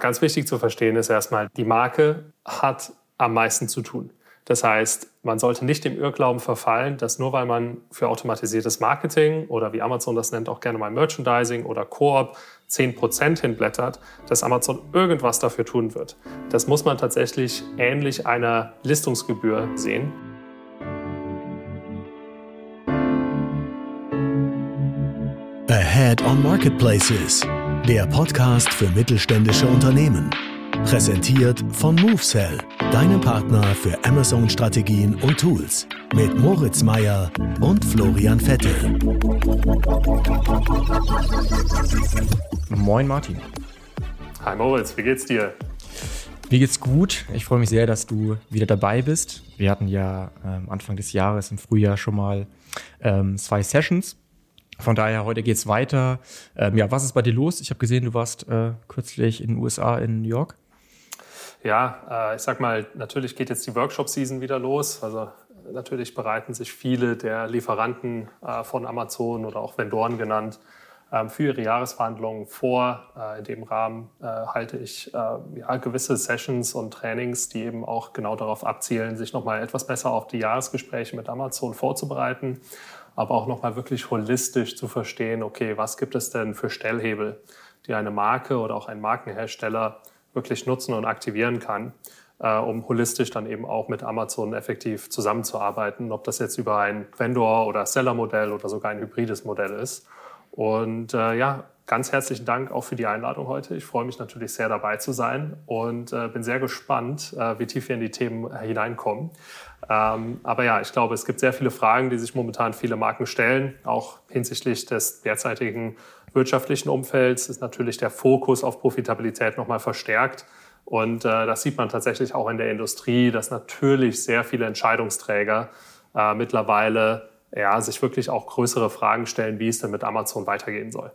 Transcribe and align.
Ganz 0.00 0.22
wichtig 0.22 0.48
zu 0.48 0.58
verstehen 0.58 0.96
ist 0.96 1.10
erstmal, 1.10 1.48
die 1.56 1.64
Marke 1.64 2.24
hat 2.44 2.92
am 3.18 3.34
meisten 3.34 3.68
zu 3.68 3.82
tun. 3.82 4.10
Das 4.46 4.64
heißt, 4.64 5.08
man 5.22 5.38
sollte 5.38 5.64
nicht 5.66 5.84
dem 5.84 5.96
Irrglauben 5.98 6.40
verfallen, 6.40 6.96
dass 6.96 7.18
nur 7.18 7.32
weil 7.32 7.44
man 7.44 7.76
für 7.92 8.08
automatisiertes 8.08 8.80
Marketing 8.80 9.46
oder 9.48 9.74
wie 9.74 9.82
Amazon 9.82 10.16
das 10.16 10.32
nennt, 10.32 10.48
auch 10.48 10.60
gerne 10.60 10.78
mal 10.78 10.90
Merchandising 10.90 11.66
oder 11.66 11.84
Koop 11.84 12.36
10% 12.68 13.42
hinblättert, 13.42 14.00
dass 14.26 14.42
Amazon 14.42 14.80
irgendwas 14.92 15.38
dafür 15.38 15.66
tun 15.66 15.94
wird. 15.94 16.16
Das 16.48 16.66
muss 16.66 16.84
man 16.84 16.96
tatsächlich 16.96 17.62
ähnlich 17.76 18.26
einer 18.26 18.72
Listungsgebühr 18.82 19.68
sehen. 19.76 20.12
Ahead 25.68 26.24
on 26.24 26.42
Marketplaces, 26.42 27.46
der 27.86 28.06
Podcast 28.06 28.68
für 28.68 28.88
mittelständische 28.90 29.66
Unternehmen. 29.66 30.30
Präsentiert 30.84 31.64
von 31.72 31.94
MoveSell, 31.96 32.58
deinem 32.92 33.20
Partner 33.20 33.62
für 33.74 33.96
Amazon-Strategien 34.04 35.14
und 35.22 35.38
Tools. 35.38 35.86
Mit 36.14 36.38
Moritz 36.38 36.82
Meyer 36.82 37.30
und 37.60 37.84
Florian 37.84 38.38
Vettel. 38.38 38.98
Moin 42.68 43.06
Martin. 43.06 43.40
Hi 44.44 44.56
Moritz, 44.56 44.96
wie 44.96 45.02
geht's 45.02 45.24
dir? 45.24 45.54
Mir 46.50 46.58
geht's 46.58 46.80
gut. 46.80 47.24
Ich 47.32 47.44
freue 47.44 47.60
mich 47.60 47.68
sehr, 47.68 47.86
dass 47.86 48.06
du 48.06 48.36
wieder 48.50 48.66
dabei 48.66 49.02
bist. 49.02 49.42
Wir 49.56 49.70
hatten 49.70 49.88
ja 49.88 50.32
ähm, 50.44 50.68
Anfang 50.68 50.96
des 50.96 51.12
Jahres 51.12 51.50
im 51.50 51.58
Frühjahr 51.58 51.96
schon 51.96 52.16
mal 52.16 52.46
ähm, 53.00 53.38
zwei 53.38 53.62
Sessions 53.62 54.19
von 54.80 54.96
daher, 54.96 55.24
heute 55.24 55.42
geht's 55.42 55.66
weiter. 55.66 56.18
Ähm, 56.56 56.76
ja, 56.76 56.90
was 56.90 57.04
ist 57.04 57.12
bei 57.12 57.22
dir 57.22 57.32
los? 57.32 57.60
Ich 57.60 57.70
habe 57.70 57.78
gesehen, 57.78 58.04
du 58.04 58.14
warst 58.14 58.48
äh, 58.48 58.72
kürzlich 58.88 59.42
in 59.42 59.48
den 59.48 59.58
USA, 59.58 59.98
in 59.98 60.22
New 60.22 60.28
York. 60.28 60.56
Ja, 61.62 62.32
äh, 62.32 62.36
ich 62.36 62.42
sag 62.42 62.60
mal, 62.60 62.86
natürlich 62.94 63.36
geht 63.36 63.50
jetzt 63.50 63.66
die 63.66 63.74
Workshop-Season 63.74 64.40
wieder 64.40 64.58
los. 64.58 65.02
Also 65.02 65.28
natürlich 65.72 66.14
bereiten 66.14 66.54
sich 66.54 66.72
viele 66.72 67.16
der 67.16 67.46
Lieferanten 67.48 68.28
äh, 68.44 68.64
von 68.64 68.86
Amazon 68.86 69.44
oder 69.44 69.60
auch 69.60 69.76
Vendoren 69.76 70.18
genannt 70.18 70.58
ähm, 71.12 71.28
für 71.28 71.44
ihre 71.44 71.62
Jahresverhandlungen 71.62 72.46
vor. 72.46 73.04
Äh, 73.16 73.38
in 73.38 73.44
dem 73.44 73.62
Rahmen 73.64 74.10
äh, 74.20 74.24
halte 74.24 74.78
ich 74.78 75.12
äh, 75.12 75.18
ja, 75.58 75.76
gewisse 75.76 76.16
Sessions 76.16 76.74
und 76.74 76.92
Trainings, 76.94 77.48
die 77.48 77.64
eben 77.64 77.84
auch 77.84 78.12
genau 78.12 78.36
darauf 78.36 78.64
abzielen, 78.64 79.16
sich 79.16 79.32
nochmal 79.32 79.62
etwas 79.62 79.86
besser 79.86 80.10
auf 80.10 80.28
die 80.28 80.38
Jahresgespräche 80.38 81.16
mit 81.16 81.28
Amazon 81.28 81.74
vorzubereiten 81.74 82.60
aber 83.16 83.34
auch 83.34 83.46
nochmal 83.46 83.76
wirklich 83.76 84.10
holistisch 84.10 84.76
zu 84.76 84.88
verstehen, 84.88 85.42
okay, 85.42 85.76
was 85.76 85.96
gibt 85.96 86.14
es 86.14 86.30
denn 86.30 86.54
für 86.54 86.70
Stellhebel, 86.70 87.40
die 87.86 87.94
eine 87.94 88.10
Marke 88.10 88.58
oder 88.58 88.74
auch 88.74 88.88
ein 88.88 89.00
Markenhersteller 89.00 90.00
wirklich 90.32 90.66
nutzen 90.66 90.94
und 90.94 91.04
aktivieren 91.04 91.58
kann, 91.58 91.92
äh, 92.38 92.56
um 92.56 92.86
holistisch 92.88 93.30
dann 93.30 93.46
eben 93.46 93.66
auch 93.66 93.88
mit 93.88 94.02
Amazon 94.02 94.54
effektiv 94.54 95.10
zusammenzuarbeiten, 95.10 96.12
ob 96.12 96.24
das 96.24 96.38
jetzt 96.38 96.58
über 96.58 96.78
ein 96.78 97.06
Vendor- 97.16 97.66
oder 97.66 97.86
Seller-Modell 97.86 98.52
oder 98.52 98.68
sogar 98.68 98.92
ein 98.92 99.00
hybrides 99.00 99.44
Modell 99.44 99.72
ist. 99.72 100.06
Und 100.52 101.14
äh, 101.14 101.34
ja, 101.34 101.64
ganz 101.90 102.12
herzlichen 102.12 102.46
Dank 102.46 102.70
auch 102.70 102.84
für 102.84 102.94
die 102.94 103.06
Einladung 103.06 103.48
heute. 103.48 103.74
Ich 103.74 103.84
freue 103.84 104.04
mich 104.04 104.20
natürlich 104.20 104.52
sehr 104.52 104.68
dabei 104.68 104.98
zu 104.98 105.10
sein 105.10 105.56
und 105.66 106.12
äh, 106.12 106.28
bin 106.28 106.44
sehr 106.44 106.60
gespannt, 106.60 107.34
äh, 107.36 107.58
wie 107.58 107.66
tief 107.66 107.88
wir 107.88 107.96
in 107.96 108.00
die 108.00 108.12
Themen 108.12 108.56
hineinkommen. 108.56 109.30
Ähm, 109.88 110.38
aber 110.44 110.62
ja, 110.62 110.80
ich 110.80 110.92
glaube, 110.92 111.14
es 111.14 111.24
gibt 111.24 111.40
sehr 111.40 111.52
viele 111.52 111.72
Fragen, 111.72 112.08
die 112.08 112.16
sich 112.16 112.36
momentan 112.36 112.74
viele 112.74 112.94
Marken 112.94 113.26
stellen, 113.26 113.74
auch 113.82 114.20
hinsichtlich 114.28 114.86
des 114.86 115.22
derzeitigen 115.22 115.96
wirtschaftlichen 116.32 116.90
Umfelds 116.90 117.48
ist 117.48 117.60
natürlich 117.60 117.96
der 117.96 118.10
Fokus 118.10 118.62
auf 118.62 118.80
Profitabilität 118.80 119.56
nochmal 119.56 119.80
verstärkt. 119.80 120.46
Und 120.84 121.24
äh, 121.24 121.44
das 121.44 121.62
sieht 121.62 121.76
man 121.76 121.88
tatsächlich 121.88 122.36
auch 122.36 122.48
in 122.48 122.56
der 122.56 122.70
Industrie, 122.70 123.32
dass 123.32 123.50
natürlich 123.50 124.22
sehr 124.22 124.44
viele 124.44 124.66
Entscheidungsträger 124.66 125.70
äh, 126.14 126.34
mittlerweile 126.34 127.30
ja, 127.52 127.80
sich 127.80 128.00
wirklich 128.00 128.30
auch 128.30 128.46
größere 128.46 128.90
Fragen 128.90 129.26
stellen, 129.26 129.58
wie 129.58 129.66
es 129.66 129.80
denn 129.80 129.90
mit 129.90 130.04
Amazon 130.04 130.46
weitergehen 130.46 130.92
soll. 130.92 131.10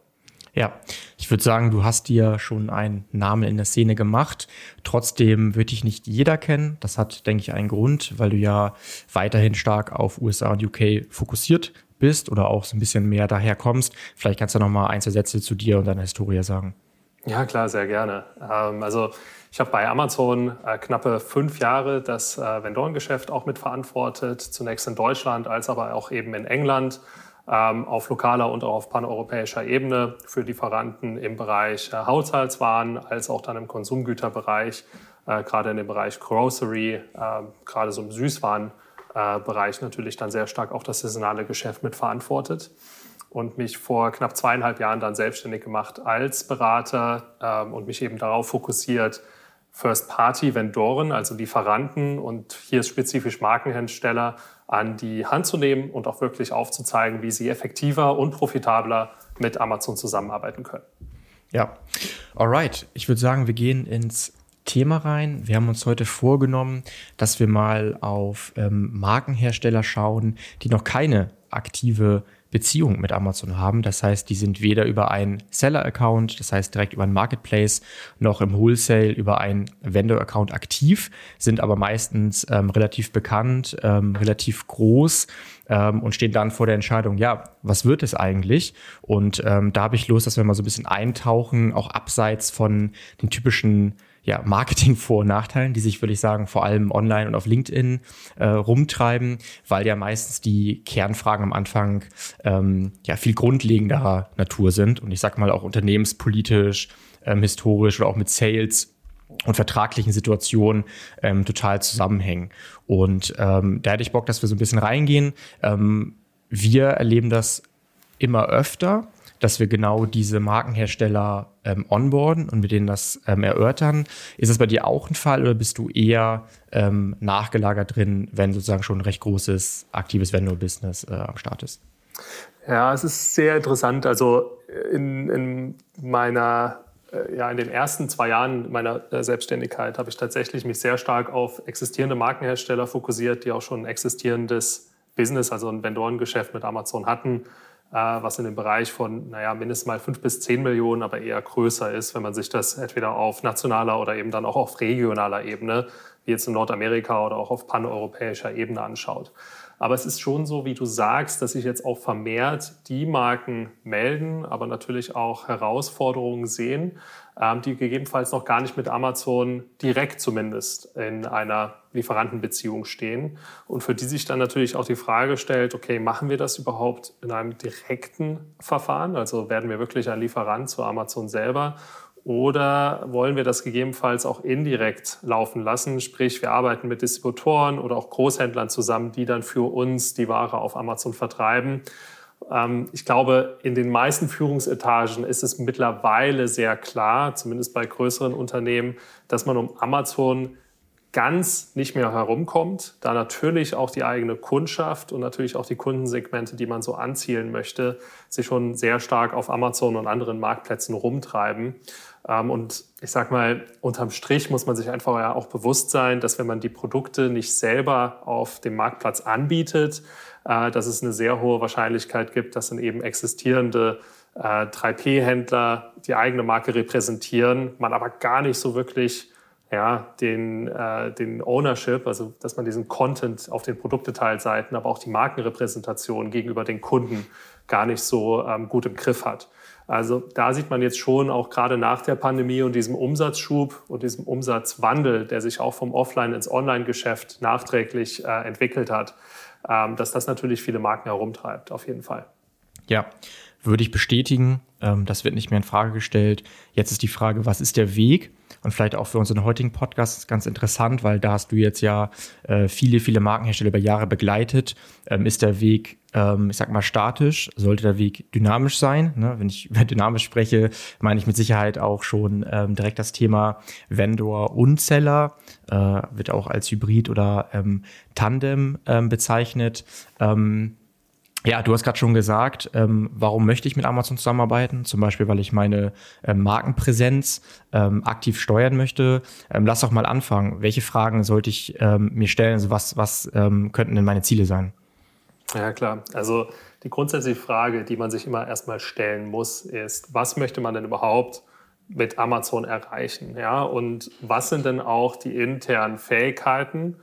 Ja, 0.55 0.79
ich 1.17 1.29
würde 1.29 1.43
sagen, 1.43 1.69
du 1.69 1.83
hast 1.83 2.07
dir 2.07 2.39
schon 2.39 2.69
einen 2.69 3.03
Namen 3.11 3.43
in 3.43 3.57
der 3.57 3.65
Szene 3.65 3.93
gemacht. 3.93 4.47
Trotzdem 4.85 5.53
wird 5.53 5.71
dich 5.71 5.83
nicht 5.83 6.07
jeder 6.07 6.37
kennen. 6.37 6.77
Das 6.79 6.97
hat, 6.97 7.27
denke 7.27 7.41
ich, 7.41 7.53
einen 7.53 7.67
Grund, 7.67 8.17
weil 8.17 8.29
du 8.29 8.37
ja 8.37 8.73
weiterhin 9.11 9.53
stark 9.53 9.91
auf 9.91 10.21
USA 10.21 10.51
und 10.51 10.63
UK 10.63 11.07
fokussiert 11.09 11.73
bist 11.99 12.31
oder 12.31 12.47
auch 12.47 12.63
so 12.63 12.77
ein 12.77 12.79
bisschen 12.79 13.07
mehr 13.07 13.27
daher 13.27 13.55
kommst. 13.55 13.93
Vielleicht 14.15 14.39
kannst 14.39 14.55
du 14.55 14.59
noch 14.59 14.69
mal 14.69 14.87
ein, 14.87 15.01
zwei 15.01 15.11
Sätze 15.11 15.41
zu 15.41 15.55
dir 15.55 15.77
und 15.77 15.87
deiner 15.87 16.01
Historie 16.01 16.41
sagen. 16.41 16.73
Ja, 17.25 17.45
klar, 17.45 17.67
sehr 17.67 17.87
gerne. 17.87 18.23
Ähm, 18.39 18.81
also 18.81 19.09
ich 19.51 19.59
habe 19.59 19.71
bei 19.71 19.87
Amazon 19.87 20.55
äh, 20.65 20.77
knappe 20.77 21.19
fünf 21.19 21.59
Jahre 21.59 22.01
das 22.01 22.37
äh, 22.37 22.63
Vendorengeschäft 22.63 23.31
auch 23.31 23.45
mitverantwortet, 23.45 24.41
zunächst 24.41 24.87
in 24.87 24.95
Deutschland, 24.95 25.47
als 25.47 25.69
aber 25.69 25.95
auch 25.95 26.11
eben 26.11 26.33
in 26.33 26.45
England 26.45 27.01
auf 27.47 28.09
lokaler 28.09 28.51
und 28.51 28.63
auch 28.63 28.73
auf 28.73 28.89
paneuropäischer 28.89 29.63
Ebene 29.63 30.15
für 30.25 30.41
Lieferanten 30.41 31.17
im 31.17 31.37
Bereich 31.37 31.93
äh, 31.93 31.97
Haushaltswaren 31.97 32.97
als 32.97 33.29
auch 33.29 33.41
dann 33.41 33.55
im 33.55 33.67
Konsumgüterbereich, 33.67 34.83
äh, 35.27 35.43
gerade 35.43 35.69
in 35.69 35.77
dem 35.77 35.85
Bereich 35.85 36.19
Grocery, 36.19 36.95
äh, 36.95 37.01
gerade 37.65 37.91
so 37.91 38.01
im 38.01 38.11
Süßwarenbereich 38.11 39.81
natürlich 39.81 40.17
dann 40.17 40.31
sehr 40.31 40.47
stark 40.47 40.71
auch 40.71 40.81
das 40.81 41.01
saisonale 41.01 41.45
Geschäft 41.45 41.83
mitverantwortet 41.83 42.71
und 43.29 43.57
mich 43.59 43.77
vor 43.77 44.11
knapp 44.11 44.35
zweieinhalb 44.35 44.79
Jahren 44.79 44.99
dann 44.99 45.13
selbstständig 45.13 45.63
gemacht 45.63 45.99
als 46.03 46.47
Berater 46.47 47.35
ähm, 47.41 47.73
und 47.73 47.85
mich 47.85 48.01
eben 48.01 48.17
darauf 48.17 48.47
fokussiert, 48.47 49.21
First-Party-Vendoren, 49.71 51.11
also 51.11 51.35
Lieferanten 51.35 52.17
und 52.17 52.53
hier 52.53 52.81
spezifisch 52.81 53.41
Markenhersteller 53.41 54.37
an 54.67 54.97
die 54.97 55.25
Hand 55.25 55.45
zu 55.45 55.57
nehmen 55.57 55.91
und 55.91 56.07
auch 56.07 56.21
wirklich 56.21 56.51
aufzuzeigen, 56.51 57.21
wie 57.21 57.31
sie 57.31 57.49
effektiver 57.49 58.17
und 58.17 58.31
profitabler 58.31 59.11
mit 59.37 59.59
Amazon 59.59 59.95
zusammenarbeiten 59.95 60.63
können. 60.63 60.83
Ja, 61.51 61.77
alright. 62.35 62.87
Ich 62.93 63.07
würde 63.07 63.21
sagen, 63.21 63.47
wir 63.47 63.53
gehen 63.53 63.85
ins 63.85 64.33
Thema 64.65 64.97
rein. 64.97 65.47
Wir 65.47 65.55
haben 65.55 65.69
uns 65.69 65.85
heute 65.85 66.05
vorgenommen, 66.05 66.83
dass 67.17 67.39
wir 67.39 67.47
mal 67.47 67.97
auf 68.01 68.51
ähm, 68.55 68.89
Markenhersteller 68.93 69.83
schauen, 69.83 70.37
die 70.63 70.69
noch 70.69 70.83
keine 70.83 71.29
aktive 71.51 72.23
Beziehung 72.55 73.01
mit 73.01 73.11
Amazon 73.11 73.57
haben. 73.57 73.81
Das 73.81 74.01
heißt, 74.01 74.29
die 74.29 74.33
sind 74.33 74.61
weder 74.61 74.85
über 74.85 75.11
einen 75.11 75.43
Seller-Account, 75.51 76.39
das 76.39 76.53
heißt 76.53 76.73
direkt 76.73 76.93
über 76.93 77.03
einen 77.03 77.11
Marketplace, 77.11 77.81
noch 78.19 78.39
im 78.39 78.53
Wholesale 78.53 79.11
über 79.11 79.41
einen 79.41 79.65
Vendor-Account 79.81 80.53
aktiv, 80.53 81.11
sind 81.37 81.59
aber 81.59 81.75
meistens 81.75 82.47
ähm, 82.49 82.69
relativ 82.69 83.11
bekannt, 83.11 83.75
ähm, 83.83 84.15
relativ 84.15 84.67
groß 84.67 85.27
ähm, 85.67 86.01
und 86.01 86.15
stehen 86.15 86.31
dann 86.31 86.49
vor 86.49 86.65
der 86.65 86.75
Entscheidung, 86.75 87.17
ja, 87.17 87.43
was 87.61 87.83
wird 87.83 88.03
es 88.03 88.13
eigentlich? 88.15 88.73
Und 89.01 89.43
ähm, 89.45 89.73
da 89.73 89.81
habe 89.81 89.97
ich 89.97 90.07
Lust, 90.07 90.25
dass 90.25 90.37
wir 90.37 90.45
mal 90.45 90.53
so 90.53 90.61
ein 90.61 90.63
bisschen 90.63 90.85
eintauchen, 90.85 91.73
auch 91.73 91.89
abseits 91.89 92.51
von 92.51 92.91
den 93.21 93.29
typischen 93.29 93.95
ja, 94.25 94.41
Marketing-Vor- 94.43 95.19
und 95.19 95.27
Nachteilen, 95.27 95.73
die 95.73 95.79
sich, 95.79 96.01
würde 96.01 96.13
ich 96.13 96.19
sagen, 96.19 96.47
vor 96.47 96.65
allem 96.65 96.91
online 96.91 97.27
und 97.27 97.35
auf 97.35 97.45
LinkedIn 97.45 98.01
äh, 98.37 98.45
rumtreiben, 98.45 99.37
weil 99.67 99.85
ja 99.85 99.95
meistens 99.95 100.41
die 100.41 100.83
Kernfragen 100.83 101.43
am 101.43 101.53
Anfang 101.53 102.03
ähm, 102.43 102.91
ja 103.05 103.15
viel 103.15 103.35
grundlegenderer 103.35 104.31
Natur 104.35 104.71
sind 104.71 104.99
und 104.99 105.11
ich 105.11 105.19
sag 105.19 105.37
mal 105.37 105.51
auch 105.51 105.63
unternehmenspolitisch, 105.63 106.89
ähm, 107.23 107.41
historisch 107.43 107.99
oder 107.99 108.09
auch 108.09 108.15
mit 108.15 108.29
Sales 108.29 108.95
und 109.45 109.55
vertraglichen 109.55 110.11
Situationen 110.11 110.85
ähm, 111.21 111.45
total 111.45 111.81
zusammenhängen. 111.81 112.49
Und 112.87 113.33
ähm, 113.37 113.81
da 113.83 113.91
hätte 113.91 114.03
ich 114.03 114.11
Bock, 114.11 114.25
dass 114.25 114.41
wir 114.41 114.49
so 114.49 114.55
ein 114.55 114.59
bisschen 114.59 114.79
reingehen. 114.79 115.33
Ähm, 115.61 116.15
wir 116.49 116.85
erleben 116.87 117.29
das 117.29 117.61
immer 118.17 118.45
öfter, 118.47 119.07
dass 119.39 119.59
wir 119.59 119.67
genau 119.67 120.05
diese 120.05 120.39
Markenhersteller 120.39 121.51
ähm, 121.63 121.85
onboarden 121.89 122.49
und 122.49 122.61
mit 122.61 122.71
denen 122.71 122.87
das 122.87 123.19
ähm, 123.27 123.43
erörtern. 123.43 124.05
Ist 124.37 124.49
das 124.49 124.57
bei 124.57 124.65
dir 124.65 124.85
auch 124.85 125.09
ein 125.09 125.15
Fall 125.15 125.41
oder 125.41 125.53
bist 125.53 125.77
du 125.77 125.89
eher 125.89 126.43
ähm, 126.71 127.15
nachgelagert 127.19 127.95
drin, 127.95 128.29
wenn 128.31 128.53
sozusagen 128.53 128.83
schon 128.83 128.99
ein 128.99 129.01
recht 129.01 129.21
großes, 129.21 129.87
aktives 129.91 130.33
Vendor-Business 130.33 131.05
äh, 131.05 131.13
am 131.13 131.37
Start 131.37 131.63
ist? 131.63 131.81
Ja, 132.67 132.93
es 132.93 133.03
ist 133.03 133.35
sehr 133.35 133.57
interessant. 133.57 134.05
Also 134.05 134.57
in, 134.91 135.29
in 135.29 135.75
meiner 136.01 136.85
äh, 137.11 137.35
ja, 137.35 137.51
in 137.51 137.57
den 137.57 137.69
ersten 137.69 138.09
zwei 138.09 138.29
Jahren 138.29 138.71
meiner 138.71 139.11
äh, 139.11 139.23
Selbstständigkeit 139.23 139.97
habe 139.97 140.09
ich 140.09 140.17
tatsächlich 140.17 140.65
mich 140.65 140.79
sehr 140.79 140.97
stark 140.97 141.31
auf 141.31 141.61
existierende 141.65 142.15
Markenhersteller 142.15 142.87
fokussiert, 142.87 143.45
die 143.45 143.51
auch 143.51 143.61
schon 143.61 143.81
ein 143.81 143.85
existierendes 143.85 144.91
Business, 145.15 145.51
also 145.51 145.69
ein 145.69 145.83
Vendorengeschäft 145.83 146.53
mit 146.53 146.63
Amazon 146.63 147.05
hatten 147.05 147.41
äh, 147.41 147.64
was 147.91 148.39
in 148.39 148.45
dem 148.45 148.55
Bereich 148.55 148.91
von, 148.91 149.29
naja, 149.29 149.53
mindestens 149.53 149.87
mal 149.87 149.99
fünf 149.99 150.19
bis 150.21 150.41
zehn 150.41 150.63
Millionen, 150.63 151.03
aber 151.03 151.21
eher 151.21 151.41
größer 151.41 151.93
ist, 151.93 152.13
wenn 152.15 152.23
man 152.23 152.33
sich 152.33 152.49
das 152.49 152.77
entweder 152.77 153.15
auf 153.15 153.43
nationaler 153.43 153.99
oder 153.99 154.15
eben 154.15 154.31
dann 154.31 154.45
auch 154.45 154.55
auf 154.55 154.81
regionaler 154.81 155.43
Ebene, 155.43 155.87
wie 156.25 156.31
jetzt 156.31 156.47
in 156.47 156.53
Nordamerika 156.53 157.25
oder 157.25 157.37
auch 157.37 157.51
auf 157.51 157.67
paneuropäischer 157.67 158.53
Ebene 158.53 158.81
anschaut. 158.81 159.31
Aber 159.79 159.93
es 159.93 160.05
ist 160.05 160.19
schon 160.19 160.45
so, 160.45 160.65
wie 160.65 160.73
du 160.73 160.85
sagst, 160.85 161.41
dass 161.41 161.53
sich 161.53 161.65
jetzt 161.65 161.85
auch 161.85 161.97
vermehrt 161.97 162.73
die 162.87 163.05
Marken 163.05 163.71
melden, 163.83 164.45
aber 164.45 164.67
natürlich 164.67 165.15
auch 165.15 165.47
Herausforderungen 165.47 166.47
sehen, 166.47 166.97
ähm, 167.39 167.61
die 167.61 167.75
gegebenenfalls 167.75 168.31
noch 168.31 168.45
gar 168.45 168.61
nicht 168.61 168.77
mit 168.77 168.87
Amazon 168.87 169.63
direkt 169.81 170.21
zumindest 170.21 170.95
in 170.95 171.25
einer 171.25 171.75
Lieferantenbeziehung 171.91 172.85
stehen 172.85 173.37
und 173.67 173.81
für 173.81 173.95
die 173.95 174.05
sich 174.05 174.25
dann 174.25 174.39
natürlich 174.39 174.75
auch 174.75 174.85
die 174.85 174.95
Frage 174.95 175.37
stellt, 175.37 175.75
okay, 175.75 175.99
machen 175.99 176.29
wir 176.29 176.37
das 176.37 176.57
überhaupt 176.57 177.13
in 177.21 177.31
einem 177.31 177.57
direkten 177.57 178.39
Verfahren? 178.59 179.15
Also 179.15 179.49
werden 179.49 179.69
wir 179.69 179.79
wirklich 179.79 180.09
ein 180.09 180.19
Lieferant 180.19 180.69
zu 180.69 180.83
Amazon 180.83 181.27
selber 181.27 181.75
oder 182.25 183.05
wollen 183.11 183.35
wir 183.35 183.43
das 183.43 183.63
gegebenenfalls 183.63 184.25
auch 184.25 184.43
indirekt 184.43 185.19
laufen 185.21 185.63
lassen? 185.63 186.01
Sprich, 186.01 186.41
wir 186.41 186.51
arbeiten 186.51 186.87
mit 186.87 187.03
Distributoren 187.03 187.77
oder 187.77 187.95
auch 187.95 188.09
Großhändlern 188.09 188.67
zusammen, 188.67 189.11
die 189.11 189.25
dann 189.25 189.43
für 189.43 189.71
uns 189.71 190.15
die 190.15 190.27
Ware 190.27 190.57
auf 190.57 190.75
Amazon 190.75 191.13
vertreiben. 191.13 191.83
Ähm, 192.51 192.87
ich 192.93 193.05
glaube, 193.05 193.59
in 193.61 193.75
den 193.75 193.91
meisten 193.91 194.27
Führungsetagen 194.27 195.23
ist 195.23 195.43
es 195.43 195.59
mittlerweile 195.59 196.47
sehr 196.47 196.75
klar, 196.75 197.35
zumindest 197.35 197.75
bei 197.75 197.85
größeren 197.85 198.33
Unternehmen, 198.33 198.97
dass 199.27 199.45
man 199.45 199.55
um 199.55 199.77
Amazon 199.77 200.57
ganz 201.15 201.75
nicht 201.75 201.95
mehr 201.95 202.11
herumkommt, 202.11 202.95
da 202.99 203.13
natürlich 203.13 203.73
auch 203.73 203.89
die 203.89 204.03
eigene 204.03 204.35
Kundschaft 204.35 205.13
und 205.13 205.21
natürlich 205.21 205.55
auch 205.55 205.65
die 205.65 205.77
Kundensegmente, 205.77 206.57
die 206.57 206.65
man 206.65 206.81
so 206.81 206.95
anzielen 206.95 207.51
möchte, 207.51 207.99
sich 208.27 208.45
schon 208.45 208.75
sehr 208.75 208.99
stark 208.99 209.33
auf 209.33 209.49
Amazon 209.49 209.95
und 209.95 210.07
anderen 210.07 210.41
Marktplätzen 210.41 210.93
rumtreiben. 210.93 211.75
Ähm, 212.27 212.49
und 212.49 212.83
ich 213.01 213.11
sag 213.11 213.31
mal, 213.31 213.65
unterm 213.81 214.11
Strich 214.11 214.49
muss 214.49 214.65
man 214.65 214.75
sich 214.75 214.89
einfach 214.89 215.17
ja 215.19 215.33
auch 215.33 215.47
bewusst 215.47 215.91
sein, 215.91 216.19
dass 216.19 216.39
wenn 216.39 216.47
man 216.47 216.59
die 216.59 216.69
Produkte 216.69 217.29
nicht 217.29 217.53
selber 217.55 218.21
auf 218.25 218.59
dem 218.61 218.75
Marktplatz 218.75 219.21
anbietet, 219.21 220.01
äh, 220.45 220.71
dass 220.71 220.87
es 220.87 221.03
eine 221.03 221.13
sehr 221.13 221.41
hohe 221.41 221.61
Wahrscheinlichkeit 221.61 222.33
gibt, 222.33 222.55
dass 222.55 222.69
dann 222.69 222.79
eben 222.79 223.01
existierende 223.01 223.99
3P-Händler 224.37 225.93
äh, 225.95 226.01
die 226.01 226.15
eigene 226.15 226.43
Marke 226.43 226.75
repräsentieren, 226.75 227.73
man 227.77 227.93
aber 227.93 228.09
gar 228.09 228.41
nicht 228.41 228.57
so 228.57 228.75
wirklich 228.75 229.31
ja, 229.71 230.13
den, 230.21 230.67
äh, 230.67 231.11
den 231.13 231.41
Ownership, 231.41 232.05
also 232.05 232.33
dass 232.39 232.55
man 232.55 232.65
diesen 232.65 232.87
Content 232.87 233.51
auf 233.51 233.63
den 233.63 233.77
Produktdetailseiten, 233.77 234.77
aber 234.77 234.89
auch 234.89 234.99
die 234.99 235.09
Markenrepräsentation 235.09 236.31
gegenüber 236.31 236.63
den 236.63 236.81
Kunden 236.81 237.25
gar 237.67 237.85
nicht 237.85 238.01
so 238.01 238.45
ähm, 238.45 238.69
gut 238.69 238.85
im 238.85 238.95
Griff 238.95 239.25
hat. 239.25 239.49
Also 239.87 240.23
da 240.33 240.53
sieht 240.53 240.69
man 240.69 240.81
jetzt 240.81 240.97
schon 240.97 241.29
auch 241.29 241.49
gerade 241.49 241.77
nach 241.77 242.01
der 242.01 242.15
Pandemie 242.15 242.63
und 242.63 242.73
diesem 242.73 242.95
Umsatzschub 242.95 243.83
und 243.87 244.01
diesem 244.01 244.25
Umsatzwandel, 244.25 245.25
der 245.25 245.41
sich 245.41 245.59
auch 245.59 245.73
vom 245.73 245.93
Offline 245.93 246.33
ins 246.33 246.49
Online-Geschäft 246.49 247.41
nachträglich 247.41 248.25
äh, 248.25 248.47
entwickelt 248.47 248.89
hat, 248.89 249.15
ähm, 249.69 249.95
dass 249.95 250.11
das 250.11 250.25
natürlich 250.25 250.61
viele 250.61 250.79
Marken 250.79 251.09
herumtreibt, 251.09 251.71
auf 251.71 251.87
jeden 251.87 252.01
Fall. 252.01 252.25
Ja, 252.87 253.05
würde 253.65 253.83
ich 253.83 253.91
bestätigen. 253.91 254.61
Ähm, 254.81 255.05
das 255.05 255.23
wird 255.23 255.35
nicht 255.35 255.49
mehr 255.49 255.57
in 255.57 255.63
Frage 255.63 255.93
gestellt. 255.93 256.43
Jetzt 256.73 256.91
ist 256.91 257.01
die 257.01 257.07
Frage, 257.07 257.45
was 257.45 257.61
ist 257.61 257.77
der 257.77 257.95
Weg? 257.95 258.31
Und 258.63 258.71
vielleicht 258.71 258.95
auch 258.95 259.05
für 259.05 259.19
unseren 259.19 259.43
heutigen 259.43 259.71
Podcast 259.71 260.27
ganz 260.27 260.47
interessant, 260.47 261.03
weil 261.03 261.19
da 261.19 261.33
hast 261.33 261.51
du 261.51 261.55
jetzt 261.55 261.81
ja 261.81 262.09
äh, 262.43 262.67
viele, 262.67 262.99
viele 262.99 263.19
Markenhersteller 263.19 263.69
über 263.69 263.77
Jahre 263.77 264.07
begleitet. 264.07 264.75
Ähm, 265.05 265.27
ist 265.27 265.43
der 265.43 265.61
Weg, 265.61 265.99
ähm, 266.13 266.49
ich 266.49 266.57
sag 266.57 266.71
mal, 266.71 266.81
statisch? 266.81 267.51
Sollte 267.55 267.83
der 267.83 267.99
Weg 267.99 268.31
dynamisch 268.33 268.79
sein? 268.79 269.13
Ne? 269.15 269.35
Wenn 269.37 269.49
ich 269.49 269.65
über 269.69 269.85
dynamisch 269.85 270.23
spreche, 270.23 270.71
meine 270.99 271.19
ich 271.19 271.27
mit 271.27 271.35
Sicherheit 271.35 271.77
auch 271.77 272.01
schon 272.01 272.43
ähm, 272.49 272.73
direkt 272.73 272.97
das 272.97 273.11
Thema 273.11 273.59
Vendor 273.89 274.55
und 274.55 274.81
Seller. 274.81 275.35
Äh, 275.69 275.75
wird 276.11 276.31
auch 276.31 276.47
als 276.47 276.71
Hybrid 276.71 277.09
oder 277.09 277.49
ähm, 277.53 277.83
Tandem 278.15 278.79
ähm, 278.87 279.09
bezeichnet. 279.09 279.85
Ja, 281.45 281.61
du 281.61 281.73
hast 281.73 281.83
gerade 281.83 281.97
schon 281.97 282.13
gesagt, 282.15 282.71
ähm, 282.73 283.09
warum 283.13 283.45
möchte 283.45 283.67
ich 283.67 283.75
mit 283.75 283.85
Amazon 283.85 284.17
zusammenarbeiten? 284.17 284.83
Zum 284.83 284.99
Beispiel, 284.99 285.27
weil 285.27 285.39
ich 285.39 285.53
meine 285.53 285.93
ähm, 286.23 286.41
Markenpräsenz 286.41 287.41
ähm, 287.71 288.03
aktiv 288.03 288.39
steuern 288.39 288.75
möchte. 288.75 289.21
Ähm, 289.51 289.65
lass 289.65 289.81
doch 289.81 289.91
mal 289.91 290.05
anfangen. 290.07 290.61
Welche 290.61 290.81
Fragen 290.81 291.23
sollte 291.23 291.51
ich 291.51 291.79
ähm, 291.79 292.11
mir 292.13 292.27
stellen? 292.27 292.53
Also 292.53 292.71
was, 292.71 292.97
was 292.97 293.29
ähm, 293.35 293.71
könnten 293.71 293.95
denn 293.95 294.05
meine 294.05 294.23
Ziele 294.23 294.45
sein? 294.45 294.73
Ja, 295.53 295.71
klar. 295.71 296.03
Also 296.13 296.47
die 296.83 296.89
grundsätzliche 296.89 297.39
Frage, 297.39 297.83
die 297.83 297.95
man 297.95 298.09
sich 298.09 298.25
immer 298.25 298.47
erstmal 298.47 298.79
stellen 298.79 299.29
muss, 299.29 299.61
ist, 299.61 300.13
was 300.13 300.37
möchte 300.37 300.61
man 300.61 300.73
denn 300.73 300.85
überhaupt 300.85 301.43
mit 301.87 302.17
Amazon 302.17 302.65
erreichen? 302.65 303.37
Ja, 303.37 303.61
und 303.61 304.09
was 304.21 304.49
sind 304.49 304.65
denn 304.65 304.79
auch 304.79 305.15
die 305.15 305.35
internen 305.35 305.99
Fähigkeiten, 305.99 306.97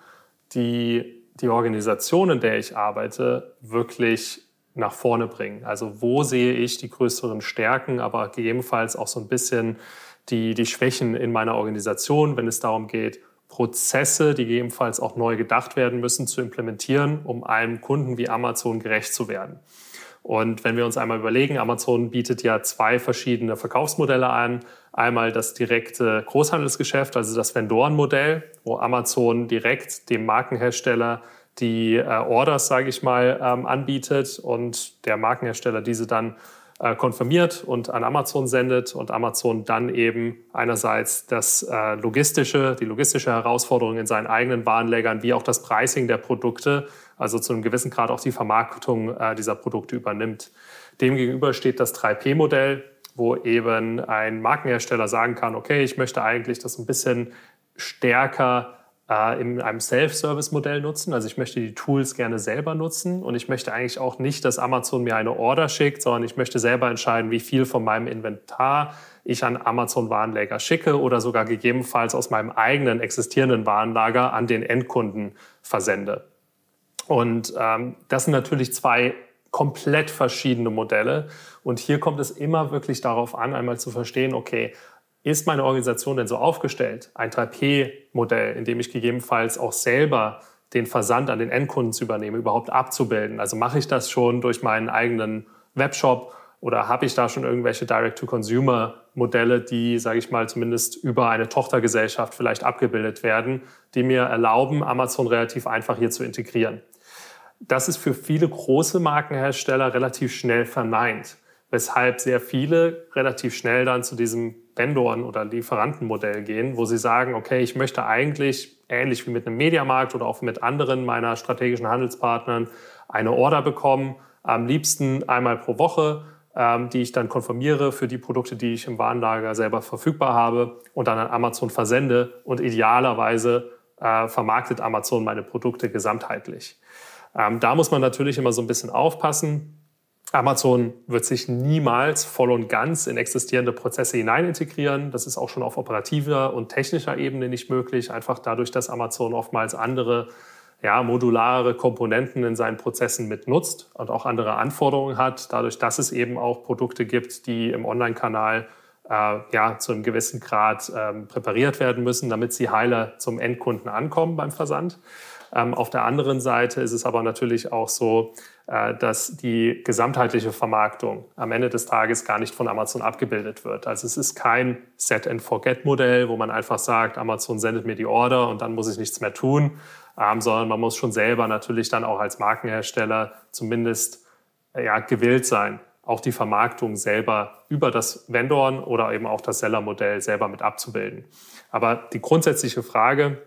die 0.52 1.21
die 1.42 1.48
Organisation, 1.48 2.30
in 2.30 2.40
der 2.40 2.58
ich 2.58 2.76
arbeite, 2.76 3.56
wirklich 3.60 4.42
nach 4.74 4.92
vorne 4.92 5.26
bringen. 5.26 5.64
Also 5.64 6.00
wo 6.00 6.22
sehe 6.22 6.54
ich 6.54 6.78
die 6.78 6.88
größeren 6.88 7.42
Stärken, 7.42 8.00
aber 8.00 8.28
gegebenenfalls 8.28 8.96
auch 8.96 9.08
so 9.08 9.20
ein 9.20 9.28
bisschen 9.28 9.76
die, 10.28 10.54
die 10.54 10.66
Schwächen 10.66 11.14
in 11.14 11.32
meiner 11.32 11.56
Organisation, 11.56 12.36
wenn 12.36 12.46
es 12.46 12.60
darum 12.60 12.86
geht, 12.86 13.20
Prozesse, 13.48 14.32
die 14.32 14.46
gegebenenfalls 14.46 14.98
auch 14.98 15.16
neu 15.16 15.36
gedacht 15.36 15.76
werden 15.76 16.00
müssen, 16.00 16.26
zu 16.26 16.40
implementieren, 16.40 17.20
um 17.24 17.44
einem 17.44 17.82
Kunden 17.82 18.16
wie 18.16 18.30
Amazon 18.30 18.80
gerecht 18.80 19.12
zu 19.12 19.28
werden. 19.28 19.60
Und 20.22 20.62
wenn 20.62 20.76
wir 20.76 20.86
uns 20.86 20.96
einmal 20.96 21.18
überlegen, 21.18 21.58
Amazon 21.58 22.10
bietet 22.10 22.42
ja 22.42 22.62
zwei 22.62 22.98
verschiedene 22.98 23.56
Verkaufsmodelle 23.56 24.28
an. 24.28 24.60
Einmal 24.92 25.32
das 25.32 25.54
direkte 25.54 26.22
Großhandelsgeschäft, 26.26 27.16
also 27.16 27.34
das 27.34 27.54
Vendorenmodell, 27.54 28.44
wo 28.64 28.78
Amazon 28.78 29.48
direkt 29.48 30.10
dem 30.10 30.24
Markenhersteller 30.24 31.22
die 31.58 31.96
äh, 31.96 32.04
Orders, 32.06 32.68
sage 32.68 32.88
ich 32.88 33.02
mal, 33.02 33.38
ähm, 33.42 33.66
anbietet 33.66 34.38
und 34.38 35.04
der 35.06 35.16
Markenhersteller 35.16 35.82
diese 35.82 36.06
dann 36.06 36.36
äh, 36.78 36.96
konfirmiert 36.96 37.62
und 37.64 37.90
an 37.90 38.04
Amazon 38.04 38.46
sendet 38.46 38.94
und 38.94 39.10
Amazon 39.10 39.64
dann 39.64 39.94
eben 39.94 40.38
einerseits 40.52 41.26
das 41.26 41.62
äh, 41.62 41.94
logistische, 41.94 42.76
die 42.78 42.86
logistische 42.86 43.30
Herausforderung 43.30 43.98
in 43.98 44.06
seinen 44.06 44.26
eigenen 44.26 44.66
Warenlägern 44.66 45.22
wie 45.22 45.32
auch 45.32 45.42
das 45.42 45.62
Pricing 45.62 46.08
der 46.08 46.16
Produkte, 46.16 46.88
also 47.16 47.38
zu 47.38 47.52
einem 47.52 47.62
gewissen 47.62 47.90
Grad 47.90 48.10
auch 48.10 48.20
die 48.20 48.32
Vermarktung 48.32 49.16
äh, 49.16 49.34
dieser 49.34 49.54
Produkte 49.54 49.96
übernimmt. 49.96 50.50
Demgegenüber 51.00 51.52
steht 51.52 51.80
das 51.80 51.94
3P-Modell, 51.94 52.84
wo 53.14 53.36
eben 53.36 54.00
ein 54.00 54.40
Markenhersteller 54.40 55.08
sagen 55.08 55.34
kann, 55.34 55.54
okay, 55.54 55.82
ich 55.84 55.98
möchte 55.98 56.22
eigentlich 56.22 56.58
das 56.58 56.78
ein 56.78 56.86
bisschen 56.86 57.32
stärker 57.76 58.78
äh, 59.08 59.40
in 59.40 59.60
einem 59.60 59.80
Self-Service-Modell 59.80 60.80
nutzen. 60.80 61.12
Also 61.12 61.26
ich 61.26 61.36
möchte 61.36 61.60
die 61.60 61.74
Tools 61.74 62.14
gerne 62.14 62.38
selber 62.38 62.74
nutzen 62.74 63.22
und 63.22 63.34
ich 63.34 63.48
möchte 63.48 63.72
eigentlich 63.72 63.98
auch 63.98 64.18
nicht, 64.18 64.44
dass 64.44 64.58
Amazon 64.58 65.02
mir 65.02 65.16
eine 65.16 65.36
Order 65.36 65.68
schickt, 65.68 66.02
sondern 66.02 66.24
ich 66.24 66.36
möchte 66.36 66.58
selber 66.58 66.88
entscheiden, 66.88 67.30
wie 67.30 67.40
viel 67.40 67.64
von 67.64 67.84
meinem 67.84 68.06
Inventar 68.06 68.94
ich 69.24 69.44
an 69.44 69.56
Amazon 69.56 70.10
Warenlager 70.10 70.58
schicke 70.58 71.00
oder 71.00 71.20
sogar 71.20 71.44
gegebenenfalls 71.44 72.14
aus 72.14 72.30
meinem 72.30 72.50
eigenen 72.50 73.00
existierenden 73.00 73.66
Warenlager 73.66 74.32
an 74.32 74.46
den 74.46 74.62
Endkunden 74.62 75.32
versende. 75.62 76.31
Und 77.08 77.52
ähm, 77.58 77.96
das 78.08 78.24
sind 78.24 78.32
natürlich 78.32 78.72
zwei 78.74 79.14
komplett 79.50 80.10
verschiedene 80.10 80.70
Modelle. 80.70 81.28
Und 81.62 81.78
hier 81.78 82.00
kommt 82.00 82.20
es 82.20 82.30
immer 82.30 82.72
wirklich 82.72 83.00
darauf 83.00 83.36
an, 83.36 83.54
einmal 83.54 83.78
zu 83.78 83.90
verstehen, 83.90 84.34
okay, 84.34 84.72
ist 85.22 85.46
meine 85.46 85.62
Organisation 85.64 86.16
denn 86.16 86.26
so 86.26 86.36
aufgestellt? 86.36 87.10
Ein 87.14 87.30
3P-Modell, 87.30 88.56
in 88.56 88.64
dem 88.64 88.80
ich 88.80 88.90
gegebenenfalls 88.90 89.58
auch 89.58 89.72
selber 89.72 90.40
den 90.74 90.86
Versand 90.86 91.30
an 91.30 91.38
den 91.38 91.50
Endkunden 91.50 91.92
zu 91.92 92.04
übernehmen, 92.04 92.38
überhaupt 92.38 92.70
abzubilden. 92.70 93.38
Also 93.38 93.56
mache 93.56 93.78
ich 93.78 93.86
das 93.86 94.10
schon 94.10 94.40
durch 94.40 94.62
meinen 94.62 94.88
eigenen 94.88 95.46
Webshop 95.74 96.34
oder 96.60 96.88
habe 96.88 97.06
ich 97.06 97.14
da 97.14 97.28
schon 97.28 97.44
irgendwelche 97.44 97.86
Direct-to-Consumer-Modelle, 97.86 99.60
die, 99.60 99.98
sage 99.98 100.18
ich 100.18 100.30
mal, 100.30 100.48
zumindest 100.48 100.96
über 100.96 101.28
eine 101.28 101.48
Tochtergesellschaft 101.48 102.34
vielleicht 102.34 102.64
abgebildet 102.64 103.22
werden, 103.22 103.62
die 103.94 104.02
mir 104.02 104.22
erlauben, 104.22 104.82
Amazon 104.82 105.26
relativ 105.26 105.66
einfach 105.66 105.98
hier 105.98 106.10
zu 106.10 106.24
integrieren. 106.24 106.80
Das 107.64 107.86
ist 107.88 107.96
für 107.96 108.12
viele 108.12 108.48
große 108.48 108.98
Markenhersteller 108.98 109.94
relativ 109.94 110.34
schnell 110.34 110.64
verneint, 110.64 111.36
weshalb 111.70 112.20
sehr 112.20 112.40
viele 112.40 113.06
relativ 113.14 113.54
schnell 113.54 113.84
dann 113.84 114.02
zu 114.02 114.16
diesem 114.16 114.56
Vendoren- 114.74 115.22
oder 115.22 115.44
Lieferantenmodell 115.44 116.42
gehen, 116.42 116.76
wo 116.76 116.86
sie 116.86 116.98
sagen, 116.98 117.34
okay, 117.34 117.60
ich 117.60 117.76
möchte 117.76 118.04
eigentlich 118.04 118.80
ähnlich 118.88 119.26
wie 119.28 119.30
mit 119.30 119.46
einem 119.46 119.58
Mediamarkt 119.58 120.16
oder 120.16 120.26
auch 120.26 120.42
mit 120.42 120.62
anderen 120.64 121.04
meiner 121.04 121.36
strategischen 121.36 121.86
Handelspartnern 121.86 122.68
eine 123.08 123.30
Order 123.30 123.62
bekommen, 123.62 124.16
am 124.42 124.66
liebsten 124.66 125.28
einmal 125.28 125.56
pro 125.56 125.78
Woche, 125.78 126.24
ähm, 126.56 126.88
die 126.90 127.02
ich 127.02 127.12
dann 127.12 127.28
konfirmiere 127.28 127.92
für 127.92 128.08
die 128.08 128.18
Produkte, 128.18 128.56
die 128.56 128.72
ich 128.72 128.88
im 128.88 128.98
Warenlager 128.98 129.54
selber 129.54 129.82
verfügbar 129.82 130.34
habe 130.34 130.80
und 130.94 131.06
dann 131.06 131.18
an 131.18 131.28
Amazon 131.28 131.70
versende 131.70 132.40
und 132.44 132.58
idealerweise 132.58 133.70
äh, 134.00 134.26
vermarktet 134.26 134.80
Amazon 134.80 135.22
meine 135.22 135.44
Produkte 135.44 135.90
gesamtheitlich. 135.90 136.81
Ähm, 137.36 137.60
da 137.60 137.74
muss 137.74 137.90
man 137.90 138.00
natürlich 138.00 138.38
immer 138.38 138.52
so 138.52 138.62
ein 138.62 138.66
bisschen 138.66 138.90
aufpassen, 138.90 139.82
Amazon 140.32 140.94
wird 141.06 141.26
sich 141.26 141.48
niemals 141.48 142.24
voll 142.24 142.50
und 142.50 142.68
ganz 142.68 143.06
in 143.06 143.18
existierende 143.18 143.72
Prozesse 143.72 144.16
hinein 144.16 144.46
integrieren. 144.46 145.10
Das 145.10 145.26
ist 145.26 145.36
auch 145.36 145.50
schon 145.50 145.62
auf 145.62 145.76
operativer 145.76 146.54
und 146.54 146.70
technischer 146.70 147.18
Ebene 147.18 147.50
nicht 147.50 147.68
möglich, 147.68 148.10
einfach 148.10 148.38
dadurch, 148.38 148.70
dass 148.70 148.88
Amazon 148.88 149.34
oftmals 149.34 149.74
andere 149.74 150.28
ja, 150.82 151.02
modulare 151.02 151.74
Komponenten 151.74 152.44
in 152.44 152.56
seinen 152.56 152.76
Prozessen 152.76 153.28
mitnutzt 153.28 153.90
und 153.94 154.10
auch 154.10 154.24
andere 154.24 154.54
Anforderungen 154.54 155.16
hat, 155.16 155.52
dadurch, 155.52 155.78
dass 155.78 155.98
es 155.98 156.10
eben 156.10 156.38
auch 156.38 156.64
Produkte 156.64 157.04
gibt, 157.04 157.46
die 157.46 157.70
im 157.70 157.84
Online-Kanal 157.84 158.66
äh, 159.08 159.38
ja, 159.52 159.78
zu 159.78 159.92
einem 159.92 160.02
gewissen 160.02 160.40
Grad 160.40 160.90
ähm, 160.96 161.28
präpariert 161.28 161.78
werden 161.78 162.02
müssen, 162.02 162.30
damit 162.30 162.52
sie 162.52 162.70
heiler 162.70 163.18
zum 163.18 163.38
Endkunden 163.38 163.88
ankommen 163.88 164.36
beim 164.36 164.50
Versand. 164.50 164.98
Ähm, 165.54 165.74
auf 165.74 165.90
der 165.90 166.04
anderen 166.04 166.40
Seite 166.40 166.80
ist 166.80 166.92
es 166.92 167.04
aber 167.04 167.22
natürlich 167.22 167.72
auch 167.72 167.88
so, 167.88 168.34
äh, 168.66 168.94
dass 168.94 169.36
die 169.36 169.82
gesamtheitliche 169.84 170.52
Vermarktung 170.52 171.26
am 171.36 171.52
Ende 171.52 171.68
des 171.68 171.84
Tages 171.86 172.24
gar 172.24 172.38
nicht 172.38 172.54
von 172.54 172.68
Amazon 172.68 173.02
abgebildet 173.02 173.64
wird. 173.64 173.86
Also 173.86 174.06
es 174.06 174.16
ist 174.16 174.34
kein 174.34 174.78
Set-and-Forget-Modell, 174.96 176.28
wo 176.28 176.36
man 176.36 176.50
einfach 176.50 176.78
sagt, 176.78 177.18
Amazon 177.18 177.58
sendet 177.58 177.84
mir 177.84 177.96
die 177.96 178.06
Order 178.06 178.48
und 178.48 178.62
dann 178.62 178.74
muss 178.74 178.90
ich 178.90 178.98
nichts 178.98 179.20
mehr 179.20 179.34
tun, 179.34 179.78
ähm, 180.18 180.40
sondern 180.40 180.68
man 180.68 180.80
muss 180.80 180.96
schon 180.96 181.12
selber 181.12 181.46
natürlich 181.48 181.90
dann 181.90 182.04
auch 182.04 182.18
als 182.18 182.38
Markenhersteller 182.38 183.32
zumindest 183.50 184.24
äh, 184.72 184.86
ja, 184.86 185.00
gewillt 185.00 185.44
sein, 185.44 185.80
auch 186.02 186.20
die 186.20 186.32
Vermarktung 186.32 186.96
selber 186.96 187.58
über 187.68 187.90
das 187.90 188.24
Vendoren 188.28 188.82
oder 188.82 189.12
eben 189.12 189.26
auch 189.26 189.42
das 189.42 189.58
Seller-Modell 189.58 190.22
selber 190.22 190.48
mit 190.48 190.62
abzubilden. 190.62 191.26
Aber 191.70 192.08
die 192.12 192.22
grundsätzliche 192.22 192.82
Frage, 192.82 193.38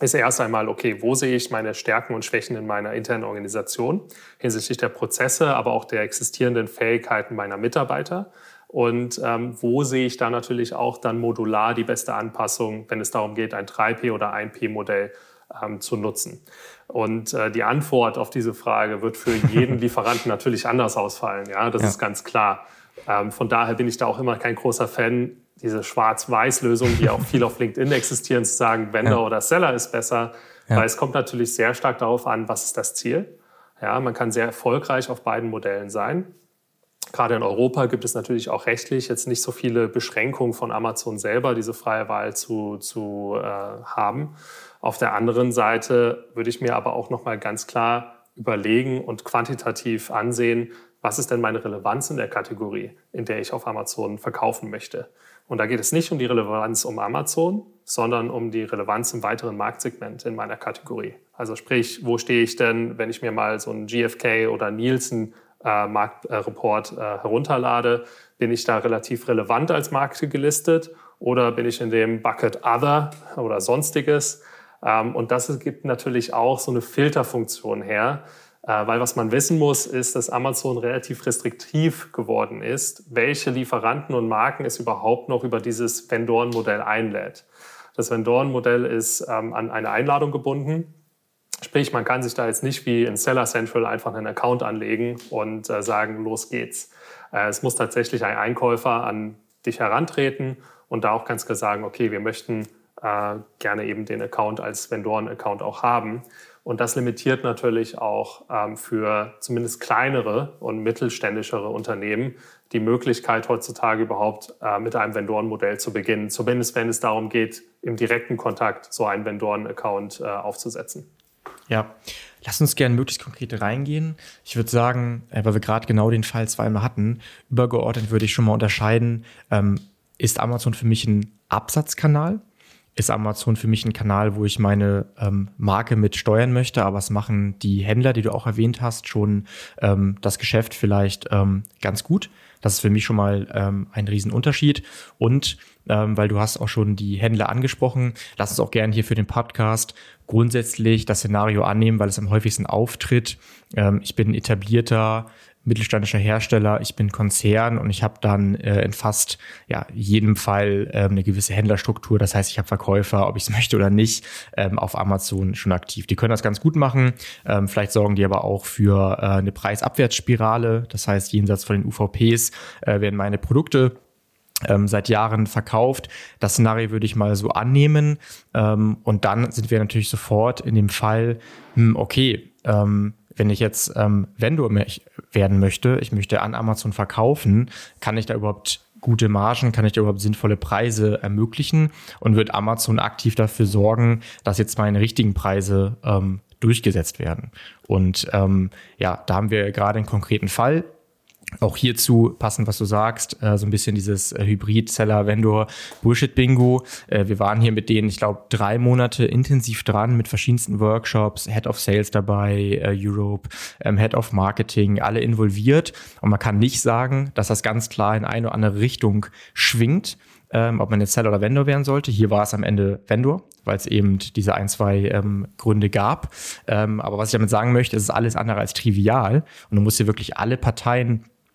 ist 0.00 0.14
erst 0.14 0.40
einmal, 0.40 0.68
okay, 0.68 1.02
wo 1.02 1.14
sehe 1.14 1.34
ich 1.34 1.50
meine 1.50 1.74
Stärken 1.74 2.14
und 2.14 2.24
Schwächen 2.24 2.56
in 2.56 2.66
meiner 2.66 2.92
internen 2.92 3.24
Organisation 3.24 4.02
hinsichtlich 4.38 4.78
der 4.78 4.88
Prozesse, 4.88 5.54
aber 5.54 5.72
auch 5.72 5.84
der 5.84 6.02
existierenden 6.02 6.68
Fähigkeiten 6.68 7.34
meiner 7.34 7.56
Mitarbeiter. 7.56 8.30
Und 8.68 9.20
ähm, 9.24 9.56
wo 9.60 9.82
sehe 9.82 10.06
ich 10.06 10.18
da 10.18 10.28
natürlich 10.30 10.74
auch 10.74 10.98
dann 10.98 11.18
modular 11.18 11.74
die 11.74 11.84
beste 11.84 12.14
Anpassung, 12.14 12.84
wenn 12.88 13.00
es 13.00 13.10
darum 13.10 13.34
geht, 13.34 13.54
ein 13.54 13.66
3P 13.66 14.12
oder 14.12 14.32
1P-Modell 14.34 15.12
ähm, 15.62 15.80
zu 15.80 15.96
nutzen. 15.96 16.42
Und 16.86 17.32
äh, 17.32 17.50
die 17.50 17.62
Antwort 17.62 18.18
auf 18.18 18.30
diese 18.30 18.54
Frage 18.54 19.00
wird 19.00 19.16
für 19.16 19.34
jeden 19.52 19.78
Lieferanten 19.78 20.28
natürlich 20.28 20.66
anders 20.66 20.96
ausfallen. 20.96 21.48
Ja, 21.48 21.70
das 21.70 21.82
ja. 21.82 21.88
ist 21.88 21.98
ganz 21.98 22.24
klar. 22.24 22.66
Ähm, 23.06 23.32
von 23.32 23.48
daher 23.48 23.74
bin 23.74 23.88
ich 23.88 23.96
da 23.96 24.06
auch 24.06 24.18
immer 24.18 24.36
kein 24.36 24.54
großer 24.54 24.86
Fan 24.86 25.36
diese 25.62 25.82
Schwarz-Weiß-Lösung, 25.82 26.96
die 26.98 27.10
auch 27.10 27.20
viel 27.20 27.42
auf 27.42 27.58
LinkedIn 27.58 27.92
existieren, 27.92 28.44
zu 28.44 28.54
sagen, 28.54 28.92
Vendor 28.92 29.20
ja. 29.20 29.26
oder 29.26 29.40
Seller 29.40 29.74
ist 29.74 29.92
besser, 29.92 30.32
ja. 30.68 30.76
weil 30.76 30.86
es 30.86 30.96
kommt 30.96 31.14
natürlich 31.14 31.54
sehr 31.54 31.74
stark 31.74 31.98
darauf 31.98 32.26
an, 32.26 32.48
was 32.48 32.64
ist 32.64 32.76
das 32.76 32.94
Ziel. 32.94 33.38
Ja, 33.80 33.98
man 34.00 34.14
kann 34.14 34.32
sehr 34.32 34.46
erfolgreich 34.46 35.08
auf 35.08 35.22
beiden 35.22 35.50
Modellen 35.50 35.90
sein. 35.90 36.34
Gerade 37.12 37.36
in 37.36 37.42
Europa 37.42 37.86
gibt 37.86 38.04
es 38.04 38.14
natürlich 38.14 38.50
auch 38.50 38.66
rechtlich 38.66 39.08
jetzt 39.08 39.26
nicht 39.26 39.40
so 39.40 39.50
viele 39.50 39.88
Beschränkungen 39.88 40.52
von 40.52 40.70
Amazon 40.70 41.18
selber, 41.18 41.54
diese 41.54 41.72
freie 41.72 42.08
Wahl 42.08 42.36
zu, 42.36 42.76
zu 42.78 43.36
äh, 43.36 43.42
haben. 43.42 44.34
Auf 44.80 44.98
der 44.98 45.14
anderen 45.14 45.52
Seite 45.52 46.28
würde 46.34 46.50
ich 46.50 46.60
mir 46.60 46.76
aber 46.76 46.92
auch 46.92 47.08
noch 47.08 47.24
mal 47.24 47.38
ganz 47.38 47.66
klar 47.66 48.24
überlegen 48.34 49.02
und 49.02 49.24
quantitativ 49.24 50.10
ansehen, 50.10 50.72
was 51.00 51.18
ist 51.18 51.30
denn 51.30 51.40
meine 51.40 51.64
Relevanz 51.64 52.10
in 52.10 52.16
der 52.16 52.28
Kategorie, 52.28 52.96
in 53.12 53.24
der 53.24 53.40
ich 53.40 53.52
auf 53.52 53.66
Amazon 53.66 54.18
verkaufen 54.18 54.68
möchte. 54.70 55.08
Und 55.48 55.58
da 55.58 55.66
geht 55.66 55.80
es 55.80 55.92
nicht 55.92 56.12
um 56.12 56.18
die 56.18 56.26
Relevanz 56.26 56.84
um 56.84 56.98
Amazon, 56.98 57.66
sondern 57.84 58.30
um 58.30 58.50
die 58.50 58.62
Relevanz 58.62 59.14
im 59.14 59.22
weiteren 59.22 59.56
Marktsegment 59.56 60.26
in 60.26 60.36
meiner 60.36 60.56
Kategorie. 60.56 61.14
Also 61.32 61.56
sprich, 61.56 62.04
wo 62.04 62.18
stehe 62.18 62.42
ich 62.42 62.56
denn, 62.56 62.98
wenn 62.98 63.08
ich 63.08 63.22
mir 63.22 63.32
mal 63.32 63.58
so 63.58 63.70
einen 63.70 63.86
GFK 63.86 64.48
oder 64.48 64.70
Nielsen 64.70 65.32
äh, 65.64 65.86
Marktreport 65.86 66.92
äh, 66.92 66.96
herunterlade? 66.96 68.04
Bin 68.36 68.52
ich 68.52 68.64
da 68.64 68.78
relativ 68.78 69.26
relevant 69.26 69.70
als 69.70 69.90
Marke 69.90 70.28
gelistet 70.28 70.90
oder 71.18 71.50
bin 71.50 71.64
ich 71.64 71.80
in 71.80 71.90
dem 71.90 72.20
Bucket 72.20 72.62
Other 72.62 73.10
oder 73.36 73.60
Sonstiges? 73.62 74.42
Ähm, 74.84 75.16
und 75.16 75.30
das 75.30 75.58
gibt 75.58 75.86
natürlich 75.86 76.34
auch 76.34 76.58
so 76.58 76.70
eine 76.70 76.82
Filterfunktion 76.82 77.80
her, 77.80 78.22
weil 78.62 79.00
was 79.00 79.16
man 79.16 79.32
wissen 79.32 79.58
muss, 79.58 79.86
ist, 79.86 80.16
dass 80.16 80.30
Amazon 80.30 80.78
relativ 80.78 81.24
restriktiv 81.26 82.12
geworden 82.12 82.60
ist, 82.60 83.04
welche 83.14 83.50
Lieferanten 83.50 84.14
und 84.14 84.28
Marken 84.28 84.64
es 84.64 84.78
überhaupt 84.78 85.28
noch 85.28 85.44
über 85.44 85.60
dieses 85.60 86.10
Vendoren-Modell 86.10 86.82
einlädt. 86.82 87.46
Das 87.98 88.12
Vendoren-Modell 88.12 88.84
ist 88.84 89.26
ähm, 89.28 89.54
an 89.54 89.72
eine 89.72 89.90
Einladung 89.90 90.30
gebunden. 90.30 90.94
Sprich, 91.64 91.92
man 91.92 92.04
kann 92.04 92.22
sich 92.22 92.34
da 92.34 92.46
jetzt 92.46 92.62
nicht 92.62 92.86
wie 92.86 93.04
in 93.04 93.16
Seller 93.16 93.44
Central 93.44 93.86
einfach 93.86 94.14
einen 94.14 94.28
Account 94.28 94.62
anlegen 94.62 95.16
und 95.30 95.68
äh, 95.68 95.82
sagen, 95.82 96.22
los 96.22 96.48
geht's. 96.48 96.92
Äh, 97.32 97.48
es 97.48 97.64
muss 97.64 97.74
tatsächlich 97.74 98.24
ein 98.24 98.36
Einkäufer 98.36 99.02
an 99.04 99.34
dich 99.66 99.80
herantreten 99.80 100.58
und 100.88 101.02
da 101.02 101.10
auch 101.10 101.24
ganz 101.24 101.44
klar 101.44 101.56
sagen, 101.56 101.82
okay, 101.82 102.12
wir 102.12 102.20
möchten 102.20 102.68
äh, 103.02 103.34
gerne 103.58 103.84
eben 103.84 104.04
den 104.04 104.22
Account 104.22 104.60
als 104.60 104.92
Vendoren-Account 104.92 105.60
auch 105.62 105.82
haben. 105.82 106.22
Und 106.68 106.80
das 106.80 106.96
limitiert 106.96 107.44
natürlich 107.44 107.96
auch 107.96 108.44
ähm, 108.50 108.76
für 108.76 109.32
zumindest 109.40 109.80
kleinere 109.80 110.54
und 110.60 110.80
mittelständischere 110.80 111.66
Unternehmen 111.66 112.34
die 112.72 112.78
Möglichkeit 112.78 113.48
heutzutage 113.48 114.02
überhaupt 114.02 114.52
äh, 114.60 114.78
mit 114.78 114.94
einem 114.94 115.14
Vendorenmodell 115.14 115.80
zu 115.80 115.94
beginnen. 115.94 116.28
Zumindest 116.28 116.74
wenn 116.74 116.90
es 116.90 117.00
darum 117.00 117.30
geht, 117.30 117.62
im 117.80 117.96
direkten 117.96 118.36
Kontakt 118.36 118.92
so 118.92 119.06
einen 119.06 119.24
Vendoren-Account 119.24 120.20
äh, 120.20 120.26
aufzusetzen. 120.26 121.10
Ja, 121.68 121.94
lass 122.44 122.60
uns 122.60 122.76
gerne 122.76 122.94
möglichst 122.94 123.24
konkret 123.24 123.58
reingehen. 123.62 124.16
Ich 124.44 124.54
würde 124.56 124.68
sagen, 124.68 125.22
äh, 125.30 125.42
weil 125.46 125.54
wir 125.54 125.62
gerade 125.62 125.86
genau 125.86 126.10
den 126.10 126.22
Fall 126.22 126.48
zweimal 126.48 126.82
hatten, 126.82 127.20
übergeordnet 127.48 128.10
würde 128.10 128.26
ich 128.26 128.34
schon 128.34 128.44
mal 128.44 128.52
unterscheiden, 128.52 129.24
ähm, 129.50 129.80
ist 130.18 130.38
Amazon 130.38 130.74
für 130.74 130.86
mich 130.86 131.06
ein 131.06 131.32
Absatzkanal 131.48 132.42
ist 132.94 133.10
Amazon 133.10 133.56
für 133.56 133.68
mich 133.68 133.84
ein 133.84 133.92
Kanal, 133.92 134.34
wo 134.34 134.44
ich 134.44 134.58
meine 134.58 135.06
ähm, 135.18 135.50
Marke 135.56 135.96
mit 135.96 136.16
steuern 136.16 136.52
möchte, 136.52 136.84
aber 136.84 136.98
es 136.98 137.10
machen 137.10 137.58
die 137.60 137.80
Händler, 137.80 138.12
die 138.12 138.22
du 138.22 138.32
auch 138.32 138.46
erwähnt 138.46 138.80
hast, 138.80 139.08
schon 139.08 139.44
ähm, 139.80 140.16
das 140.20 140.38
Geschäft 140.38 140.74
vielleicht 140.74 141.28
ähm, 141.30 141.62
ganz 141.80 142.02
gut. 142.02 142.30
Das 142.60 142.74
ist 142.74 142.80
für 142.80 142.90
mich 142.90 143.04
schon 143.04 143.16
mal 143.16 143.46
ähm, 143.54 143.86
ein 143.92 144.08
Riesenunterschied. 144.08 144.82
Und 145.18 145.58
ähm, 145.88 146.16
weil 146.16 146.28
du 146.28 146.38
hast 146.38 146.58
auch 146.58 146.68
schon 146.68 146.96
die 146.96 147.16
Händler 147.16 147.48
angesprochen, 147.48 148.14
lass 148.36 148.50
uns 148.50 148.60
auch 148.60 148.70
gerne 148.70 148.92
hier 148.92 149.04
für 149.04 149.14
den 149.14 149.26
Podcast 149.26 149.94
grundsätzlich 150.26 151.06
das 151.06 151.20
Szenario 151.20 151.62
annehmen, 151.62 151.98
weil 151.98 152.08
es 152.08 152.18
am 152.18 152.30
häufigsten 152.30 152.66
auftritt. 152.66 153.38
Ähm, 153.74 154.00
ich 154.02 154.14
bin 154.14 154.34
etablierter 154.34 155.30
mittelständischer 155.68 156.18
Hersteller, 156.18 156.80
ich 156.80 156.96
bin 156.96 157.12
Konzern 157.12 157.78
und 157.78 157.90
ich 157.90 158.02
habe 158.02 158.14
dann 158.20 158.56
äh, 158.56 158.82
in 158.82 158.92
fast 158.92 159.38
ja, 159.68 159.86
jedem 159.94 160.34
Fall 160.34 160.90
ähm, 160.92 161.12
eine 161.12 161.22
gewisse 161.22 161.54
Händlerstruktur. 161.54 162.18
Das 162.18 162.34
heißt, 162.34 162.50
ich 162.50 162.58
habe 162.58 162.66
Verkäufer, 162.66 163.28
ob 163.28 163.36
ich 163.36 163.44
es 163.44 163.50
möchte 163.54 163.76
oder 163.76 163.90
nicht, 163.90 164.26
ähm, 164.56 164.78
auf 164.78 164.98
Amazon 164.98 165.54
schon 165.54 165.72
aktiv. 165.72 166.06
Die 166.06 166.16
können 166.16 166.30
das 166.30 166.42
ganz 166.42 166.60
gut 166.60 166.74
machen. 166.74 167.12
Ähm, 167.46 167.68
vielleicht 167.68 167.92
sorgen 167.92 168.16
die 168.16 168.24
aber 168.24 168.44
auch 168.44 168.64
für 168.64 169.18
äh, 169.20 169.26
eine 169.26 169.52
Preisabwärtsspirale. 169.52 170.86
Das 170.88 171.06
heißt, 171.06 171.32
jenseits 171.32 171.64
von 171.64 171.76
den 171.76 171.86
UVPs 171.86 172.50
äh, 172.80 173.00
werden 173.00 173.16
meine 173.16 173.38
Produkte 173.38 173.96
ähm, 174.66 174.88
seit 174.88 175.08
Jahren 175.08 175.46
verkauft. 175.46 176.08
Das 176.40 176.54
Szenario 176.54 176.90
würde 176.90 177.06
ich 177.06 177.16
mal 177.16 177.36
so 177.36 177.50
annehmen. 177.50 178.18
Ähm, 178.54 178.98
und 179.04 179.24
dann 179.24 179.50
sind 179.52 179.70
wir 179.70 179.78
natürlich 179.78 180.08
sofort 180.08 180.60
in 180.60 180.74
dem 180.74 180.88
Fall, 180.88 181.38
hm, 181.74 181.96
okay, 181.96 182.50
ähm, 182.64 183.14
wenn 183.38 183.50
ich 183.50 183.60
jetzt 183.60 183.92
ähm, 183.96 184.28
Vendor 184.36 184.70
werden 185.32 185.58
möchte, 185.58 185.98
ich 186.00 186.12
möchte 186.12 186.42
an 186.42 186.54
Amazon 186.54 186.92
verkaufen, 186.92 187.70
kann 188.00 188.16
ich 188.16 188.26
da 188.26 188.34
überhaupt 188.34 188.80
gute 189.00 189.28
Margen, 189.28 189.72
kann 189.72 189.84
ich 189.84 189.92
da 189.92 190.00
überhaupt 190.00 190.20
sinnvolle 190.20 190.56
Preise 190.56 191.22
ermöglichen 191.22 191.90
und 192.20 192.36
wird 192.36 192.54
Amazon 192.54 192.98
aktiv 192.98 193.34
dafür 193.34 193.66
sorgen, 193.66 194.20
dass 194.44 194.58
jetzt 194.58 194.78
meine 194.78 195.00
richtigen 195.00 195.34
Preise 195.34 195.96
ähm, 196.02 196.40
durchgesetzt 196.60 197.18
werden. 197.18 197.52
Und 197.86 198.28
ähm, 198.32 198.70
ja, 198.98 199.22
da 199.26 199.34
haben 199.34 199.50
wir 199.50 199.70
gerade 199.70 199.98
einen 199.98 200.06
konkreten 200.06 200.48
Fall 200.48 200.84
auch 201.60 201.76
hierzu 201.76 202.34
passend, 202.38 202.68
was 202.68 202.78
du 202.78 202.84
sagst, 202.84 203.42
äh, 203.42 203.58
so 203.58 203.66
ein 203.66 203.70
bisschen 203.70 203.94
dieses 203.94 204.32
äh, 204.32 204.44
Hybrid-Seller-Vendor-Bullshit-Bingo. 204.44 206.84
Äh, 207.08 207.28
wir 207.28 207.38
waren 207.38 207.60
hier 207.60 207.72
mit 207.72 207.88
denen, 207.88 208.08
ich 208.08 208.18
glaube, 208.18 208.42
drei 208.48 208.78
Monate 208.78 209.24
intensiv 209.24 209.82
dran 209.82 210.16
mit 210.16 210.28
verschiedensten 210.28 210.80
Workshops, 210.80 211.48
Head 211.48 211.66
of 211.66 211.80
Sales 211.80 212.10
dabei, 212.10 212.80
äh, 212.82 212.96
Europe, 212.96 213.48
ähm, 213.80 213.98
Head 213.98 214.14
of 214.14 214.32
Marketing, 214.32 215.00
alle 215.00 215.20
involviert. 215.20 215.92
Und 216.20 216.30
man 216.30 216.38
kann 216.38 216.58
nicht 216.58 216.80
sagen, 216.80 217.30
dass 217.34 217.48
das 217.48 217.62
ganz 217.62 217.88
klar 217.88 218.16
in 218.16 218.24
eine 218.24 218.48
oder 218.48 218.54
andere 218.54 218.80
Richtung 218.80 219.26
schwingt, 219.54 220.18
ähm, 220.50 220.80
ob 220.80 220.90
man 220.90 221.00
jetzt 221.00 221.12
Seller 221.12 221.30
oder 221.30 221.40
Vendor 221.40 221.66
werden 221.66 221.84
sollte. 221.84 222.10
Hier 222.10 222.30
war 222.30 222.42
es 222.42 222.54
am 222.54 222.62
Ende 222.62 223.00
Vendor, 223.06 223.42
weil 223.64 223.76
es 223.76 223.86
eben 223.86 224.18
diese 224.18 224.54
ein, 224.54 224.68
zwei 224.68 225.08
ähm, 225.08 225.48
Gründe 225.56 225.90
gab. 225.90 226.34
Ähm, 226.66 227.00
aber 227.00 227.18
was 227.18 227.28
ich 227.28 227.32
damit 227.32 227.50
sagen 227.50 227.72
möchte, 227.72 227.96
es 227.96 228.04
ist 228.04 228.10
alles 228.10 228.36
andere 228.36 228.58
als 228.58 228.74
trivial. 228.74 229.44
Und 229.70 229.76
du 229.76 229.82
musst 229.82 229.98
hier 229.98 230.06
wirklich 230.06 230.36
alle 230.36 230.56
Parteien 230.56 231.24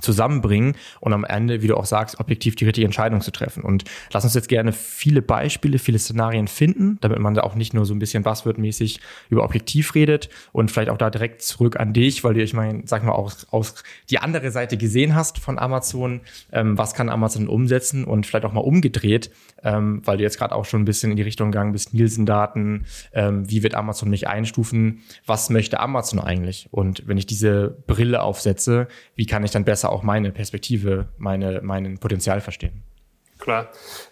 zusammenbringen 0.00 0.74
und 1.00 1.12
am 1.12 1.24
Ende, 1.24 1.62
wie 1.62 1.66
du 1.66 1.76
auch 1.76 1.84
sagst, 1.84 2.18
objektiv 2.18 2.56
die 2.56 2.64
richtige 2.64 2.84
Entscheidung 2.84 3.20
zu 3.20 3.30
treffen. 3.30 3.62
Und 3.62 3.84
lass 4.12 4.24
uns 4.24 4.34
jetzt 4.34 4.48
gerne 4.48 4.72
viele 4.72 5.22
Beispiele, 5.22 5.78
viele 5.78 5.98
Szenarien 5.98 6.48
finden, 6.48 6.98
damit 7.00 7.18
man 7.18 7.34
da 7.34 7.42
auch 7.42 7.54
nicht 7.54 7.74
nur 7.74 7.84
so 7.84 7.94
ein 7.94 7.98
bisschen 7.98 8.22
buzzwordmäßig 8.22 9.00
über 9.28 9.44
objektiv 9.44 9.94
redet 9.94 10.30
und 10.52 10.70
vielleicht 10.70 10.90
auch 10.90 10.98
da 10.98 11.10
direkt 11.10 11.42
zurück 11.42 11.78
an 11.78 11.92
dich, 11.92 12.24
weil 12.24 12.34
du, 12.34 12.42
ich 12.42 12.54
meine, 12.54 12.82
sag 12.86 13.04
mal, 13.04 13.12
auch 13.12 13.32
aus 13.50 13.84
die 14.10 14.18
andere 14.18 14.50
Seite 14.50 14.76
gesehen 14.76 15.14
hast 15.14 15.38
von 15.38 15.58
Amazon. 15.58 16.20
Ähm, 16.52 16.78
was 16.78 16.94
kann 16.94 17.08
Amazon 17.08 17.48
umsetzen 17.48 18.04
und 18.04 18.26
vielleicht 18.26 18.44
auch 18.44 18.52
mal 18.52 18.60
umgedreht, 18.60 19.30
ähm, 19.62 20.02
weil 20.04 20.16
du 20.16 20.22
jetzt 20.22 20.38
gerade 20.38 20.54
auch 20.54 20.64
schon 20.64 20.82
ein 20.82 20.84
bisschen 20.84 21.10
in 21.10 21.16
die 21.16 21.22
Richtung 21.22 21.52
gegangen 21.52 21.72
bist, 21.72 21.94
Nielsen-Daten, 21.94 22.86
ähm, 23.12 23.48
wie 23.50 23.62
wird 23.62 23.74
Amazon 23.74 24.10
mich 24.10 24.26
einstufen, 24.26 25.02
was 25.26 25.50
möchte 25.50 25.80
Amazon 25.80 26.18
eigentlich? 26.18 26.68
Und 26.70 27.06
wenn 27.06 27.18
ich 27.18 27.26
diese 27.26 27.76
Brille 27.86 28.22
aufsetze, 28.22 28.88
wie 29.14 29.26
kann 29.26 29.44
ich 29.44 29.50
dann 29.50 29.64
besser 29.64 29.81
auch 29.88 30.02
meine 30.02 30.30
Perspektive, 30.30 31.08
meine, 31.18 31.60
meinen 31.62 31.98
Potenzial 31.98 32.40
verstehen? 32.40 32.82
Klar. 33.42 33.70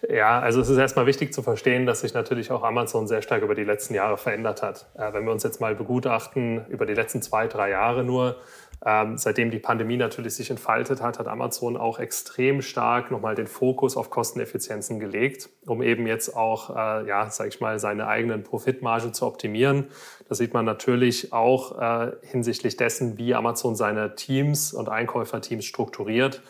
Ja, 0.09 0.41
also 0.41 0.59
es 0.59 0.67
ist 0.67 0.77
erstmal 0.77 1.05
wichtig 1.05 1.33
zu 1.33 1.41
verstehen, 1.41 1.85
dass 1.85 2.01
sich 2.01 2.13
natürlich 2.13 2.51
auch 2.51 2.63
Amazon 2.63 3.07
sehr 3.07 3.21
stark 3.21 3.43
über 3.43 3.55
die 3.55 3.63
letzten 3.63 3.93
Jahre 3.93 4.17
verändert 4.17 4.61
hat. 4.61 4.87
Äh, 4.95 5.13
wenn 5.13 5.23
wir 5.23 5.31
uns 5.31 5.43
jetzt 5.43 5.61
mal 5.61 5.73
begutachten, 5.73 6.65
über 6.67 6.85
die 6.85 6.93
letzten 6.93 7.21
zwei, 7.21 7.47
drei 7.47 7.69
Jahre 7.69 8.03
nur, 8.03 8.35
ähm, 8.83 9.17
seitdem 9.17 9.51
die 9.51 9.59
Pandemie 9.59 9.97
natürlich 9.97 10.35
sich 10.35 10.49
entfaltet 10.49 11.01
hat, 11.01 11.19
hat 11.19 11.27
Amazon 11.27 11.77
auch 11.77 11.99
extrem 11.99 12.63
stark 12.63 13.11
nochmal 13.11 13.35
den 13.35 13.45
Fokus 13.45 13.95
auf 13.95 14.09
Kosteneffizienzen 14.09 14.99
gelegt, 14.99 15.49
um 15.67 15.83
eben 15.83 16.07
jetzt 16.07 16.35
auch, 16.35 16.75
äh, 16.75 17.07
ja, 17.07 17.29
sag 17.29 17.49
ich 17.49 17.61
mal, 17.61 17.77
seine 17.77 18.07
eigenen 18.07 18.43
Profitmarge 18.43 19.11
zu 19.11 19.27
optimieren. 19.27 19.87
Das 20.27 20.39
sieht 20.39 20.55
man 20.55 20.65
natürlich 20.65 21.31
auch 21.31 21.79
äh, 21.79 22.11
hinsichtlich 22.23 22.75
dessen, 22.75 23.19
wie 23.19 23.35
Amazon 23.35 23.75
seine 23.75 24.15
Teams 24.15 24.73
und 24.73 24.89
Einkäuferteams 24.89 25.63
strukturiert. 25.63 26.41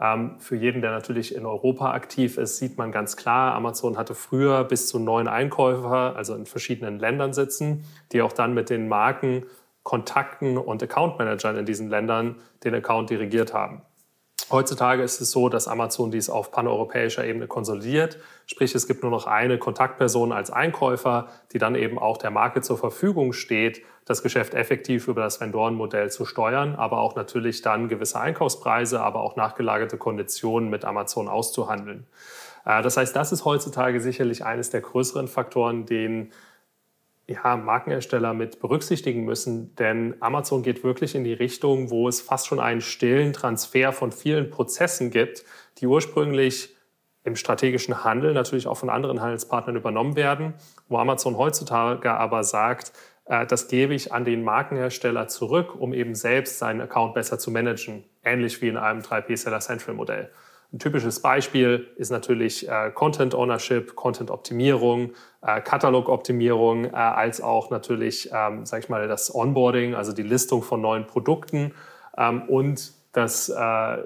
Ähm, 0.00 0.36
für 0.38 0.56
jeden, 0.56 0.82
der 0.82 0.92
natürlich 0.92 1.34
in 1.34 1.44
Europa 1.44 1.92
aktiv 1.92 2.38
ist, 2.38 2.58
sieht 2.58 2.78
man 2.78 2.92
ganz 2.92 3.16
klar, 3.16 3.54
Amazon 3.54 3.98
hatte 3.98 4.14
früher 4.14 4.62
bis 4.62 4.86
zu 4.86 5.00
neun 5.00 5.28
Einkäufer, 5.28 6.14
also 6.16 6.36
in 6.36 6.46
verschiedenen 6.46 6.98
Ländern 7.00 7.32
sitzen, 7.32 7.84
die 8.12 8.22
auch 8.22 8.32
dann 8.32 8.54
mit 8.54 8.70
den 8.70 8.88
Marken 8.88 9.44
Kontakten 9.82 10.58
und 10.58 10.82
Account 10.82 11.18
Managern 11.18 11.56
in 11.56 11.66
diesen 11.66 11.88
Ländern 11.88 12.36
den 12.64 12.74
Account 12.74 13.10
dirigiert 13.10 13.54
haben. 13.54 13.82
Heutzutage 14.50 15.04
ist 15.04 15.20
es 15.20 15.30
so, 15.30 15.48
dass 15.48 15.68
Amazon 15.68 16.10
dies 16.10 16.28
auf 16.28 16.50
paneuropäischer 16.50 17.24
Ebene 17.24 17.46
konsolidiert. 17.46 18.18
Sprich, 18.46 18.74
es 18.74 18.88
gibt 18.88 19.02
nur 19.02 19.12
noch 19.12 19.28
eine 19.28 19.58
Kontaktperson 19.58 20.32
als 20.32 20.50
Einkäufer, 20.50 21.28
die 21.52 21.58
dann 21.58 21.76
eben 21.76 22.00
auch 22.00 22.16
der 22.16 22.32
Marke 22.32 22.60
zur 22.60 22.76
Verfügung 22.76 23.32
steht, 23.32 23.82
das 24.06 24.24
Geschäft 24.24 24.54
effektiv 24.54 25.06
über 25.06 25.22
das 25.22 25.40
Vendorenmodell 25.40 26.10
zu 26.10 26.24
steuern, 26.24 26.74
aber 26.74 26.98
auch 26.98 27.14
natürlich 27.14 27.62
dann 27.62 27.88
gewisse 27.88 28.18
Einkaufspreise, 28.18 29.00
aber 29.00 29.20
auch 29.20 29.36
nachgelagerte 29.36 29.98
Konditionen 29.98 30.68
mit 30.68 30.84
Amazon 30.84 31.28
auszuhandeln. 31.28 32.08
Äh, 32.64 32.82
das 32.82 32.96
heißt, 32.96 33.14
das 33.14 33.30
ist 33.30 33.44
heutzutage 33.44 34.00
sicherlich 34.00 34.44
eines 34.44 34.70
der 34.70 34.80
größeren 34.80 35.28
Faktoren, 35.28 35.86
den 35.86 36.32
ja, 37.30 37.56
Markenhersteller 37.56 38.34
mit 38.34 38.60
berücksichtigen 38.60 39.24
müssen. 39.24 39.74
Denn 39.76 40.14
Amazon 40.20 40.62
geht 40.62 40.82
wirklich 40.82 41.14
in 41.14 41.24
die 41.24 41.32
Richtung, 41.32 41.90
wo 41.90 42.08
es 42.08 42.20
fast 42.20 42.46
schon 42.46 42.60
einen 42.60 42.80
stillen 42.80 43.32
Transfer 43.32 43.92
von 43.92 44.12
vielen 44.12 44.50
Prozessen 44.50 45.10
gibt, 45.10 45.44
die 45.78 45.86
ursprünglich 45.86 46.74
im 47.24 47.36
strategischen 47.36 48.02
Handel 48.02 48.32
natürlich 48.32 48.66
auch 48.66 48.76
von 48.76 48.90
anderen 48.90 49.20
Handelspartnern 49.20 49.76
übernommen 49.76 50.16
werden, 50.16 50.54
wo 50.88 50.98
Amazon 50.98 51.36
heutzutage 51.36 52.10
aber 52.12 52.44
sagt, 52.44 52.92
äh, 53.26 53.46
das 53.46 53.68
gebe 53.68 53.94
ich 53.94 54.12
an 54.12 54.24
den 54.24 54.42
Markenhersteller 54.42 55.28
zurück, 55.28 55.74
um 55.78 55.92
eben 55.92 56.14
selbst 56.14 56.58
seinen 56.58 56.80
Account 56.80 57.14
besser 57.14 57.38
zu 57.38 57.50
managen, 57.50 58.04
ähnlich 58.24 58.60
wie 58.62 58.68
in 58.68 58.76
einem 58.76 59.00
3P 59.00 59.36
Seller 59.36 59.60
Central 59.60 59.94
Modell. 59.94 60.30
Ein 60.72 60.78
typisches 60.78 61.20
Beispiel 61.20 61.88
ist 61.96 62.10
natürlich 62.10 62.68
äh, 62.68 62.92
Content 62.94 63.34
Ownership, 63.34 63.96
Content 63.96 64.30
Optimierung, 64.30 65.14
äh, 65.42 65.60
Katalogoptimierung, 65.60 66.84
äh, 66.84 66.90
als 66.90 67.40
auch 67.40 67.70
natürlich, 67.70 68.30
ähm, 68.32 68.64
sag 68.64 68.84
ich 68.84 68.88
mal, 68.88 69.08
das 69.08 69.34
Onboarding, 69.34 69.96
also 69.96 70.12
die 70.12 70.22
Listung 70.22 70.62
von 70.62 70.80
neuen 70.80 71.08
Produkten 71.08 71.74
ähm, 72.16 72.42
und 72.42 72.92
das 73.12 73.48
äh, 73.48 73.96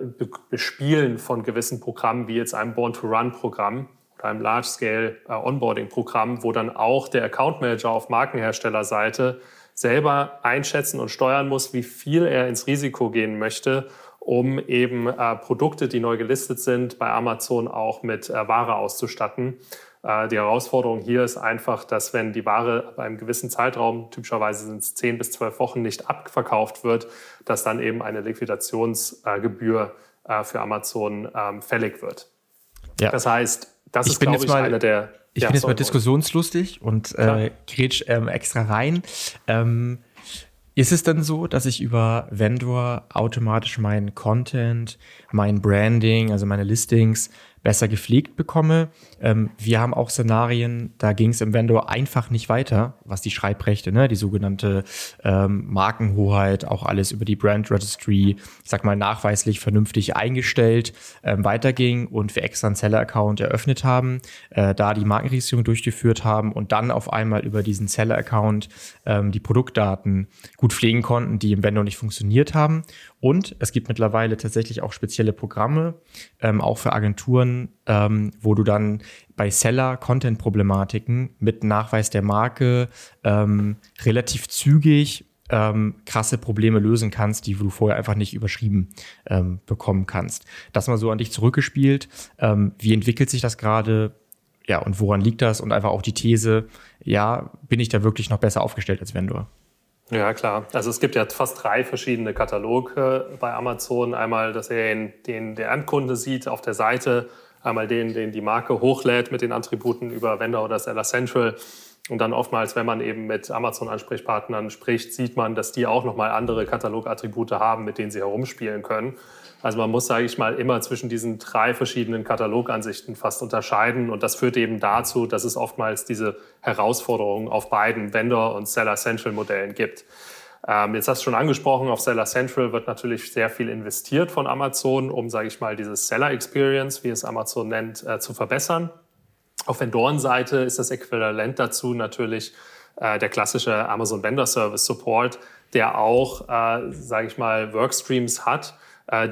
Bespielen 0.49 1.19
von 1.19 1.43
gewissen 1.43 1.81
Programmen, 1.81 2.29
wie 2.29 2.37
jetzt 2.37 2.55
einem 2.55 2.75
Born-to-Run-Programm 2.75 3.89
oder 4.19 4.25
einem 4.25 4.41
Large-Scale 4.41 5.17
äh, 5.29 6.43
wo 6.43 6.53
dann 6.53 6.75
auch 6.75 7.09
der 7.09 7.25
Account 7.25 7.61
Manager 7.61 7.91
auf 7.91 8.09
Markenherstellerseite 8.09 9.41
selber 9.75 10.39
einschätzen 10.43 11.01
und 11.01 11.11
steuern 11.11 11.49
muss, 11.49 11.75
wie 11.75 11.83
viel 11.83 12.25
er 12.25 12.49
ins 12.49 12.67
Risiko 12.67 13.11
gehen 13.11 13.39
möchte, 13.39 13.89
um 14.25 14.59
eben 14.59 15.07
äh, 15.07 15.37
Produkte, 15.37 15.87
die 15.87 16.01
neu 16.01 16.17
gelistet 16.17 16.59
sind, 16.59 16.99
bei 16.99 17.11
Amazon 17.11 17.69
auch 17.69 18.03
mit 18.03 18.31
äh, 18.31 18.49
Ware 18.49 18.77
auszustatten. 18.77 19.59
Äh, 20.03 20.29
die 20.29 20.37
Herausforderung 20.37 21.03
hier 21.03 21.25
ist 21.25 21.37
einfach, 21.37 21.85
dass 21.85 22.15
wenn 22.15 22.33
die 22.33 22.47
Ware 22.47 22.95
bei 22.97 23.05
einem 23.05 23.19
gewissen 23.19 23.51
Zeitraum, 23.51 24.11
typischerweise 24.11 24.65
sind 24.65 24.79
es 24.79 24.95
10 24.95 25.19
bis 25.19 25.33
12 25.33 25.59
Wochen, 25.59 25.83
nicht 25.83 26.09
abverkauft 26.09 26.85
wird, 26.85 27.07
dass 27.45 27.65
dann 27.65 27.81
eben 27.81 28.03
eine 28.03 28.23
Liquidationsgebühr 28.23 29.95
äh, 30.25 30.43
für 30.43 30.61
Amazon 30.61 31.29
ähm, 31.35 31.61
fällig 31.61 32.01
wird. 32.01 32.31
Ja. 32.99 33.11
Das 33.11 33.27
heißt, 33.27 33.75
das 33.93 34.07
ich 34.07 34.15
ist, 34.15 34.21
glaube 34.21 34.39
ich, 34.39 34.49
mal, 34.49 34.63
eine 34.63 34.79
der... 34.79 35.11
Ich 35.35 35.43
ja, 35.43 35.49
bin 35.49 35.57
jetzt 35.57 35.67
mal 35.67 35.75
diskussionslustig 35.75 36.81
und 36.81 37.15
äh, 37.19 37.51
grätsch 37.67 38.05
ähm, 38.07 38.29
extra 38.29 38.63
rein. 38.63 39.03
Ähm, 39.49 39.99
ist 40.75 40.93
es 40.93 41.03
denn 41.03 41.23
so, 41.23 41.47
dass 41.47 41.67
ich 41.67 41.81
über 41.81 42.29
Vendor 42.31 43.07
automatisch 43.13 43.79
meinen 43.79 44.15
Content, 44.15 44.99
mein 45.31 45.61
Branding, 45.61 46.33
also 46.33 46.47
meine 46.47 46.65
Listings 46.65 47.31
besser 47.65 47.89
gepflegt 47.89 48.37
bekomme. 48.37 48.91
Ähm, 49.21 49.51
wir 49.59 49.81
haben 49.81 49.95
auch 49.95 50.11
Szenarien, 50.11 50.93
da 50.99 51.15
ging 51.15 51.31
es 51.31 51.41
im 51.41 51.53
Vendor 51.53 51.91
einfach 51.91 52.31
nicht 52.31 52.49
weiter, 52.49 52.99
was 53.05 53.23
die 53.23 53.31
Schreibrechte, 53.31 53.91
ne, 53.91 54.07
die 54.07 54.15
sogenannte 54.15 54.85
ähm, 55.25 55.65
Markenhoheit, 55.67 56.67
auch 56.67 56.85
alles 56.85 57.11
über 57.11 57.25
die 57.25 57.37
Brand 57.37 57.71
Registry, 57.71 58.37
ich 58.39 58.71
sag 58.71 58.85
mal 58.85 58.97
nachweislich 58.97 59.61
vernünftig 59.61 60.15
eingestellt, 60.15 60.93
ähm, 61.25 61.45
weiterging 61.45 62.07
und 62.07 62.37
wir 62.37 62.45
extra 62.45 62.69
einen 62.69 62.77
Seller-Account 62.77 63.41
eröffnet 63.41 63.83
haben, 63.83 64.21
äh, 64.51 64.75
da 64.75 64.93
die 64.93 65.07
Markenregistrierung 65.07 65.65
durchgeführt 65.65 66.23
haben 66.23 66.53
und 66.53 66.71
dann 66.71 66.91
auf 66.91 67.13
einmal 67.13 67.45
über 67.47 67.63
diesen 67.63 67.89
Seller-Account 67.89 68.69
ähm, 69.07 69.33
die 69.33 69.41
Produktdaten 69.41 70.29
gut 70.59 70.75
pflegen 70.75 71.01
konnten, 71.01 71.39
die 71.39 71.53
im 71.53 71.63
Vendor 71.63 71.85
nicht 71.85 71.97
funktioniert 71.97 72.53
haben. 72.53 72.83
Und 73.21 73.57
es 73.59 73.73
gibt 73.73 73.89
mittlerweile 73.89 74.37
tatsächlich 74.37 74.83
auch 74.83 74.93
spezielle 74.93 75.33
Programme, 75.33 75.95
ähm, 76.43 76.61
auch 76.61 76.77
für 76.77 76.93
Agenturen, 76.93 77.54
ähm, 77.87 78.33
wo 78.41 78.55
du 78.55 78.63
dann 78.63 79.03
bei 79.37 79.51
Seller-Content-Problematiken 79.51 81.31
mit 81.39 81.65
Nachweis 81.65 82.11
der 82.11 82.23
Marke 82.23 82.89
ähm, 83.25 83.77
relativ 84.05 84.49
zügig 84.49 85.27
ähm, 85.51 85.97
krasse 86.07 86.39
Probleme 86.39 86.79
lösen 86.79 87.11
kannst, 87.11 87.47
die 87.47 87.55
du 87.55 87.71
vorher 87.71 87.97
einfach 87.99 88.15
nicht 88.15 88.35
überschrieben 88.35 88.89
ähm, 89.27 89.61
bekommen 89.67 90.07
kannst. 90.07 90.47
Das 90.73 90.89
mal 90.89 90.97
so 90.97 91.11
an 91.11 91.19
dich 91.19 91.33
zurückgespielt. 91.33 92.09
Ähm, 92.39 92.73
wie 92.79 92.95
entwickelt 92.95 93.31
sich 93.31 93.41
das 93.41 93.59
gerade? 93.59 94.15
Ja, 94.67 94.79
und 94.79 94.99
woran 95.01 95.21
liegt 95.21 95.43
das? 95.43 95.61
Und 95.61 95.73
einfach 95.73 95.91
auch 95.91 96.03
die 96.03 96.15
These, 96.15 96.69
ja, 97.03 97.51
bin 97.69 97.81
ich 97.81 97.91
da 97.91 98.03
wirklich 98.03 98.31
noch 98.31 98.39
besser 98.39 98.63
aufgestellt 98.63 99.01
als 99.01 99.13
Vendor? 99.13 99.49
Ja, 100.11 100.35
klar. 100.35 100.67
Also 100.73 100.91
es 100.91 101.01
gibt 101.01 101.15
ja 101.15 101.25
fast 101.27 101.63
drei 101.63 101.83
verschiedene 101.83 102.35
Kataloge 102.35 103.37
bei 103.41 103.55
Amazon. 103.55 104.15
Einmal, 104.15 104.53
dass 104.53 104.69
er 104.69 104.95
den, 104.95 105.13
den 105.27 105.55
der 105.55 105.71
Endkunde 105.71 106.17
sieht 106.17 106.47
auf 106.47 106.61
der 106.61 106.75
Seite, 106.75 107.31
einmal 107.63 107.87
den, 107.87 108.13
den 108.13 108.31
die 108.31 108.43
Marke 108.43 108.81
hochlädt 108.81 109.33
mit 109.33 109.41
den 109.41 109.53
Attributen 109.53 110.11
über 110.11 110.39
Vendor 110.41 110.65
oder 110.65 110.79
Seller 110.79 111.05
Central. 111.05 111.57
Und 112.11 112.19
dann 112.19 112.35
oftmals, 112.35 112.77
wenn 112.77 112.85
man 112.85 113.01
eben 113.01 113.27
mit 113.27 113.51
Amazon-Ansprechpartnern 113.51 114.69
spricht, 114.69 115.15
sieht 115.15 115.39
man, 115.39 115.55
dass 115.55 115.73
die 115.73 115.87
auch 115.87 116.05
nochmal 116.05 116.33
andere 116.33 116.67
Katalogattribute 116.67 117.53
haben, 117.53 117.85
mit 117.85 117.97
denen 117.97 118.11
sie 118.11 118.19
herumspielen 118.19 118.83
können. 118.83 119.17
Also 119.65 119.79
man 119.79 119.91
muss, 119.91 120.07
sage 120.07 120.27
ich 120.27 120.37
mal, 120.37 120.57
immer 120.57 120.83
zwischen 120.83 121.09
diesen 121.09 121.39
drei 121.39 121.73
verschiedenen 121.73 122.23
Katalogansichten 122.23 123.17
fast 123.17 123.41
unterscheiden. 123.41 124.11
Und 124.11 124.23
das 124.23 124.37
führt 124.37 124.59
eben 124.59 124.79
dazu, 124.79 125.27
dass 125.27 125.45
es 125.45 125.57
oftmals 125.57 126.05
diese 126.05 126.37
Herausforderungen 126.61 127.49
auf 127.49 127.71
beiden 127.71 128.13
Vendor- 128.13 128.57
und 128.57 128.69
Seller 128.69 128.97
Central-Modellen 128.97 129.73
gibt. 129.73 130.05
Ähm, 130.69 130.95
jetzt 130.95 131.09
hast 131.09 131.23
du 131.23 131.25
schon 131.25 131.35
angesprochen, 131.35 131.89
auf 131.89 132.01
Seller 132.01 132.27
Central 132.27 132.75
wird 132.75 132.87
natürlich 132.87 133.33
sehr 133.33 133.49
viel 133.49 133.71
investiert 133.71 134.31
von 134.31 134.47
Amazon, 134.47 135.11
um, 135.11 135.31
sage 135.31 135.49
ich 135.49 135.63
mal, 135.63 135.77
dieses 135.77 136.09
Seller 136.09 136.31
Experience, 136.31 137.03
wie 137.03 137.09
es 137.09 137.25
Amazon 137.25 137.69
nennt, 137.69 138.07
äh, 138.07 138.19
zu 138.19 138.35
verbessern. 138.35 138.91
Auf 139.65 139.81
Vendorenseite 139.81 140.59
ist 140.59 140.79
das 140.79 140.91
Äquivalent 140.91 141.59
dazu 141.59 141.95
natürlich 141.95 142.53
äh, 142.97 143.19
der 143.19 143.31
klassische 143.31 143.89
Amazon 143.89 144.23
Vendor 144.23 144.47
Service 144.47 144.85
Support, 144.85 145.39
der 145.73 145.97
auch, 145.97 146.51
äh, 146.51 146.93
sage 146.93 147.29
ich 147.29 147.39
mal, 147.39 147.73
Workstreams 147.73 148.45
hat, 148.45 148.75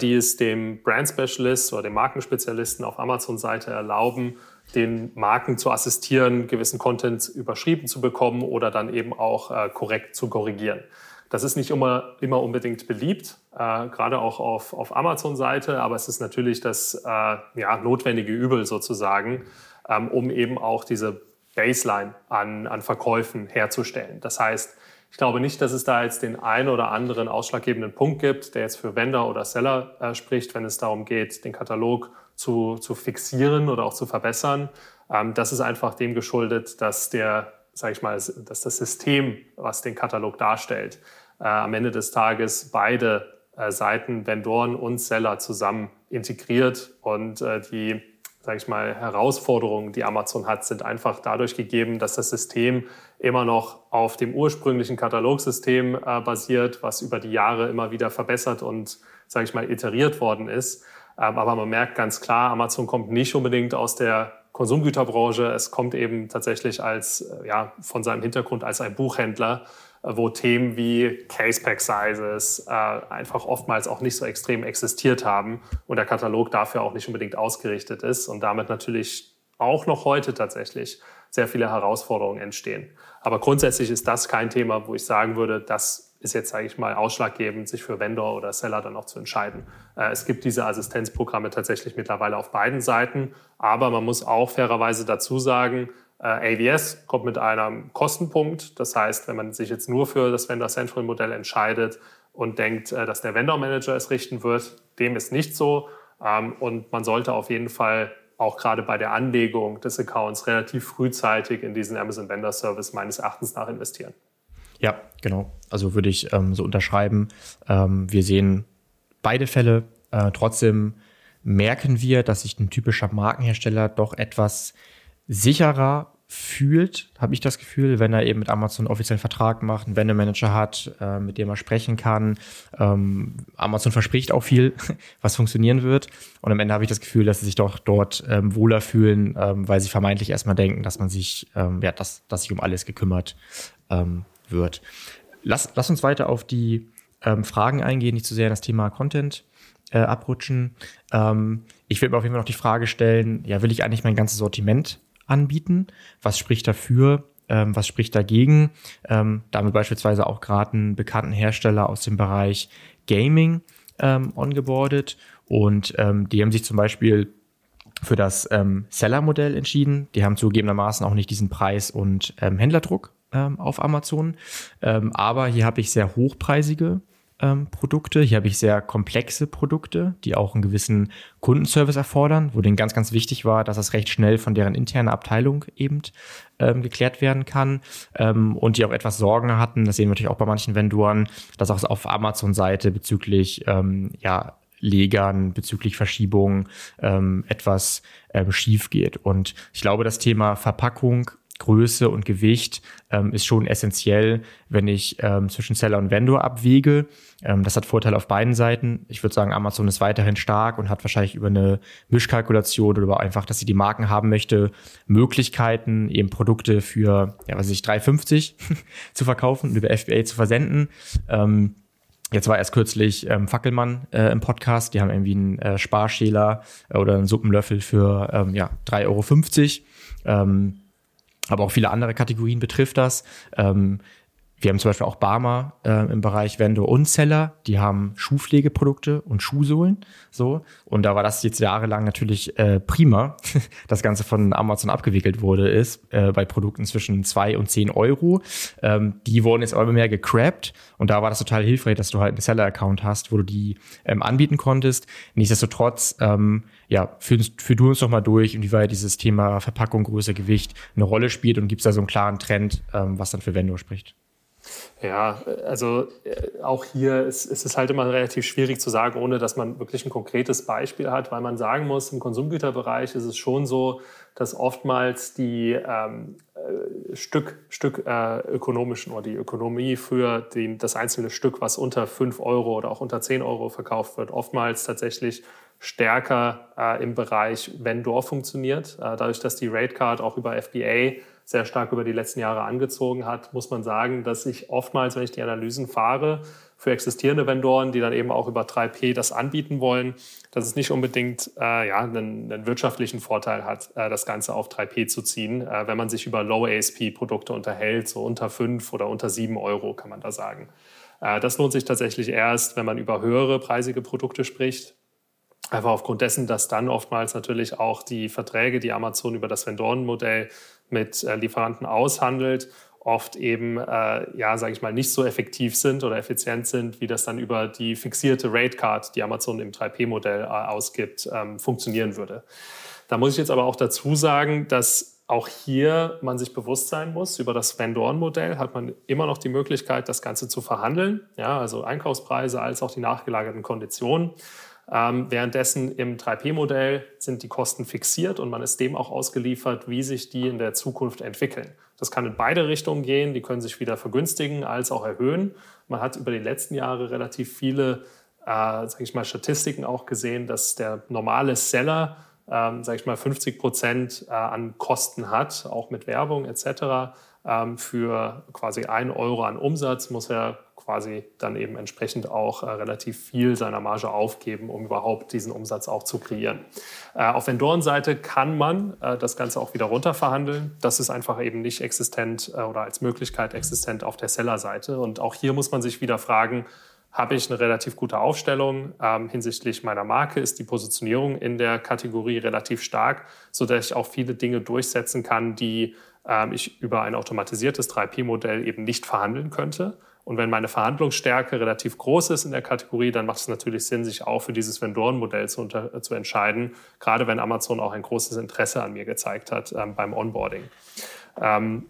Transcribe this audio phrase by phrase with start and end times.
[0.00, 4.36] die es dem Brand Specialist oder dem Markenspezialisten auf Amazon-Seite erlauben,
[4.74, 10.16] den Marken zu assistieren, gewissen Content überschrieben zu bekommen oder dann eben auch äh, korrekt
[10.16, 10.80] zu korrigieren.
[11.28, 16.08] Das ist nicht immer, immer unbedingt beliebt, äh, gerade auch auf, auf Amazon-Seite, aber es
[16.08, 19.44] ist natürlich das äh, ja, notwendige Übel sozusagen,
[19.88, 21.22] ähm, um eben auch diese
[21.54, 24.20] Baseline an, an Verkäufen herzustellen.
[24.20, 24.76] Das heißt,
[25.12, 28.62] ich glaube nicht, dass es da jetzt den einen oder anderen ausschlaggebenden Punkt gibt, der
[28.62, 32.94] jetzt für Vendor oder Seller äh, spricht, wenn es darum geht, den Katalog zu, zu
[32.94, 34.70] fixieren oder auch zu verbessern.
[35.10, 39.82] Ähm, das ist einfach dem geschuldet, dass der, sage ich mal, dass das System, was
[39.82, 40.98] den Katalog darstellt,
[41.38, 47.60] äh, am Ende des Tages beide äh, Seiten, Vendoren und Seller zusammen integriert und äh,
[47.60, 48.00] die
[48.42, 52.84] sage ich mal, Herausforderungen, die Amazon hat, sind einfach dadurch gegeben, dass das System
[53.18, 58.62] immer noch auf dem ursprünglichen Katalogsystem äh, basiert, was über die Jahre immer wieder verbessert
[58.62, 60.84] und, sage ich mal, iteriert worden ist.
[61.16, 65.46] Ähm, aber man merkt ganz klar, Amazon kommt nicht unbedingt aus der Konsumgüterbranche.
[65.52, 69.66] Es kommt eben tatsächlich als, äh, ja, von seinem Hintergrund als ein Buchhändler
[70.02, 76.06] wo Themen wie Case-Pack-Sizes äh, einfach oftmals auch nicht so extrem existiert haben und der
[76.06, 81.48] Katalog dafür auch nicht unbedingt ausgerichtet ist und damit natürlich auch noch heute tatsächlich sehr
[81.48, 82.90] viele Herausforderungen entstehen.
[83.20, 86.78] Aber grundsätzlich ist das kein Thema, wo ich sagen würde, das ist jetzt, sage ich
[86.78, 89.66] mal, ausschlaggebend, sich für Vendor oder Seller dann auch zu entscheiden.
[89.96, 95.04] Äh, es gibt diese Assistenzprogramme tatsächlich mittlerweile auf beiden Seiten, aber man muss auch fairerweise
[95.04, 95.88] dazu sagen,
[96.26, 98.78] AWS kommt mit einem Kostenpunkt.
[98.78, 101.98] Das heißt, wenn man sich jetzt nur für das Vendor Central Modell entscheidet
[102.32, 105.88] und denkt, äh, dass der Vendor Manager es richten wird, dem ist nicht so.
[106.24, 110.84] Ähm, und man sollte auf jeden Fall auch gerade bei der Anlegung des Accounts relativ
[110.84, 114.14] frühzeitig in diesen Amazon Vendor Service meines Erachtens nach investieren.
[114.78, 115.52] Ja, genau.
[115.70, 117.28] Also würde ich ähm, so unterschreiben.
[117.68, 118.64] Ähm, wir sehen
[119.22, 119.84] beide Fälle.
[120.10, 120.94] Äh, trotzdem
[121.44, 124.74] merken wir, dass sich ein typischer Markenhersteller doch etwas
[125.32, 129.96] sicherer fühlt, habe ich das Gefühl, wenn er eben mit Amazon offiziellen Vertrag macht, einen
[129.96, 132.38] Vendor-Manager hat, äh, mit dem er sprechen kann.
[132.78, 134.72] Ähm, Amazon verspricht auch viel,
[135.20, 136.08] was funktionieren wird.
[136.40, 139.36] Und am Ende habe ich das Gefühl, dass sie sich doch dort ähm, wohler fühlen,
[139.38, 142.60] ähm, weil sie vermeintlich erstmal denken, dass man sich, ähm, ja, dass, dass sich um
[142.60, 143.36] alles gekümmert
[143.90, 144.80] ähm, wird.
[145.42, 146.88] Lass, lass uns weiter auf die
[147.22, 149.44] ähm, Fragen eingehen, nicht zu sehr in das Thema Content
[149.90, 150.74] äh, abrutschen.
[151.88, 154.16] ich will mir auf jeden Fall noch die Frage stellen, ja, will ich eigentlich mein
[154.16, 155.86] ganzes Sortiment anbieten?
[156.20, 157.28] Was spricht dafür?
[157.48, 158.70] Ähm, was spricht dagegen?
[159.08, 162.68] Ähm, da haben wir beispielsweise auch gerade einen bekannten Hersteller aus dem Bereich
[163.06, 163.62] Gaming
[163.98, 167.32] ähm, ongeboardet und ähm, die haben sich zum Beispiel
[168.02, 170.08] für das ähm, Seller-Modell entschieden.
[170.14, 174.36] Die haben zugegebenermaßen auch nicht diesen Preis und ähm, Händlerdruck ähm, auf Amazon.
[174.80, 177.00] Ähm, aber hier habe ich sehr hochpreisige
[177.42, 178.22] ähm, Produkte.
[178.22, 182.94] Hier habe ich sehr komplexe Produkte, die auch einen gewissen Kundenservice erfordern, wo denen ganz,
[182.94, 186.02] ganz wichtig war, dass das recht schnell von deren internen Abteilung eben
[186.58, 187.80] ähm, geklärt werden kann
[188.14, 191.28] ähm, und die auch etwas Sorgen hatten, das sehen wir natürlich auch bei manchen Vendoren,
[191.58, 198.02] dass auch auf Amazon-Seite bezüglich ähm, ja, Legern bezüglich Verschiebung ähm, etwas
[198.34, 199.16] ähm, schief geht.
[199.16, 205.16] Und ich glaube, das Thema Verpackung Größe und Gewicht ähm, ist schon essentiell, wenn ich
[205.20, 207.06] ähm, zwischen Seller und Vendor abwäge.
[207.42, 209.04] Ähm, das hat Vorteile auf beiden Seiten.
[209.08, 213.44] Ich würde sagen, Amazon ist weiterhin stark und hat wahrscheinlich über eine Mischkalkulation oder einfach,
[213.44, 214.72] dass sie die Marken haben möchte,
[215.06, 218.54] Möglichkeiten, eben Produkte für, ja, was weiß ich, 3,50
[219.14, 220.88] zu verkaufen und über FBA zu versenden.
[221.28, 221.76] Ähm,
[222.32, 224.94] Jetzt war erst kürzlich ähm, Fackelmann äh, im Podcast.
[224.94, 230.42] Die haben irgendwie einen äh, Sparschäler äh, oder einen Suppenlöffel für ähm, ja, 3,50 Euro.
[230.42, 230.81] Ähm,
[231.48, 233.24] aber auch viele andere Kategorien betrifft das.
[233.56, 234.00] Ähm,
[234.62, 237.54] wir haben zum Beispiel auch Barmer äh, im Bereich Vendor und Seller.
[237.66, 239.98] Die haben Schuhpflegeprodukte und Schuhsohlen.
[240.30, 240.64] So.
[240.84, 243.36] Und da war das jetzt jahrelang natürlich äh, prima,
[243.88, 248.40] das Ganze von Amazon abgewickelt wurde, ist äh, bei Produkten zwischen zwei und zehn Euro.
[248.82, 250.72] Ähm, die wurden jetzt aber mehr gecrappt.
[250.96, 253.78] Und da war das total hilfreich, dass du halt einen Seller-Account hast, wo du die
[254.04, 255.08] ähm, anbieten konntest.
[255.34, 260.34] Nichtsdestotrotz, ähm, ja, führ, führ du uns doch mal durch, inwieweit dieses Thema Verpackung, Größe,
[260.34, 263.40] Gewicht eine Rolle spielt und gibt es da so einen klaren Trend, ähm, was dann
[263.40, 264.14] für Vendor spricht?
[265.02, 269.56] Ja, also äh, auch hier ist, es halt immer relativ schwierig zu sagen, ohne dass
[269.56, 273.66] man wirklich ein konkretes Beispiel hat, weil man sagen muss, im Konsumgüterbereich ist es schon
[273.66, 274.00] so,
[274.34, 280.94] dass oftmals die ähm, äh, Stück, Stück äh, ökonomischen oder die Ökonomie für den, das
[280.94, 285.42] einzelne Stück, was unter 5 Euro oder auch unter 10 Euro verkauft wird, oftmals tatsächlich
[285.80, 288.96] stärker äh, im Bereich Vendor funktioniert.
[289.00, 293.26] Äh, dadurch, dass die Ratecard auch über FBA sehr stark über die letzten Jahre angezogen
[293.26, 296.42] hat, muss man sagen, dass ich oftmals, wenn ich die Analysen fahre,
[296.76, 300.14] für existierende Vendoren, die dann eben auch über 3P das anbieten wollen,
[300.50, 304.68] dass es nicht unbedingt äh, ja, einen, einen, wirtschaftlichen Vorteil hat, äh, das Ganze auf
[304.68, 309.30] 3P zu ziehen, äh, wenn man sich über Low-ASP-Produkte unterhält, so unter 5 oder unter
[309.30, 310.68] 7 Euro, kann man da sagen.
[311.20, 314.96] Äh, das lohnt sich tatsächlich erst, wenn man über höhere preisige Produkte spricht.
[315.70, 320.50] Einfach aufgrund dessen, dass dann oftmals natürlich auch die Verträge, die Amazon über das Vendorenmodell
[320.92, 322.68] mit äh, Lieferanten aushandelt,
[323.00, 327.06] oft eben, äh, ja, sage ich mal, nicht so effektiv sind oder effizient sind, wie
[327.06, 332.16] das dann über die fixierte Rate Card, die Amazon im 3P-Modell äh, ausgibt, ähm, funktionieren
[332.16, 332.44] würde.
[333.08, 337.12] Da muss ich jetzt aber auch dazu sagen, dass auch hier man sich bewusst sein
[337.12, 341.58] muss, über das Vendoren-Modell hat man immer noch die Möglichkeit, das Ganze zu verhandeln, ja,
[341.58, 344.32] also Einkaufspreise als auch die nachgelagerten Konditionen.
[344.90, 350.02] Ähm, währenddessen im 3P-Modell sind die Kosten fixiert und man ist dem auch ausgeliefert, wie
[350.02, 351.72] sich die in der Zukunft entwickeln.
[351.98, 353.32] Das kann in beide Richtungen gehen.
[353.32, 355.54] Die können sich wieder vergünstigen als auch erhöhen.
[355.86, 358.04] Man hat über die letzten Jahre relativ viele,
[358.44, 362.16] äh, sage ich mal, Statistiken auch gesehen, dass der normale Seller,
[362.50, 367.14] ähm, sage ich mal, 50 Prozent äh, an Kosten hat, auch mit Werbung etc.
[367.44, 372.70] Ähm, für quasi ein Euro an Umsatz muss er quasi dann eben entsprechend auch äh,
[372.70, 376.64] relativ viel seiner Marge aufgeben, um überhaupt diesen Umsatz auch zu kreieren.
[377.14, 380.76] Äh, auf Vendorenseite kann man äh, das Ganze auch wieder runterverhandeln.
[380.80, 384.98] Das ist einfach eben nicht existent äh, oder als Möglichkeit existent auf der Sellerseite.
[384.98, 386.66] Und auch hier muss man sich wieder fragen,
[387.12, 391.78] habe ich eine relativ gute Aufstellung ähm, hinsichtlich meiner Marke, ist die Positionierung in der
[391.78, 395.94] Kategorie relativ stark, sodass ich auch viele Dinge durchsetzen kann, die
[396.26, 399.98] ähm, ich über ein automatisiertes 3P-Modell eben nicht verhandeln könnte.
[400.24, 404.04] Und wenn meine Verhandlungsstärke relativ groß ist in der Kategorie, dann macht es natürlich Sinn,
[404.04, 408.36] sich auch für dieses Vendorenmodell zu, unter, zu entscheiden, gerade wenn Amazon auch ein großes
[408.36, 410.62] Interesse an mir gezeigt hat ähm, beim Onboarding.
[411.40, 411.86] Ähm,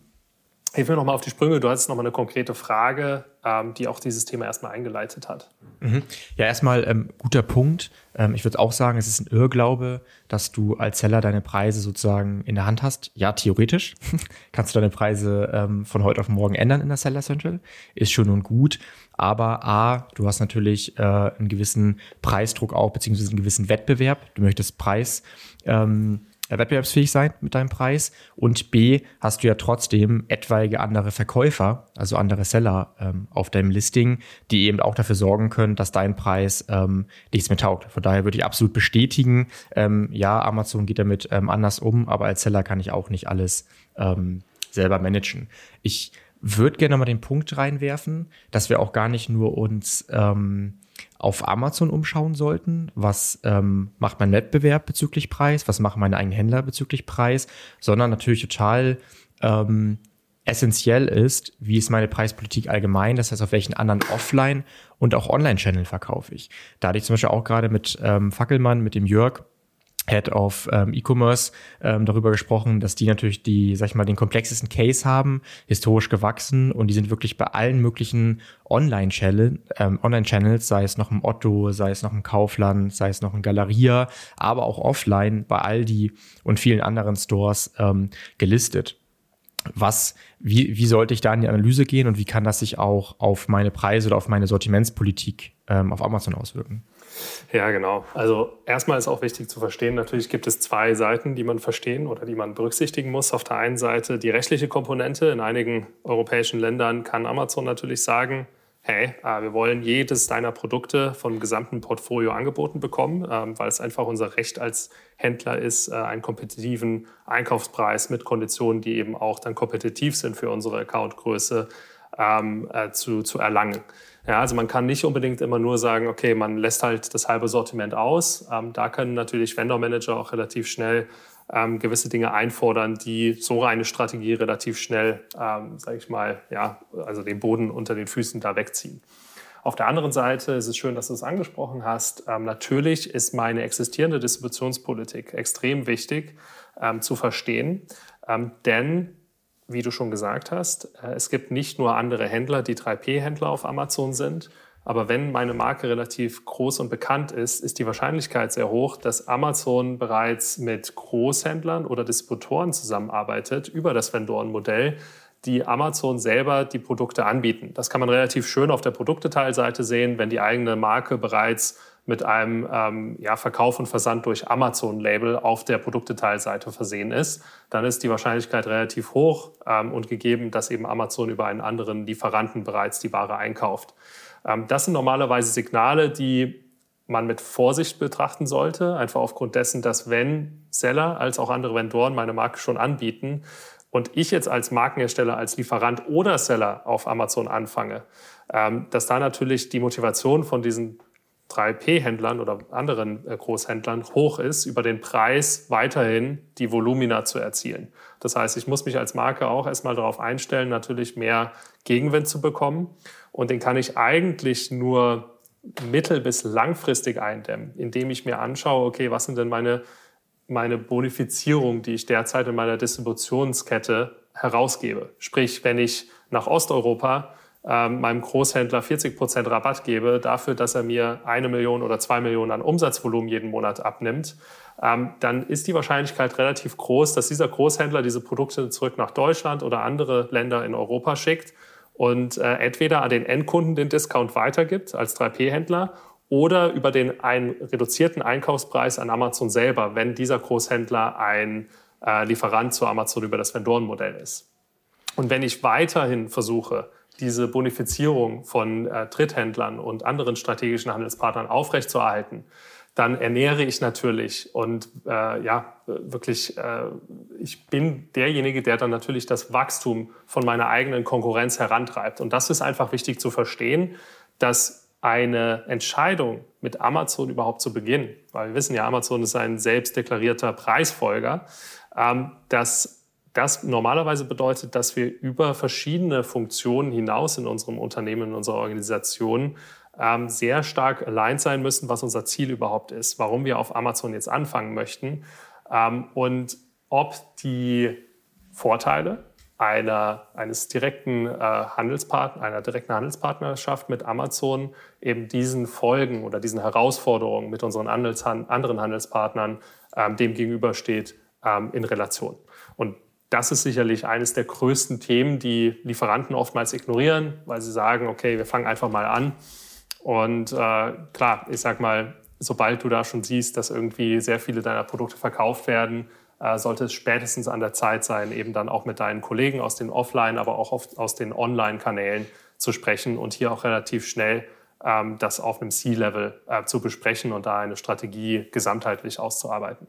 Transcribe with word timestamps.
Hilf 0.74 0.88
mir 0.88 0.96
nochmal 0.96 1.14
auf 1.14 1.20
die 1.20 1.30
Sprünge. 1.30 1.60
Du 1.60 1.68
hattest 1.68 1.88
nochmal 1.90 2.06
eine 2.06 2.12
konkrete 2.12 2.54
Frage, 2.54 3.26
ähm, 3.44 3.74
die 3.74 3.88
auch 3.88 4.00
dieses 4.00 4.24
Thema 4.24 4.46
erstmal 4.46 4.72
eingeleitet 4.72 5.28
hat. 5.28 5.50
Mhm. 5.80 6.02
Ja, 6.36 6.46
erstmal 6.46 6.88
ähm, 6.88 7.10
guter 7.18 7.42
Punkt. 7.42 7.90
Ähm, 8.14 8.34
ich 8.34 8.44
würde 8.44 8.58
auch 8.58 8.72
sagen, 8.72 8.96
es 8.96 9.06
ist 9.06 9.20
ein 9.20 9.26
Irrglaube, 9.26 10.00
dass 10.28 10.50
du 10.50 10.76
als 10.76 11.00
Seller 11.00 11.20
deine 11.20 11.42
Preise 11.42 11.80
sozusagen 11.80 12.42
in 12.44 12.54
der 12.54 12.64
Hand 12.64 12.82
hast. 12.82 13.10
Ja, 13.14 13.32
theoretisch 13.32 13.94
kannst 14.52 14.74
du 14.74 14.80
deine 14.80 14.90
Preise 14.90 15.50
ähm, 15.52 15.84
von 15.84 16.04
heute 16.04 16.20
auf 16.20 16.30
morgen 16.30 16.54
ändern 16.54 16.80
in 16.80 16.88
der 16.88 16.96
Seller 16.96 17.20
Central. 17.20 17.60
Ist 17.94 18.12
schon 18.12 18.30
und 18.30 18.42
gut. 18.42 18.78
Aber 19.12 19.64
A, 19.64 20.08
du 20.14 20.26
hast 20.26 20.40
natürlich 20.40 20.98
äh, 20.98 21.02
einen 21.02 21.48
gewissen 21.48 22.00
Preisdruck 22.22 22.72
auch, 22.72 22.90
beziehungsweise 22.90 23.28
einen 23.28 23.38
gewissen 23.38 23.68
Wettbewerb. 23.68 24.34
Du 24.34 24.42
möchtest 24.42 24.78
Preis 24.78 25.22
ähm, 25.66 26.20
äh, 26.24 26.31
wettbewerbsfähig 26.58 27.10
sein 27.10 27.32
mit 27.40 27.54
deinem 27.54 27.68
Preis. 27.68 28.12
Und 28.36 28.70
B, 28.70 29.00
hast 29.20 29.42
du 29.42 29.48
ja 29.48 29.54
trotzdem 29.54 30.24
etwaige 30.28 30.80
andere 30.80 31.10
Verkäufer, 31.10 31.88
also 31.96 32.16
andere 32.16 32.44
Seller 32.44 32.94
ähm, 32.98 33.28
auf 33.30 33.50
deinem 33.50 33.70
Listing, 33.70 34.18
die 34.50 34.66
eben 34.66 34.80
auch 34.80 34.94
dafür 34.94 35.14
sorgen 35.14 35.50
können, 35.50 35.76
dass 35.76 35.92
dein 35.92 36.16
Preis 36.16 36.64
ähm, 36.68 37.06
nichts 37.32 37.48
mehr 37.48 37.58
taugt. 37.58 37.90
Von 37.90 38.02
daher 38.02 38.24
würde 38.24 38.38
ich 38.38 38.44
absolut 38.44 38.72
bestätigen, 38.72 39.48
ähm, 39.74 40.08
ja, 40.12 40.42
Amazon 40.42 40.86
geht 40.86 40.98
damit 40.98 41.28
ähm, 41.30 41.50
anders 41.50 41.78
um, 41.78 42.08
aber 42.08 42.26
als 42.26 42.42
Seller 42.42 42.62
kann 42.62 42.80
ich 42.80 42.92
auch 42.92 43.10
nicht 43.10 43.28
alles 43.28 43.66
ähm, 43.96 44.42
selber 44.70 44.98
managen. 44.98 45.48
Ich 45.82 46.12
würde 46.40 46.76
gerne 46.76 46.96
mal 46.96 47.04
den 47.04 47.20
Punkt 47.20 47.56
reinwerfen, 47.56 48.26
dass 48.50 48.68
wir 48.68 48.80
auch 48.80 48.92
gar 48.92 49.08
nicht 49.08 49.28
nur 49.28 49.56
uns 49.56 50.06
ähm, 50.10 50.74
auf 51.18 51.46
Amazon 51.48 51.90
umschauen 51.90 52.34
sollten. 52.34 52.90
Was 52.94 53.40
ähm, 53.44 53.90
macht 53.98 54.20
mein 54.20 54.32
Wettbewerb 54.32 54.86
bezüglich 54.86 55.30
Preis? 55.30 55.68
Was 55.68 55.80
machen 55.80 56.00
meine 56.00 56.16
eigenen 56.16 56.36
Händler 56.36 56.62
bezüglich 56.62 57.06
Preis? 57.06 57.46
Sondern 57.80 58.10
natürlich 58.10 58.42
total 58.42 58.98
ähm, 59.40 59.98
essentiell 60.44 61.06
ist, 61.06 61.52
wie 61.60 61.78
ist 61.78 61.90
meine 61.90 62.08
Preispolitik 62.08 62.68
allgemein, 62.68 63.14
das 63.16 63.30
heißt, 63.30 63.42
auf 63.42 63.52
welchen 63.52 63.74
anderen 63.74 64.02
Offline- 64.12 64.64
und 64.98 65.14
auch 65.14 65.28
Online-Channel 65.28 65.84
verkaufe 65.84 66.34
ich. 66.34 66.50
Da 66.80 66.88
hatte 66.88 66.98
ich 66.98 67.04
zum 67.04 67.14
Beispiel 67.14 67.30
auch 67.30 67.44
gerade 67.44 67.68
mit 67.68 67.98
ähm, 68.02 68.32
Fackelmann, 68.32 68.80
mit 68.80 68.94
dem 68.94 69.06
Jörg, 69.06 69.44
Head 70.08 70.30
of 70.32 70.68
ähm, 70.72 70.92
E-Commerce 70.94 71.52
ähm, 71.80 72.06
darüber 72.06 72.32
gesprochen, 72.32 72.80
dass 72.80 72.96
die 72.96 73.06
natürlich 73.06 73.42
die, 73.42 73.76
sag 73.76 73.86
ich 73.86 73.94
mal, 73.94 74.04
den 74.04 74.16
komplexesten 74.16 74.68
Case 74.68 75.04
haben, 75.04 75.42
historisch 75.66 76.08
gewachsen 76.08 76.72
und 76.72 76.88
die 76.88 76.94
sind 76.94 77.08
wirklich 77.08 77.36
bei 77.36 77.46
allen 77.46 77.80
möglichen 77.80 78.40
Online-Channels, 78.68 79.60
ähm, 79.76 80.00
Online-Channels, 80.02 80.66
sei 80.66 80.82
es 80.82 80.98
noch 80.98 81.10
im 81.10 81.24
Otto, 81.24 81.70
sei 81.70 81.90
es 81.90 82.02
noch 82.02 82.12
im 82.12 82.24
Kaufland, 82.24 82.92
sei 82.92 83.10
es 83.10 83.22
noch 83.22 83.32
im 83.32 83.42
Galeria, 83.42 84.08
aber 84.36 84.64
auch 84.64 84.78
offline 84.78 85.44
bei 85.46 85.58
Aldi 85.58 86.12
und 86.42 86.58
vielen 86.58 86.80
anderen 86.80 87.14
Stores 87.14 87.72
ähm, 87.78 88.10
gelistet. 88.38 88.98
Was, 89.74 90.16
wie, 90.40 90.76
wie 90.76 90.86
sollte 90.86 91.14
ich 91.14 91.20
da 91.20 91.32
in 91.32 91.42
die 91.42 91.48
Analyse 91.48 91.84
gehen 91.84 92.08
und 92.08 92.18
wie 92.18 92.24
kann 92.24 92.42
das 92.42 92.58
sich 92.58 92.80
auch 92.80 93.20
auf 93.20 93.46
meine 93.46 93.70
Preise 93.70 94.08
oder 94.08 94.16
auf 94.16 94.28
meine 94.28 94.48
Sortimentspolitik 94.48 95.52
ähm, 95.68 95.92
auf 95.92 96.02
Amazon 96.02 96.34
auswirken? 96.34 96.82
Ja, 97.52 97.70
genau. 97.70 98.04
Also 98.14 98.52
erstmal 98.66 98.98
ist 98.98 99.08
auch 99.08 99.22
wichtig 99.22 99.48
zu 99.48 99.60
verstehen, 99.60 99.94
natürlich 99.94 100.28
gibt 100.28 100.46
es 100.46 100.60
zwei 100.60 100.94
Seiten, 100.94 101.34
die 101.34 101.44
man 101.44 101.58
verstehen 101.58 102.06
oder 102.06 102.24
die 102.24 102.34
man 102.34 102.54
berücksichtigen 102.54 103.10
muss. 103.10 103.32
Auf 103.32 103.44
der 103.44 103.56
einen 103.56 103.76
Seite 103.76 104.18
die 104.18 104.30
rechtliche 104.30 104.68
Komponente. 104.68 105.26
In 105.26 105.40
einigen 105.40 105.86
europäischen 106.04 106.60
Ländern 106.60 107.04
kann 107.04 107.26
Amazon 107.26 107.64
natürlich 107.64 108.02
sagen, 108.02 108.46
hey, 108.82 109.14
äh, 109.22 109.42
wir 109.42 109.52
wollen 109.52 109.82
jedes 109.82 110.26
deiner 110.26 110.50
Produkte 110.50 111.14
vom 111.14 111.38
gesamten 111.38 111.80
Portfolio 111.80 112.32
angeboten 112.32 112.80
bekommen, 112.80 113.26
ähm, 113.30 113.58
weil 113.58 113.68
es 113.68 113.80
einfach 113.80 114.06
unser 114.06 114.36
Recht 114.36 114.58
als 114.58 114.90
Händler 115.16 115.58
ist, 115.58 115.88
äh, 115.88 115.94
einen 115.94 116.20
kompetitiven 116.20 117.06
Einkaufspreis 117.24 118.10
mit 118.10 118.24
Konditionen, 118.24 118.82
die 118.82 118.96
eben 118.96 119.14
auch 119.14 119.38
dann 119.38 119.54
kompetitiv 119.54 120.16
sind 120.16 120.36
für 120.36 120.50
unsere 120.50 120.80
Accountgröße, 120.80 121.68
ähm, 122.18 122.68
äh, 122.72 122.90
zu, 122.90 123.22
zu 123.22 123.38
erlangen. 123.38 123.80
Ja, 124.26 124.40
also 124.40 124.54
man 124.54 124.68
kann 124.68 124.86
nicht 124.86 125.04
unbedingt 125.04 125.40
immer 125.40 125.58
nur 125.58 125.78
sagen, 125.78 126.06
okay, 126.06 126.34
man 126.34 126.56
lässt 126.56 126.82
halt 126.82 127.12
das 127.12 127.28
halbe 127.28 127.48
Sortiment 127.48 127.94
aus. 127.94 128.46
Ähm, 128.52 128.72
da 128.72 128.88
können 128.88 129.14
natürlich 129.14 129.56
Vendor 129.56 129.78
Manager 129.78 130.16
auch 130.16 130.32
relativ 130.32 130.68
schnell 130.68 131.08
ähm, 131.52 131.80
gewisse 131.80 132.08
Dinge 132.08 132.32
einfordern, 132.32 132.94
die 132.94 133.34
so 133.34 133.64
eine 133.64 133.84
Strategie 133.84 134.34
relativ 134.34 134.78
schnell, 134.78 135.24
ähm, 135.38 135.78
sage 135.78 135.96
ich 135.96 136.08
mal, 136.08 136.40
ja, 136.50 136.80
also 137.04 137.22
den 137.22 137.40
Boden 137.40 137.70
unter 137.70 137.94
den 137.94 138.06
Füßen 138.06 138.40
da 138.40 138.54
wegziehen. 138.54 139.02
Auf 139.62 139.76
der 139.76 139.86
anderen 139.86 140.12
Seite 140.12 140.52
ist 140.52 140.66
es 140.66 140.76
schön, 140.76 140.94
dass 140.94 141.08
du 141.08 141.14
es 141.14 141.22
angesprochen 141.22 141.84
hast. 141.84 142.24
Ähm, 142.28 142.44
natürlich 142.44 143.12
ist 143.12 143.32
meine 143.34 143.62
existierende 143.62 144.18
Distributionspolitik 144.18 145.34
extrem 145.34 145.86
wichtig 145.86 146.36
ähm, 146.80 147.00
zu 147.00 147.16
verstehen, 147.16 147.86
ähm, 148.26 148.52
denn 148.64 149.16
wie 149.68 149.82
du 149.82 149.90
schon 149.90 150.10
gesagt 150.10 150.50
hast, 150.50 150.94
äh, 151.02 151.14
es 151.14 151.30
gibt 151.30 151.50
nicht 151.50 151.78
nur 151.78 151.96
andere 151.96 152.28
Händler, 152.28 152.62
die 152.62 152.74
3P-Händler 152.74 153.48
auf 153.48 153.64
Amazon 153.64 154.12
sind, 154.12 154.50
aber 154.84 155.08
wenn 155.08 155.30
meine 155.30 155.54
Marke 155.54 155.88
relativ 155.88 156.44
groß 156.44 156.80
und 156.80 156.88
bekannt 156.88 157.30
ist, 157.30 157.60
ist 157.60 157.78
die 157.78 157.86
Wahrscheinlichkeit 157.86 158.52
sehr 158.52 158.68
hoch, 158.68 158.96
dass 158.96 159.28
Amazon 159.28 159.98
bereits 159.98 160.58
mit 160.58 160.94
Großhändlern 160.96 161.86
oder 161.86 162.04
Distributoren 162.04 162.72
zusammenarbeitet 162.72 163.68
über 163.68 163.94
das 163.94 164.12
Vendorenmodell, 164.12 164.96
die 165.44 165.64
Amazon 165.64 166.18
selber 166.18 166.64
die 166.64 166.78
Produkte 166.78 167.26
anbieten. 167.26 167.72
Das 167.74 167.90
kann 167.90 168.00
man 168.00 168.08
relativ 168.08 168.46
schön 168.46 168.70
auf 168.70 168.80
der 168.80 168.90
Produktdetailseite 168.90 169.84
sehen, 169.84 170.18
wenn 170.18 170.30
die 170.30 170.40
eigene 170.40 170.76
Marke 170.76 171.18
bereits 171.18 171.78
mit 172.04 172.24
einem 172.24 172.68
ähm, 172.70 173.16
ja, 173.20 173.36
Verkauf 173.36 173.78
und 173.78 173.86
Versand 173.86 174.26
durch 174.26 174.48
Amazon-Label 174.48 175.36
auf 175.36 175.64
der 175.64 175.78
Produktdetailseite 175.78 176.72
versehen 176.72 177.12
ist, 177.12 177.44
dann 177.70 177.84
ist 177.84 178.02
die 178.02 178.10
Wahrscheinlichkeit 178.10 178.66
relativ 178.66 179.14
hoch 179.14 179.52
ähm, 179.66 179.92
und 179.92 180.08
gegeben, 180.08 180.50
dass 180.50 180.70
eben 180.70 180.84
Amazon 180.84 181.30
über 181.30 181.46
einen 181.46 181.60
anderen 181.60 182.06
Lieferanten 182.06 182.64
bereits 182.64 182.98
die 182.98 183.12
Ware 183.12 183.36
einkauft. 183.36 183.94
Ähm, 184.44 184.66
das 184.66 184.86
sind 184.86 184.94
normalerweise 184.94 185.52
Signale, 185.52 186.10
die 186.10 186.64
man 187.06 187.26
mit 187.26 187.40
Vorsicht 187.40 188.00
betrachten 188.00 188.46
sollte, 188.46 188.96
einfach 188.96 189.20
aufgrund 189.20 189.54
dessen, 189.54 189.82
dass 189.82 190.10
wenn 190.10 190.66
Seller 190.70 191.20
als 191.20 191.38
auch 191.38 191.50
andere 191.50 191.74
Vendoren 191.74 192.14
meine 192.14 192.32
Marke 192.32 192.58
schon 192.58 192.78
anbieten 192.78 193.42
und 193.90 194.10
ich 194.14 194.30
jetzt 194.30 194.48
als 194.48 194.70
Markenhersteller, 194.70 195.36
als 195.36 195.56
Lieferant 195.56 196.08
oder 196.08 196.38
Seller 196.38 196.82
auf 196.86 197.06
Amazon 197.06 197.46
anfange, 197.46 198.02
ähm, 198.52 198.86
dass 198.90 199.06
da 199.06 199.20
natürlich 199.20 199.68
die 199.68 199.80
Motivation 199.80 200.42
von 200.42 200.62
diesen 200.62 200.98
3P-Händlern 201.52 202.40
oder 202.40 202.58
anderen 202.70 203.26
äh, 203.26 203.36
Großhändlern 203.36 204.04
hoch 204.14 204.38
ist, 204.38 204.66
über 204.66 204.82
den 204.82 205.00
Preis 205.00 205.66
weiterhin 205.68 206.38
die 206.58 206.72
Volumina 206.72 207.24
zu 207.24 207.38
erzielen. 207.38 207.92
Das 208.20 208.36
heißt, 208.36 208.56
ich 208.56 208.66
muss 208.66 208.84
mich 208.84 208.98
als 208.98 209.14
Marke 209.14 209.48
auch 209.48 209.66
erstmal 209.66 209.94
darauf 209.94 210.20
einstellen, 210.20 210.68
natürlich 210.68 211.16
mehr 211.16 211.52
Gegenwind 211.84 212.28
zu 212.28 212.40
bekommen. 212.40 212.90
Und 213.32 213.50
den 213.50 213.58
kann 213.58 213.76
ich 213.76 213.96
eigentlich 213.96 214.70
nur 214.70 215.38
mittel- 215.90 216.20
bis 216.20 216.44
langfristig 216.44 217.20
eindämmen, 217.20 217.72
indem 217.76 218.10
ich 218.10 218.24
mir 218.24 218.38
anschaue, 218.38 218.86
okay, 218.86 219.10
was 219.10 219.24
sind 219.24 219.38
denn 219.38 219.48
meine, 219.48 219.82
meine 220.48 220.78
Bonifizierung, 220.78 221.82
die 221.82 221.94
ich 221.94 222.06
derzeit 222.06 222.48
in 222.48 222.54
meiner 222.54 222.76
Distributionskette 222.76 224.16
herausgebe. 224.34 225.10
Sprich, 225.18 225.62
wenn 225.64 225.78
ich 225.78 226.10
nach 226.30 226.46
Osteuropa 226.46 227.34
meinem 227.64 228.22
Großhändler 228.22 228.82
40 228.82 229.16
Prozent 229.16 229.48
Rabatt 229.48 229.84
gebe 229.84 230.18
dafür, 230.18 230.54
dass 230.54 230.74
er 230.74 230.82
mir 230.82 231.20
eine 231.24 231.48
Million 231.48 231.82
oder 231.82 232.00
zwei 232.00 232.20
Millionen 232.20 232.50
an 232.50 232.60
Umsatzvolumen 232.60 233.28
jeden 233.28 233.50
Monat 233.50 233.84
abnimmt, 233.84 234.36
ähm, 234.82 235.14
dann 235.20 235.46
ist 235.46 235.68
die 235.68 235.74
Wahrscheinlichkeit 235.74 236.38
relativ 236.38 236.76
groß, 236.76 237.14
dass 237.14 237.28
dieser 237.28 237.46
Großhändler 237.46 238.02
diese 238.02 238.20
Produkte 238.20 238.68
zurück 238.70 238.98
nach 238.98 239.12
Deutschland 239.12 239.62
oder 239.62 239.82
andere 239.82 240.28
Länder 240.32 240.64
in 240.64 240.74
Europa 240.74 241.14
schickt 241.14 241.54
und 241.94 242.38
äh, 242.38 242.54
entweder 242.54 243.02
an 243.02 243.10
den 243.10 243.26
Endkunden 243.26 243.76
den 243.76 243.88
Discount 243.88 244.34
weitergibt 244.34 244.94
als 244.94 245.18
3P-Händler 245.18 245.94
oder 246.28 246.72
über 246.72 246.90
den 246.90 247.20
einen 247.20 247.50
reduzierten 247.60 248.22
Einkaufspreis 248.22 248.98
an 248.98 249.10
Amazon 249.10 249.50
selber, 249.50 249.94
wenn 249.94 250.14
dieser 250.14 250.38
Großhändler 250.38 251.18
ein 251.18 251.68
äh, 252.04 252.24
Lieferant 252.24 252.74
zu 252.74 252.86
Amazon 252.86 253.22
über 253.22 253.36
das 253.36 253.54
Vendorenmodell 253.54 254.14
ist. 254.14 254.50
Und 255.14 255.28
wenn 255.28 255.42
ich 255.42 255.62
weiterhin 255.62 256.28
versuche, 256.28 256.88
diese 257.22 257.48
Bonifizierung 257.48 258.44
von 258.44 258.86
äh, 258.86 259.06
Dritthändlern 259.06 259.78
und 259.78 260.04
anderen 260.04 260.36
strategischen 260.36 260.92
Handelspartnern 260.92 261.46
aufrechtzuerhalten, 261.46 262.44
dann 262.94 263.18
ernähre 263.18 263.62
ich 263.62 263.80
natürlich 263.80 264.54
und 264.54 264.88
äh, 265.06 265.42
ja, 265.42 265.76
wirklich, 265.86 266.58
äh, 266.58 266.82
ich 267.38 267.66
bin 267.68 268.10
derjenige, 268.14 268.62
der 268.62 268.76
dann 268.76 268.90
natürlich 268.90 269.24
das 269.24 269.52
Wachstum 269.52 270.10
von 270.26 270.44
meiner 270.44 270.68
eigenen 270.68 271.02
Konkurrenz 271.02 271.58
herantreibt. 271.58 272.20
Und 272.20 272.34
das 272.34 272.50
ist 272.50 272.60
einfach 272.60 272.92
wichtig 272.92 273.18
zu 273.18 273.30
verstehen, 273.30 273.96
dass 274.38 274.90
eine 275.00 275.64
Entscheidung 275.68 276.44
mit 276.60 276.80
Amazon 276.80 277.30
überhaupt 277.30 277.62
zu 277.62 277.72
beginnen, 277.72 278.10
weil 278.30 278.48
wir 278.48 278.54
wissen 278.54 278.74
ja, 278.74 278.86
Amazon 278.86 279.22
ist 279.22 279.36
ein 279.36 279.58
selbstdeklarierter 279.58 280.52
Preisfolger, 280.52 281.46
ähm, 281.96 282.32
dass 282.48 283.01
das 283.32 283.62
normalerweise 283.62 284.24
bedeutet, 284.24 284.74
dass 284.74 284.96
wir 284.96 285.06
über 285.06 285.54
verschiedene 285.54 286.22
Funktionen 286.22 286.92
hinaus 286.92 287.38
in 287.38 287.46
unserem 287.46 287.78
Unternehmen, 287.78 288.30
in 288.30 288.34
unserer 288.34 288.56
Organisation 288.56 289.56
ähm, 289.98 290.28
sehr 290.28 290.62
stark 290.62 291.06
aligned 291.06 291.40
sein 291.40 291.62
müssen, 291.62 291.88
was 291.88 292.02
unser 292.02 292.24
Ziel 292.24 292.50
überhaupt 292.50 292.92
ist, 292.92 293.18
warum 293.18 293.44
wir 293.44 293.58
auf 293.58 293.74
Amazon 293.74 294.12
jetzt 294.12 294.28
anfangen 294.28 294.74
möchten 294.74 295.24
ähm, 295.70 296.08
und 296.14 296.56
ob 296.88 297.14
die 297.36 297.98
Vorteile 298.52 299.32
einer, 299.56 300.26
eines 300.34 300.68
direkten 300.68 301.26
äh, 301.26 301.38
Handelspartner, 301.38 302.42
einer 302.42 302.62
direkten 302.62 302.92
Handelspartnerschaft 302.92 303.88
mit 303.88 304.04
Amazon 304.04 304.74
eben 305.00 305.28
diesen 305.28 305.66
Folgen 305.66 306.24
oder 306.24 306.40
diesen 306.40 306.60
Herausforderungen 306.60 307.48
mit 307.48 307.62
unseren 307.62 307.88
Handels 307.88 308.24
anderen 308.24 308.80
Handelspartnern 308.80 309.60
ähm, 309.96 310.16
dem 310.16 310.34
gegenübersteht 310.34 311.14
ähm, 311.44 311.70
in 311.72 311.84
Relation. 311.84 312.36
Und 312.76 312.96
das 313.32 313.50
ist 313.50 313.62
sicherlich 313.62 314.06
eines 314.06 314.34
der 314.34 314.44
größten 314.44 315.00
Themen, 315.00 315.38
die 315.38 315.80
Lieferanten 315.84 316.34
oftmals 316.36 316.72
ignorieren, 316.72 317.34
weil 317.46 317.62
sie 317.62 317.72
sagen, 317.72 318.08
okay, 318.08 318.36
wir 318.36 318.44
fangen 318.44 318.66
einfach 318.66 318.90
mal 318.90 319.06
an. 319.06 319.32
Und 320.00 320.52
äh, 320.52 320.92
klar, 321.12 321.46
ich 321.48 321.60
sag 321.60 321.80
mal, 321.80 322.14
sobald 322.38 322.82
du 322.84 322.88
da 322.88 323.04
schon 323.04 323.22
siehst, 323.22 323.56
dass 323.56 323.70
irgendwie 323.70 324.20
sehr 324.20 324.38
viele 324.38 324.60
deiner 324.60 324.84
Produkte 324.84 325.16
verkauft 325.16 325.66
werden, 325.66 326.08
äh, 326.40 326.58
sollte 326.58 326.84
es 326.84 326.92
spätestens 326.92 327.48
an 327.48 327.60
der 327.60 327.72
Zeit 327.72 328.04
sein, 328.04 328.32
eben 328.32 328.52
dann 328.52 328.68
auch 328.68 328.84
mit 328.84 329.00
deinen 329.00 329.20
Kollegen 329.20 329.60
aus 329.60 329.76
den 329.76 329.90
Offline, 329.90 330.38
aber 330.38 330.58
auch 330.58 330.72
auf, 330.72 330.98
aus 330.98 331.14
den 331.14 331.32
Online-Kanälen 331.32 332.26
zu 332.58 332.72
sprechen 332.72 333.16
und 333.16 333.32
hier 333.32 333.50
auch 333.52 333.64
relativ 333.64 334.06
schnell 334.06 334.44
ähm, 334.84 335.18
das 335.18 335.40
auf 335.40 335.60
einem 335.60 335.70
C-Level 335.70 336.40
äh, 336.48 336.64
zu 336.64 336.80
besprechen 336.80 337.32
und 337.32 337.46
da 337.46 337.60
eine 337.60 337.76
Strategie 337.76 338.48
gesamtheitlich 338.50 339.18
auszuarbeiten. 339.18 339.86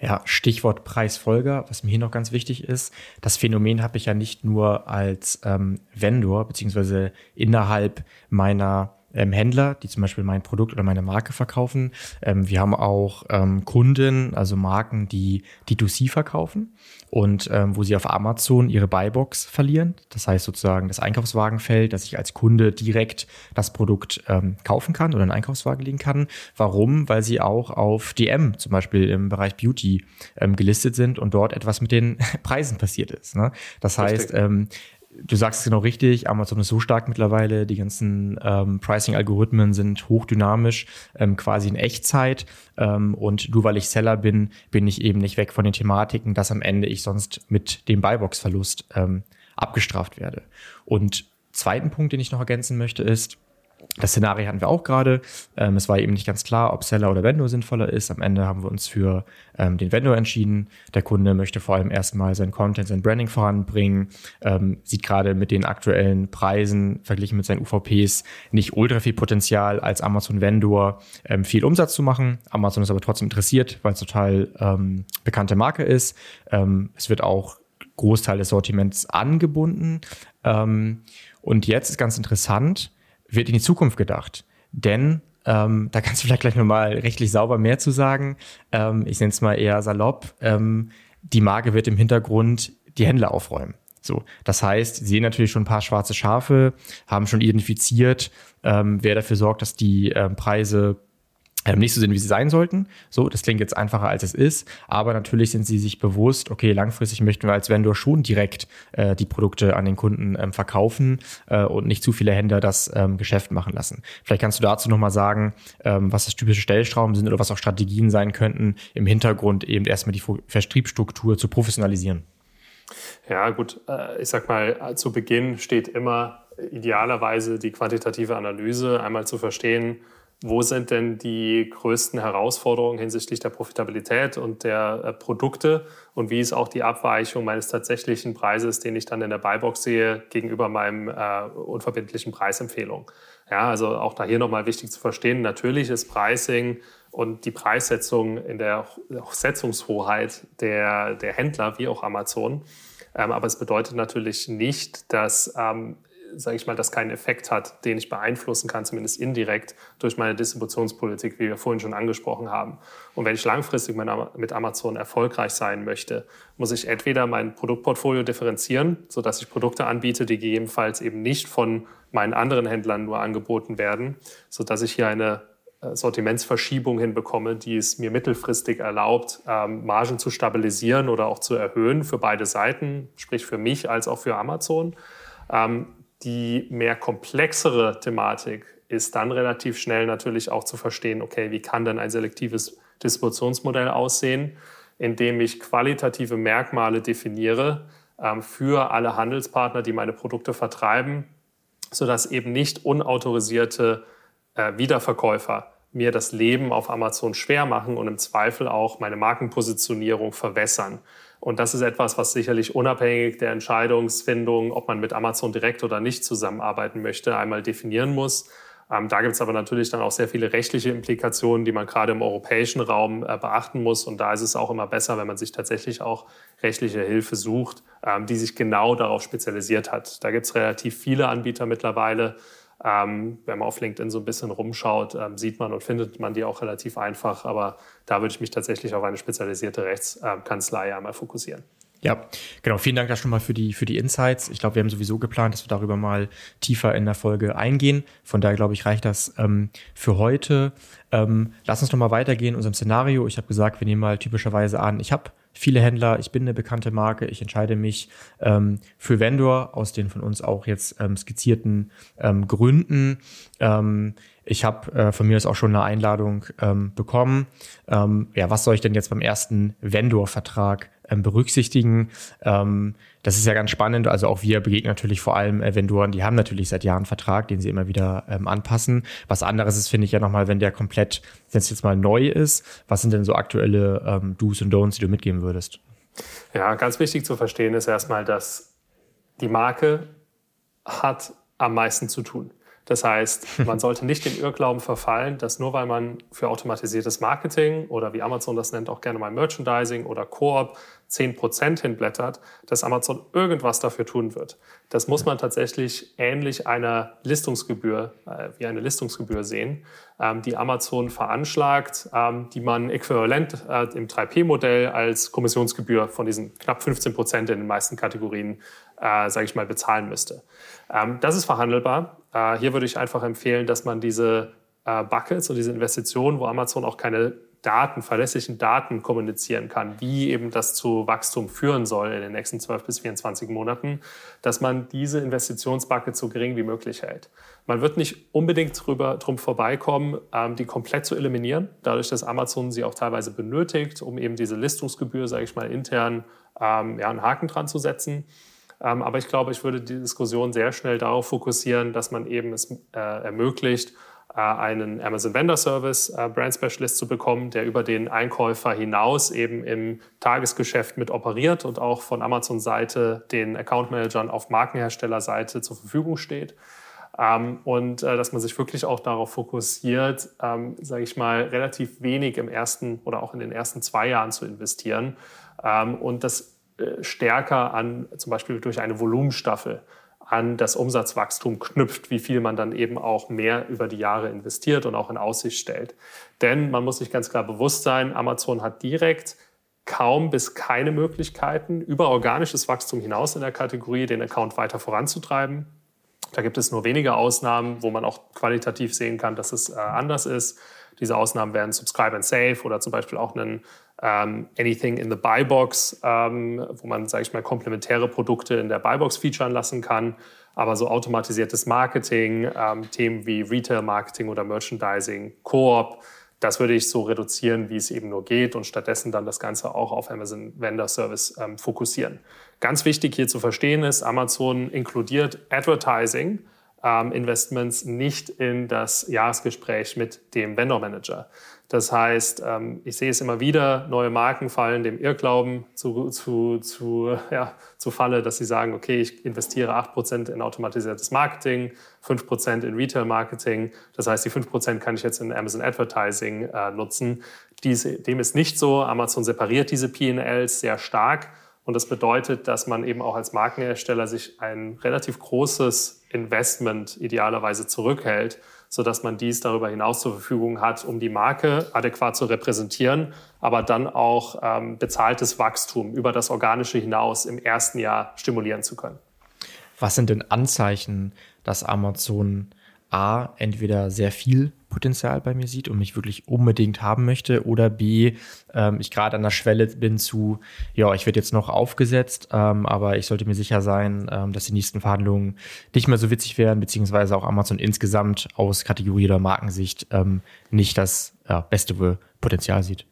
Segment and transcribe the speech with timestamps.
[0.00, 2.92] Ja, Stichwort Preisfolger, was mir hier noch ganz wichtig ist.
[3.20, 9.74] Das Phänomen habe ich ja nicht nur als ähm, Vendor beziehungsweise innerhalb meiner ähm, Händler,
[9.74, 11.92] die zum Beispiel mein Produkt oder meine Marke verkaufen.
[12.22, 16.74] Ähm, wir haben auch ähm, Kunden, also Marken, die D2C verkaufen
[17.10, 19.94] und ähm, wo sie auf Amazon ihre Buybox verlieren.
[20.10, 25.12] Das heißt sozusagen das Einkaufswagenfeld, dass ich als Kunde direkt das Produkt ähm, kaufen kann
[25.12, 26.28] oder einen Einkaufswagen legen kann.
[26.56, 27.08] Warum?
[27.08, 30.04] Weil sie auch auf DM zum Beispiel im Bereich Beauty
[30.36, 33.36] ähm, gelistet sind und dort etwas mit den Preisen passiert ist.
[33.36, 33.52] Ne?
[33.80, 34.68] Das heißt, ähm,
[35.10, 40.08] du sagst es genau richtig, Amazon ist so stark mittlerweile, die ganzen ähm, Pricing-Algorithmen sind
[40.08, 42.46] hochdynamisch, ähm, quasi in Echtzeit.
[42.76, 46.34] Ähm, und nur weil ich Seller bin, bin ich eben nicht weg von den Thematiken,
[46.34, 49.22] dass am Ende ich sonst mit dem Buybox-Verlust ähm,
[49.56, 50.42] abgestraft werde.
[50.84, 53.36] Und zweiten Punkt, den ich noch ergänzen möchte, ist,
[53.96, 55.20] das Szenario hatten wir auch gerade.
[55.56, 58.10] Ähm, es war eben nicht ganz klar, ob Seller oder Vendor sinnvoller ist.
[58.10, 59.24] Am Ende haben wir uns für
[59.58, 60.68] ähm, den Vendor entschieden.
[60.94, 64.08] Der Kunde möchte vor allem erstmal sein Content, sein Branding voranbringen,
[64.42, 68.22] ähm, sieht gerade mit den aktuellen Preisen verglichen mit seinen UVPs
[68.52, 72.38] nicht ultra viel Potenzial als Amazon Vendor ähm, viel Umsatz zu machen.
[72.50, 76.16] Amazon ist aber trotzdem interessiert, weil es total ähm, bekannte Marke ist.
[76.50, 77.58] Ähm, es wird auch
[77.96, 80.00] Großteil des Sortiments angebunden.
[80.42, 82.92] Und jetzt ist ganz interessant,
[83.30, 84.44] wird in die Zukunft gedacht.
[84.72, 88.36] Denn ähm, da kannst du vielleicht gleich nochmal rechtlich sauber mehr zu sagen.
[88.72, 90.34] Ähm, ich nenne es mal eher salopp.
[90.40, 90.90] Ähm,
[91.22, 93.74] die Marke wird im Hintergrund die Händler aufräumen.
[94.02, 96.72] So, das heißt, sie sehen natürlich schon ein paar schwarze Schafe,
[97.06, 98.30] haben schon identifiziert,
[98.62, 100.96] ähm, wer dafür sorgt, dass die ähm, Preise
[101.70, 102.86] ähm, nicht so sind, wie sie sein sollten.
[103.10, 104.68] So, das klingt jetzt einfacher, als es ist.
[104.88, 109.14] Aber natürlich sind sie sich bewusst, okay, langfristig möchten wir als Vendor schon direkt äh,
[109.14, 113.16] die Produkte an den Kunden ähm, verkaufen äh, und nicht zu viele Händler das ähm,
[113.16, 114.02] Geschäft machen lassen.
[114.24, 115.54] Vielleicht kannst du dazu nochmal sagen,
[115.84, 119.84] ähm, was das typische Stellschrauben sind oder was auch Strategien sein könnten, im Hintergrund eben
[119.84, 122.24] erstmal die Vertriebsstruktur zu professionalisieren.
[123.28, 129.26] Ja, gut, äh, ich sag mal, zu Beginn steht immer idealerweise die quantitative Analyse, einmal
[129.26, 129.98] zu verstehen,
[130.42, 136.40] wo sind denn die größten Herausforderungen hinsichtlich der Profitabilität und der äh, Produkte und wie
[136.40, 140.70] ist auch die Abweichung meines tatsächlichen Preises, den ich dann in der Buybox sehe, gegenüber
[140.70, 143.10] meinem äh, unverbindlichen Preisempfehlung?
[143.50, 146.78] Ja, also auch da hier nochmal wichtig zu verstehen, natürlich ist Pricing
[147.10, 148.86] und die Preissetzung in der
[149.32, 152.62] Setzungshoheit der, der Händler wie auch Amazon.
[153.14, 155.96] Ähm, aber es bedeutet natürlich nicht, dass ähm,
[156.36, 160.34] sage ich mal, das keinen Effekt hat, den ich beeinflussen kann, zumindest indirekt durch meine
[160.34, 162.78] Distributionspolitik, wie wir vorhin schon angesprochen haben.
[163.14, 166.26] Und wenn ich langfristig mit Amazon erfolgreich sein möchte,
[166.56, 171.86] muss ich entweder mein Produktportfolio differenzieren, sodass ich Produkte anbiete, die gegebenenfalls eben nicht von
[172.12, 174.16] meinen anderen Händlern nur angeboten werden,
[174.48, 175.42] sodass ich hier eine
[175.82, 181.54] äh, Sortimentsverschiebung hinbekomme, die es mir mittelfristig erlaubt, ähm, Margen zu stabilisieren oder auch zu
[181.54, 184.94] erhöhen für beide Seiten, sprich für mich als auch für Amazon.
[186.22, 191.84] Die mehr komplexere Thematik ist dann relativ schnell natürlich auch zu verstehen, okay, wie kann
[191.84, 194.56] denn ein selektives Distributionsmodell aussehen,
[194.98, 201.24] indem ich qualitative Merkmale definiere ähm, für alle Handelspartner, die meine Produkte vertreiben,
[201.90, 204.04] sodass eben nicht unautorisierte
[204.54, 210.32] äh, Wiederverkäufer mir das Leben auf Amazon schwer machen und im Zweifel auch meine Markenpositionierung
[210.32, 211.00] verwässern.
[211.40, 215.98] Und das ist etwas, was sicherlich unabhängig der Entscheidungsfindung, ob man mit Amazon direkt oder
[215.98, 218.48] nicht zusammenarbeiten möchte, einmal definieren muss.
[218.90, 222.12] Ähm, da gibt es aber natürlich dann auch sehr viele rechtliche Implikationen, die man gerade
[222.12, 224.04] im europäischen Raum äh, beachten muss.
[224.04, 226.26] Und da ist es auch immer besser, wenn man sich tatsächlich auch
[226.62, 230.22] rechtliche Hilfe sucht, ähm, die sich genau darauf spezialisiert hat.
[230.24, 232.36] Da gibt es relativ viele Anbieter mittlerweile.
[232.82, 236.32] Ähm, wenn man auf LinkedIn so ein bisschen rumschaut, ähm, sieht man und findet man
[236.34, 237.44] die auch relativ einfach.
[237.44, 237.76] Aber
[238.06, 241.62] da würde ich mich tatsächlich auf eine spezialisierte Rechtskanzlei einmal fokussieren.
[242.02, 242.28] Ja,
[242.62, 242.78] genau.
[242.78, 244.48] Vielen Dank da schon mal für die, für die Insights.
[244.48, 246.28] Ich glaube, wir haben sowieso geplant, dass wir darüber mal
[246.60, 248.04] tiefer in der Folge eingehen.
[248.24, 250.72] Von daher, glaube ich, reicht das ähm, für heute.
[251.12, 253.26] Ähm, lass uns noch mal weitergehen in unserem Szenario.
[253.26, 256.54] Ich habe gesagt, wir nehmen mal typischerweise an, ich habe viele Händler, ich bin eine
[256.54, 258.08] bekannte Marke, ich entscheide mich
[258.40, 263.18] ähm, für Vendor aus den von uns auch jetzt ähm, skizzierten ähm, Gründen.
[263.58, 264.14] Ähm,
[264.44, 267.46] ich habe äh, von mir aus auch schon eine Einladung ähm, bekommen.
[267.88, 272.10] Ähm, ja, was soll ich denn jetzt beim ersten Vendor-Vertrag ähm, berücksichtigen?
[272.42, 274.08] Ähm, das ist ja ganz spannend.
[274.08, 277.06] Also auch wir begegnen natürlich vor allem äh, Vendoren, die haben natürlich seit Jahren einen
[277.06, 279.04] Vertrag, den sie immer wieder ähm, anpassen.
[279.28, 281.22] Was anderes ist, finde ich ja nochmal, wenn der komplett,
[281.52, 285.02] es jetzt mal neu ist, was sind denn so aktuelle ähm, Do's und Don'ts, die
[285.02, 285.80] du mitgeben würdest?
[286.54, 288.74] Ja, ganz wichtig zu verstehen ist erstmal, dass
[289.40, 290.08] die Marke
[290.84, 292.50] hat am meisten zu tun.
[292.90, 297.86] Das heißt, man sollte nicht den Irrglauben verfallen, dass nur weil man für automatisiertes Marketing
[297.86, 300.76] oder wie Amazon das nennt, auch gerne mal Merchandising oder Koop
[301.10, 304.58] 10% hinblättert, dass Amazon irgendwas dafür tun wird.
[304.90, 309.84] Das muss man tatsächlich ähnlich einer Listungsgebühr, äh, wie eine Listungsgebühr sehen,
[310.20, 316.56] ähm, die Amazon veranschlagt, ähm, die man äquivalent äh, im 3P-Modell als Kommissionsgebühr von diesen
[316.58, 318.60] knapp 15% in den meisten Kategorien,
[319.00, 320.42] äh, sage ich mal, bezahlen müsste.
[320.92, 322.18] Ähm, das ist verhandelbar.
[322.32, 324.52] Äh, hier würde ich einfach empfehlen, dass man diese
[324.84, 330.30] äh, Buckets und diese Investitionen, wo Amazon auch keine Daten, verlässlichen Daten kommunizieren kann, wie
[330.30, 334.00] eben das zu Wachstum führen soll in den nächsten 12 bis 24 Monaten,
[334.40, 337.28] dass man diese Investitionsbucket so gering wie möglich hält.
[337.66, 342.72] Man wird nicht unbedingt drüber, drum vorbeikommen, ähm, die komplett zu eliminieren, dadurch, dass Amazon
[342.72, 346.24] sie auch teilweise benötigt, um eben diese Listungsgebühr, sage ich mal, intern
[346.58, 348.24] ähm, ja, einen Haken dran zu setzen.
[348.82, 352.52] Ähm, aber ich glaube, ich würde die Diskussion sehr schnell darauf fokussieren, dass man eben
[352.52, 353.92] es äh, ermöglicht,
[354.38, 359.64] einen Amazon Vendor Service äh, Brand Specialist zu bekommen, der über den Einkäufer hinaus eben
[359.64, 365.76] im Tagesgeschäft mit operiert und auch von Amazon Seite den Account Managern auf Markenherstellerseite zur
[365.76, 366.54] Verfügung steht.
[367.18, 372.00] Ähm, und äh, dass man sich wirklich auch darauf fokussiert, ähm, sage ich mal, relativ
[372.00, 375.16] wenig im ersten oder auch in den ersten zwei Jahren zu investieren
[375.64, 379.82] ähm, und das äh, stärker an, zum Beispiel durch eine Volumenstaffel,
[380.30, 384.86] an das Umsatzwachstum knüpft, wie viel man dann eben auch mehr über die Jahre investiert
[384.86, 385.96] und auch in Aussicht stellt.
[386.40, 389.36] Denn man muss sich ganz klar bewusst sein, Amazon hat direkt
[389.86, 395.66] kaum bis keine Möglichkeiten, über organisches Wachstum hinaus in der Kategorie den Account weiter voranzutreiben.
[396.32, 399.80] Da gibt es nur wenige Ausnahmen, wo man auch qualitativ sehen kann, dass es äh,
[399.80, 400.60] anders ist.
[401.00, 403.64] Diese Ausnahmen wären Subscribe and Save oder zum Beispiel auch einen
[404.02, 408.68] ähm, Anything in the Buy Box, ähm, wo man, sage ich mal, komplementäre Produkte in
[408.68, 410.16] der Buy Box featuren lassen kann.
[410.54, 416.02] Aber so automatisiertes Marketing, ähm, Themen wie Retail Marketing oder Merchandising, Koop,
[416.40, 419.74] das würde ich so reduzieren, wie es eben nur geht und stattdessen dann das Ganze
[419.74, 422.18] auch auf Amazon Vendor Service ähm, fokussieren.
[422.60, 426.40] Ganz wichtig hier zu verstehen ist, Amazon inkludiert Advertising
[426.82, 431.28] ähm, Investments nicht in das Jahresgespräch mit dem Vendor Manager.
[431.70, 436.58] Das heißt, ähm, ich sehe es immer wieder, neue Marken fallen dem Irrglauben zu, zu,
[436.58, 441.70] zu, ja, zu Falle, dass sie sagen, okay, ich investiere 8% in automatisiertes Marketing,
[442.04, 443.70] 5% in Retail-Marketing.
[443.94, 447.22] Das heißt, die 5% kann ich jetzt in Amazon Advertising äh, nutzen.
[447.62, 448.82] Dies, dem ist nicht so.
[448.82, 451.28] Amazon separiert diese P&Ls sehr stark.
[451.64, 457.68] Und das bedeutet, dass man eben auch als Markenhersteller sich ein relativ großes Investment idealerweise
[457.68, 458.40] zurückhält
[458.70, 463.64] sodass man dies darüber hinaus zur Verfügung hat, um die Marke adäquat zu repräsentieren, aber
[463.64, 468.98] dann auch ähm, bezahltes Wachstum über das Organische hinaus im ersten Jahr stimulieren zu können.
[469.78, 471.12] Was sind denn Anzeichen,
[471.42, 472.50] dass Amazon
[472.90, 477.68] A, entweder sehr viel Potenzial bei mir sieht und mich wirklich unbedingt haben möchte oder
[477.68, 478.14] B,
[478.54, 480.40] ähm, ich gerade an der Schwelle bin zu,
[480.74, 484.46] ja, ich werde jetzt noch aufgesetzt, ähm, aber ich sollte mir sicher sein, ähm, dass
[484.46, 485.36] die nächsten Verhandlungen
[485.74, 490.78] nicht mehr so witzig werden, beziehungsweise auch Amazon insgesamt aus Kategorie oder Markensicht ähm, nicht
[490.78, 492.86] das ja, beste Potenzial sieht.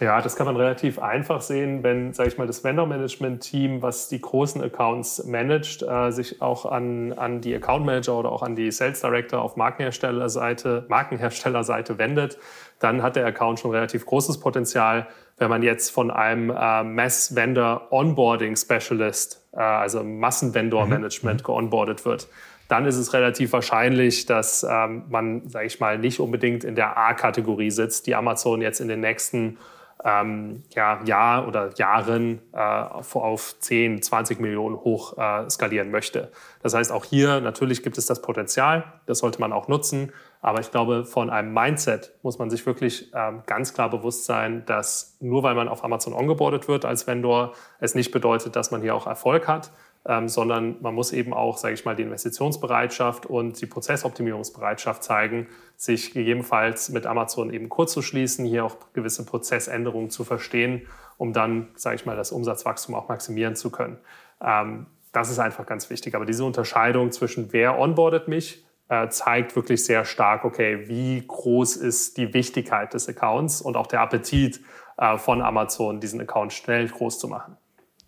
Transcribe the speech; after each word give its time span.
Ja, 0.00 0.22
das 0.22 0.36
kann 0.36 0.46
man 0.46 0.56
relativ 0.56 1.00
einfach 1.00 1.40
sehen, 1.40 1.82
wenn, 1.82 2.12
sage 2.12 2.28
ich 2.28 2.38
mal, 2.38 2.46
das 2.46 2.62
Vendor-Management-Team, 2.62 3.82
was 3.82 4.08
die 4.08 4.20
großen 4.20 4.62
Accounts 4.62 5.24
managt, 5.24 5.82
äh, 5.82 6.12
sich 6.12 6.40
auch 6.40 6.66
an, 6.66 7.12
an 7.14 7.40
die 7.40 7.52
Account 7.52 7.84
Manager 7.84 8.16
oder 8.16 8.30
auch 8.30 8.44
an 8.44 8.54
die 8.54 8.70
Sales 8.70 9.00
Director 9.00 9.42
auf 9.42 9.56
Markenherstellerseite, 9.56 10.86
Markenherstellerseite 10.88 11.98
wendet, 11.98 12.38
dann 12.78 13.02
hat 13.02 13.16
der 13.16 13.26
Account 13.26 13.58
schon 13.58 13.72
relativ 13.72 14.06
großes 14.06 14.38
Potenzial. 14.38 15.08
Wenn 15.36 15.50
man 15.50 15.64
jetzt 15.64 15.90
von 15.90 16.12
einem 16.12 16.50
äh, 16.50 16.84
Mass-Vendor 16.84 17.88
Onboarding 17.90 18.54
Specialist, 18.54 19.44
äh, 19.52 19.58
also 19.58 20.04
Massenvendor-Management, 20.04 21.40
mhm. 21.40 21.44
geonboardet 21.44 22.04
wird, 22.04 22.28
dann 22.68 22.86
ist 22.86 22.96
es 22.96 23.14
relativ 23.14 23.52
wahrscheinlich, 23.52 24.26
dass 24.26 24.62
ähm, 24.62 25.04
man, 25.08 25.48
sage 25.48 25.66
ich 25.66 25.80
mal, 25.80 25.98
nicht 25.98 26.20
unbedingt 26.20 26.62
in 26.62 26.76
der 26.76 26.96
A-Kategorie 26.96 27.70
sitzt, 27.72 28.06
die 28.06 28.14
Amazon 28.14 28.60
jetzt 28.60 28.80
in 28.80 28.86
den 28.86 29.00
nächsten 29.00 29.58
ähm, 30.04 30.62
ja, 30.74 31.02
Jahr 31.04 31.48
oder 31.48 31.70
Jahren 31.76 32.40
äh, 32.52 32.58
auf 32.58 33.58
10, 33.58 34.02
20 34.02 34.40
Millionen 34.40 34.76
hoch 34.76 35.18
äh, 35.18 35.48
skalieren 35.50 35.90
möchte. 35.90 36.30
Das 36.62 36.74
heißt, 36.74 36.92
auch 36.92 37.04
hier 37.04 37.40
natürlich 37.40 37.82
gibt 37.82 37.98
es 37.98 38.06
das 38.06 38.22
Potenzial, 38.22 38.84
das 39.06 39.18
sollte 39.18 39.40
man 39.40 39.52
auch 39.52 39.68
nutzen. 39.68 40.12
Aber 40.40 40.60
ich 40.60 40.70
glaube, 40.70 41.04
von 41.04 41.30
einem 41.30 41.52
Mindset 41.52 42.12
muss 42.22 42.38
man 42.38 42.48
sich 42.48 42.64
wirklich 42.64 43.10
ähm, 43.12 43.42
ganz 43.46 43.74
klar 43.74 43.90
bewusst 43.90 44.24
sein, 44.24 44.64
dass 44.66 45.16
nur 45.18 45.42
weil 45.42 45.56
man 45.56 45.66
auf 45.66 45.82
Amazon 45.82 46.12
ongeboardet 46.12 46.68
wird 46.68 46.84
als 46.84 47.08
Vendor, 47.08 47.54
es 47.80 47.96
nicht 47.96 48.12
bedeutet, 48.12 48.54
dass 48.54 48.70
man 48.70 48.80
hier 48.80 48.94
auch 48.94 49.08
Erfolg 49.08 49.48
hat 49.48 49.72
ähm, 50.06 50.28
sondern 50.28 50.76
man 50.80 50.94
muss 50.94 51.12
eben 51.12 51.34
auch, 51.34 51.58
sage 51.58 51.74
ich 51.74 51.84
mal, 51.84 51.96
die 51.96 52.02
Investitionsbereitschaft 52.02 53.26
und 53.26 53.60
die 53.60 53.66
Prozessoptimierungsbereitschaft 53.66 55.02
zeigen, 55.02 55.48
sich 55.76 56.12
gegebenenfalls 56.12 56.88
mit 56.88 57.06
Amazon 57.06 57.52
eben 57.52 57.68
kurz 57.68 57.92
zu 57.92 58.02
schließen, 58.02 58.44
hier 58.44 58.64
auch 58.64 58.76
gewisse 58.92 59.24
Prozessänderungen 59.24 60.10
zu 60.10 60.24
verstehen, 60.24 60.86
um 61.16 61.32
dann, 61.32 61.68
sage 61.74 61.96
ich 61.96 62.06
mal, 62.06 62.16
das 62.16 62.32
Umsatzwachstum 62.32 62.94
auch 62.94 63.08
maximieren 63.08 63.56
zu 63.56 63.70
können. 63.70 63.98
Ähm, 64.40 64.86
das 65.12 65.30
ist 65.30 65.38
einfach 65.38 65.66
ganz 65.66 65.90
wichtig. 65.90 66.14
Aber 66.14 66.24
diese 66.24 66.44
Unterscheidung 66.44 67.12
zwischen 67.12 67.52
wer 67.52 67.78
onboardet 67.78 68.28
mich, 68.28 68.64
äh, 68.88 69.08
zeigt 69.08 69.54
wirklich 69.56 69.84
sehr 69.84 70.04
stark, 70.04 70.44
okay, 70.44 70.88
wie 70.88 71.22
groß 71.26 71.76
ist 71.76 72.16
die 72.16 72.32
Wichtigkeit 72.32 72.94
des 72.94 73.08
Accounts 73.08 73.60
und 73.60 73.76
auch 73.76 73.86
der 73.86 74.00
Appetit 74.00 74.60
äh, 74.96 75.18
von 75.18 75.42
Amazon, 75.42 76.00
diesen 76.00 76.20
Account 76.20 76.52
schnell 76.52 76.88
groß 76.88 77.18
zu 77.18 77.28
machen. 77.28 77.56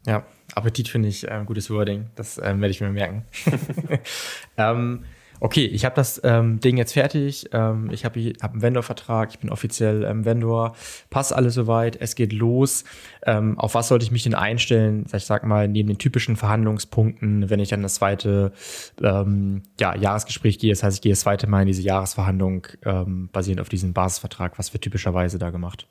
Ja, 0.06 0.24
Appetit 0.54 0.88
finde 0.88 1.08
ich 1.08 1.26
äh, 1.26 1.30
ein 1.30 1.46
gutes 1.46 1.70
Wording. 1.70 2.06
Das 2.14 2.38
ähm, 2.38 2.60
werde 2.60 2.70
ich 2.70 2.80
mir 2.80 2.90
merken. 2.90 3.24
ähm, 4.56 5.04
okay, 5.40 5.64
ich 5.66 5.84
habe 5.84 5.94
das 5.94 6.20
ähm, 6.24 6.60
Ding 6.60 6.76
jetzt 6.76 6.92
fertig. 6.92 7.48
Ähm, 7.52 7.90
ich 7.90 8.04
habe 8.04 8.32
hab 8.42 8.52
einen 8.52 8.62
Vendor-Vertrag. 8.62 9.30
Ich 9.30 9.38
bin 9.38 9.50
offiziell 9.50 10.04
ähm, 10.04 10.24
Vendor. 10.24 10.74
Passt 11.10 11.32
alles 11.32 11.54
soweit. 11.54 12.00
Es 12.00 12.14
geht 12.14 12.32
los. 12.32 12.84
Ähm, 13.24 13.58
auf 13.58 13.74
was 13.74 13.88
sollte 13.88 14.04
ich 14.04 14.10
mich 14.10 14.22
denn 14.22 14.34
einstellen? 14.34 15.06
Ich 15.12 15.24
sag 15.24 15.44
mal, 15.44 15.68
neben 15.68 15.88
den 15.88 15.98
typischen 15.98 16.36
Verhandlungspunkten, 16.36 17.50
wenn 17.50 17.60
ich 17.60 17.68
dann 17.68 17.82
das 17.82 17.94
zweite 17.94 18.52
ähm, 19.02 19.62
ja, 19.78 19.94
Jahresgespräch 19.94 20.58
gehe. 20.58 20.72
Das 20.72 20.82
heißt, 20.82 20.96
ich 20.96 21.02
gehe 21.02 21.12
das 21.12 21.20
zweite 21.20 21.46
Mal 21.46 21.62
in 21.62 21.68
diese 21.68 21.82
Jahresverhandlung 21.82 22.66
ähm, 22.84 23.28
basierend 23.32 23.60
auf 23.60 23.68
diesem 23.68 23.92
Basisvertrag. 23.92 24.58
Was 24.58 24.72
wird 24.72 24.82
typischerweise 24.84 25.38
da 25.38 25.50
gemacht? 25.50 25.86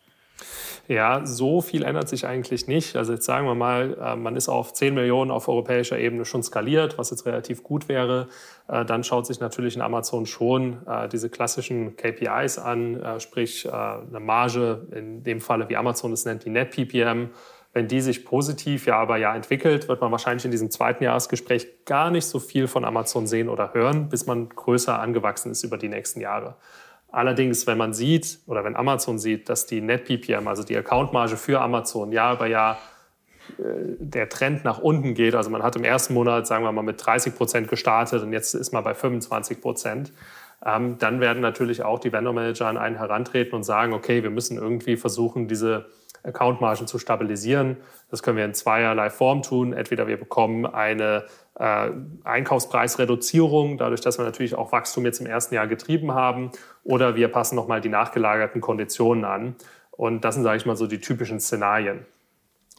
Ja, 0.87 1.23
so 1.23 1.61
viel 1.61 1.83
ändert 1.83 2.09
sich 2.09 2.25
eigentlich 2.25 2.67
nicht. 2.67 2.95
Also 2.95 3.13
jetzt 3.13 3.25
sagen 3.25 3.45
wir 3.45 3.55
mal, 3.55 3.95
äh, 4.01 4.15
man 4.15 4.35
ist 4.35 4.49
auf 4.49 4.73
10 4.73 4.95
Millionen 4.95 5.29
auf 5.29 5.47
europäischer 5.47 5.99
Ebene 5.99 6.25
schon 6.25 6.41
skaliert, 6.41 6.97
was 6.97 7.11
jetzt 7.11 7.25
relativ 7.25 7.61
gut 7.61 7.87
wäre. 7.87 8.27
Äh, 8.67 8.85
dann 8.85 9.03
schaut 9.03 9.27
sich 9.27 9.39
natürlich 9.39 9.75
in 9.75 9.83
Amazon 9.83 10.25
schon 10.25 10.85
äh, 10.87 11.07
diese 11.07 11.29
klassischen 11.29 11.95
KPIs 11.95 12.57
an, 12.57 13.19
sprich 13.19 13.71
eine 13.71 14.19
Marge, 14.19 14.87
in 14.91 15.23
dem 15.23 15.41
Falle 15.41 15.69
wie 15.69 15.75
Amazon 15.75 16.11
es 16.13 16.25
nennt, 16.25 16.45
die 16.45 16.49
Net 16.49 16.71
PPM. 16.71 17.29
Wenn 17.71 17.87
die 17.87 18.01
sich 18.01 18.25
positiv 18.25 18.87
ja 18.87 18.97
aber 18.97 19.17
ja 19.17 19.35
entwickelt, 19.35 19.87
wird 19.87 20.01
man 20.01 20.11
wahrscheinlich 20.11 20.43
in 20.43 20.51
diesem 20.51 20.71
zweiten 20.71 21.03
Jahresgespräch 21.03 21.85
gar 21.85 22.09
nicht 22.09 22.25
so 22.25 22.39
viel 22.39 22.67
von 22.67 22.83
Amazon 22.83 23.27
sehen 23.27 23.47
oder 23.47 23.73
hören, 23.73 24.09
bis 24.09 24.25
man 24.25 24.49
größer 24.49 24.99
angewachsen 24.99 25.51
ist 25.51 25.63
über 25.63 25.77
die 25.77 25.89
nächsten 25.89 26.19
Jahre. 26.19 26.55
Allerdings, 27.11 27.65
wenn 27.65 27.77
man 27.77 27.93
sieht 27.93 28.39
oder 28.45 28.63
wenn 28.63 28.75
Amazon 28.75 29.17
sieht, 29.17 29.49
dass 29.49 29.65
die 29.65 29.81
Net 29.81 30.05
PPM, 30.05 30.47
also 30.47 30.63
die 30.63 30.77
Accountmarge 30.77 31.37
für 31.37 31.59
Amazon 31.59 32.11
Jahr 32.11 32.35
über 32.35 32.45
Jahr 32.45 32.77
äh, 33.57 33.63
der 33.97 34.29
Trend 34.29 34.63
nach 34.63 34.77
unten 34.77 35.15
geht, 35.15 35.33
also 35.33 35.49
man 35.49 35.63
hat 35.63 35.75
im 35.75 35.83
ersten 35.83 36.13
Monat, 36.13 36.45
sagen 36.45 36.63
wir 36.63 36.71
mal, 36.71 36.83
mit 36.83 37.03
30 37.03 37.35
Prozent 37.35 37.67
gestartet 37.67 38.21
und 38.21 38.31
jetzt 38.31 38.53
ist 38.53 38.71
man 38.73 38.83
bei 38.83 38.93
25 38.93 39.59
Prozent, 39.59 40.13
ähm, 40.63 40.97
dann 40.99 41.19
werden 41.19 41.41
natürlich 41.41 41.83
auch 41.83 41.99
die 41.99 42.11
Vendor 42.11 42.33
Manager 42.33 42.67
an 42.67 42.77
einen 42.77 42.97
herantreten 42.97 43.55
und 43.55 43.63
sagen, 43.63 43.93
okay, 43.93 44.23
wir 44.23 44.29
müssen 44.29 44.57
irgendwie 44.57 44.97
versuchen, 44.97 45.47
diese 45.47 45.87
Accountmargen 46.23 46.85
zu 46.85 46.99
stabilisieren. 46.99 47.77
Das 48.11 48.23
können 48.23 48.37
wir 48.37 48.45
in 48.45 48.53
zweierlei 48.53 49.09
Form 49.09 49.41
tun. 49.41 49.73
Entweder 49.73 50.07
wir 50.07 50.17
bekommen 50.17 50.65
eine 50.65 51.25
äh, 51.59 51.91
Einkaufspreisreduzierung, 52.23 53.77
dadurch, 53.77 54.01
dass 54.01 54.17
wir 54.17 54.25
natürlich 54.25 54.55
auch 54.55 54.71
Wachstum 54.71 55.05
jetzt 55.05 55.19
im 55.19 55.27
ersten 55.27 55.53
Jahr 55.53 55.67
getrieben 55.67 56.13
haben, 56.13 56.51
oder 56.83 57.15
wir 57.15 57.27
passen 57.27 57.55
nochmal 57.55 57.81
die 57.81 57.89
nachgelagerten 57.89 58.61
Konditionen 58.61 59.25
an. 59.25 59.55
Und 59.91 60.25
das 60.25 60.35
sind, 60.35 60.43
sage 60.43 60.57
ich 60.57 60.65
mal, 60.65 60.75
so 60.75 60.87
die 60.87 60.99
typischen 60.99 61.39
Szenarien. 61.39 62.05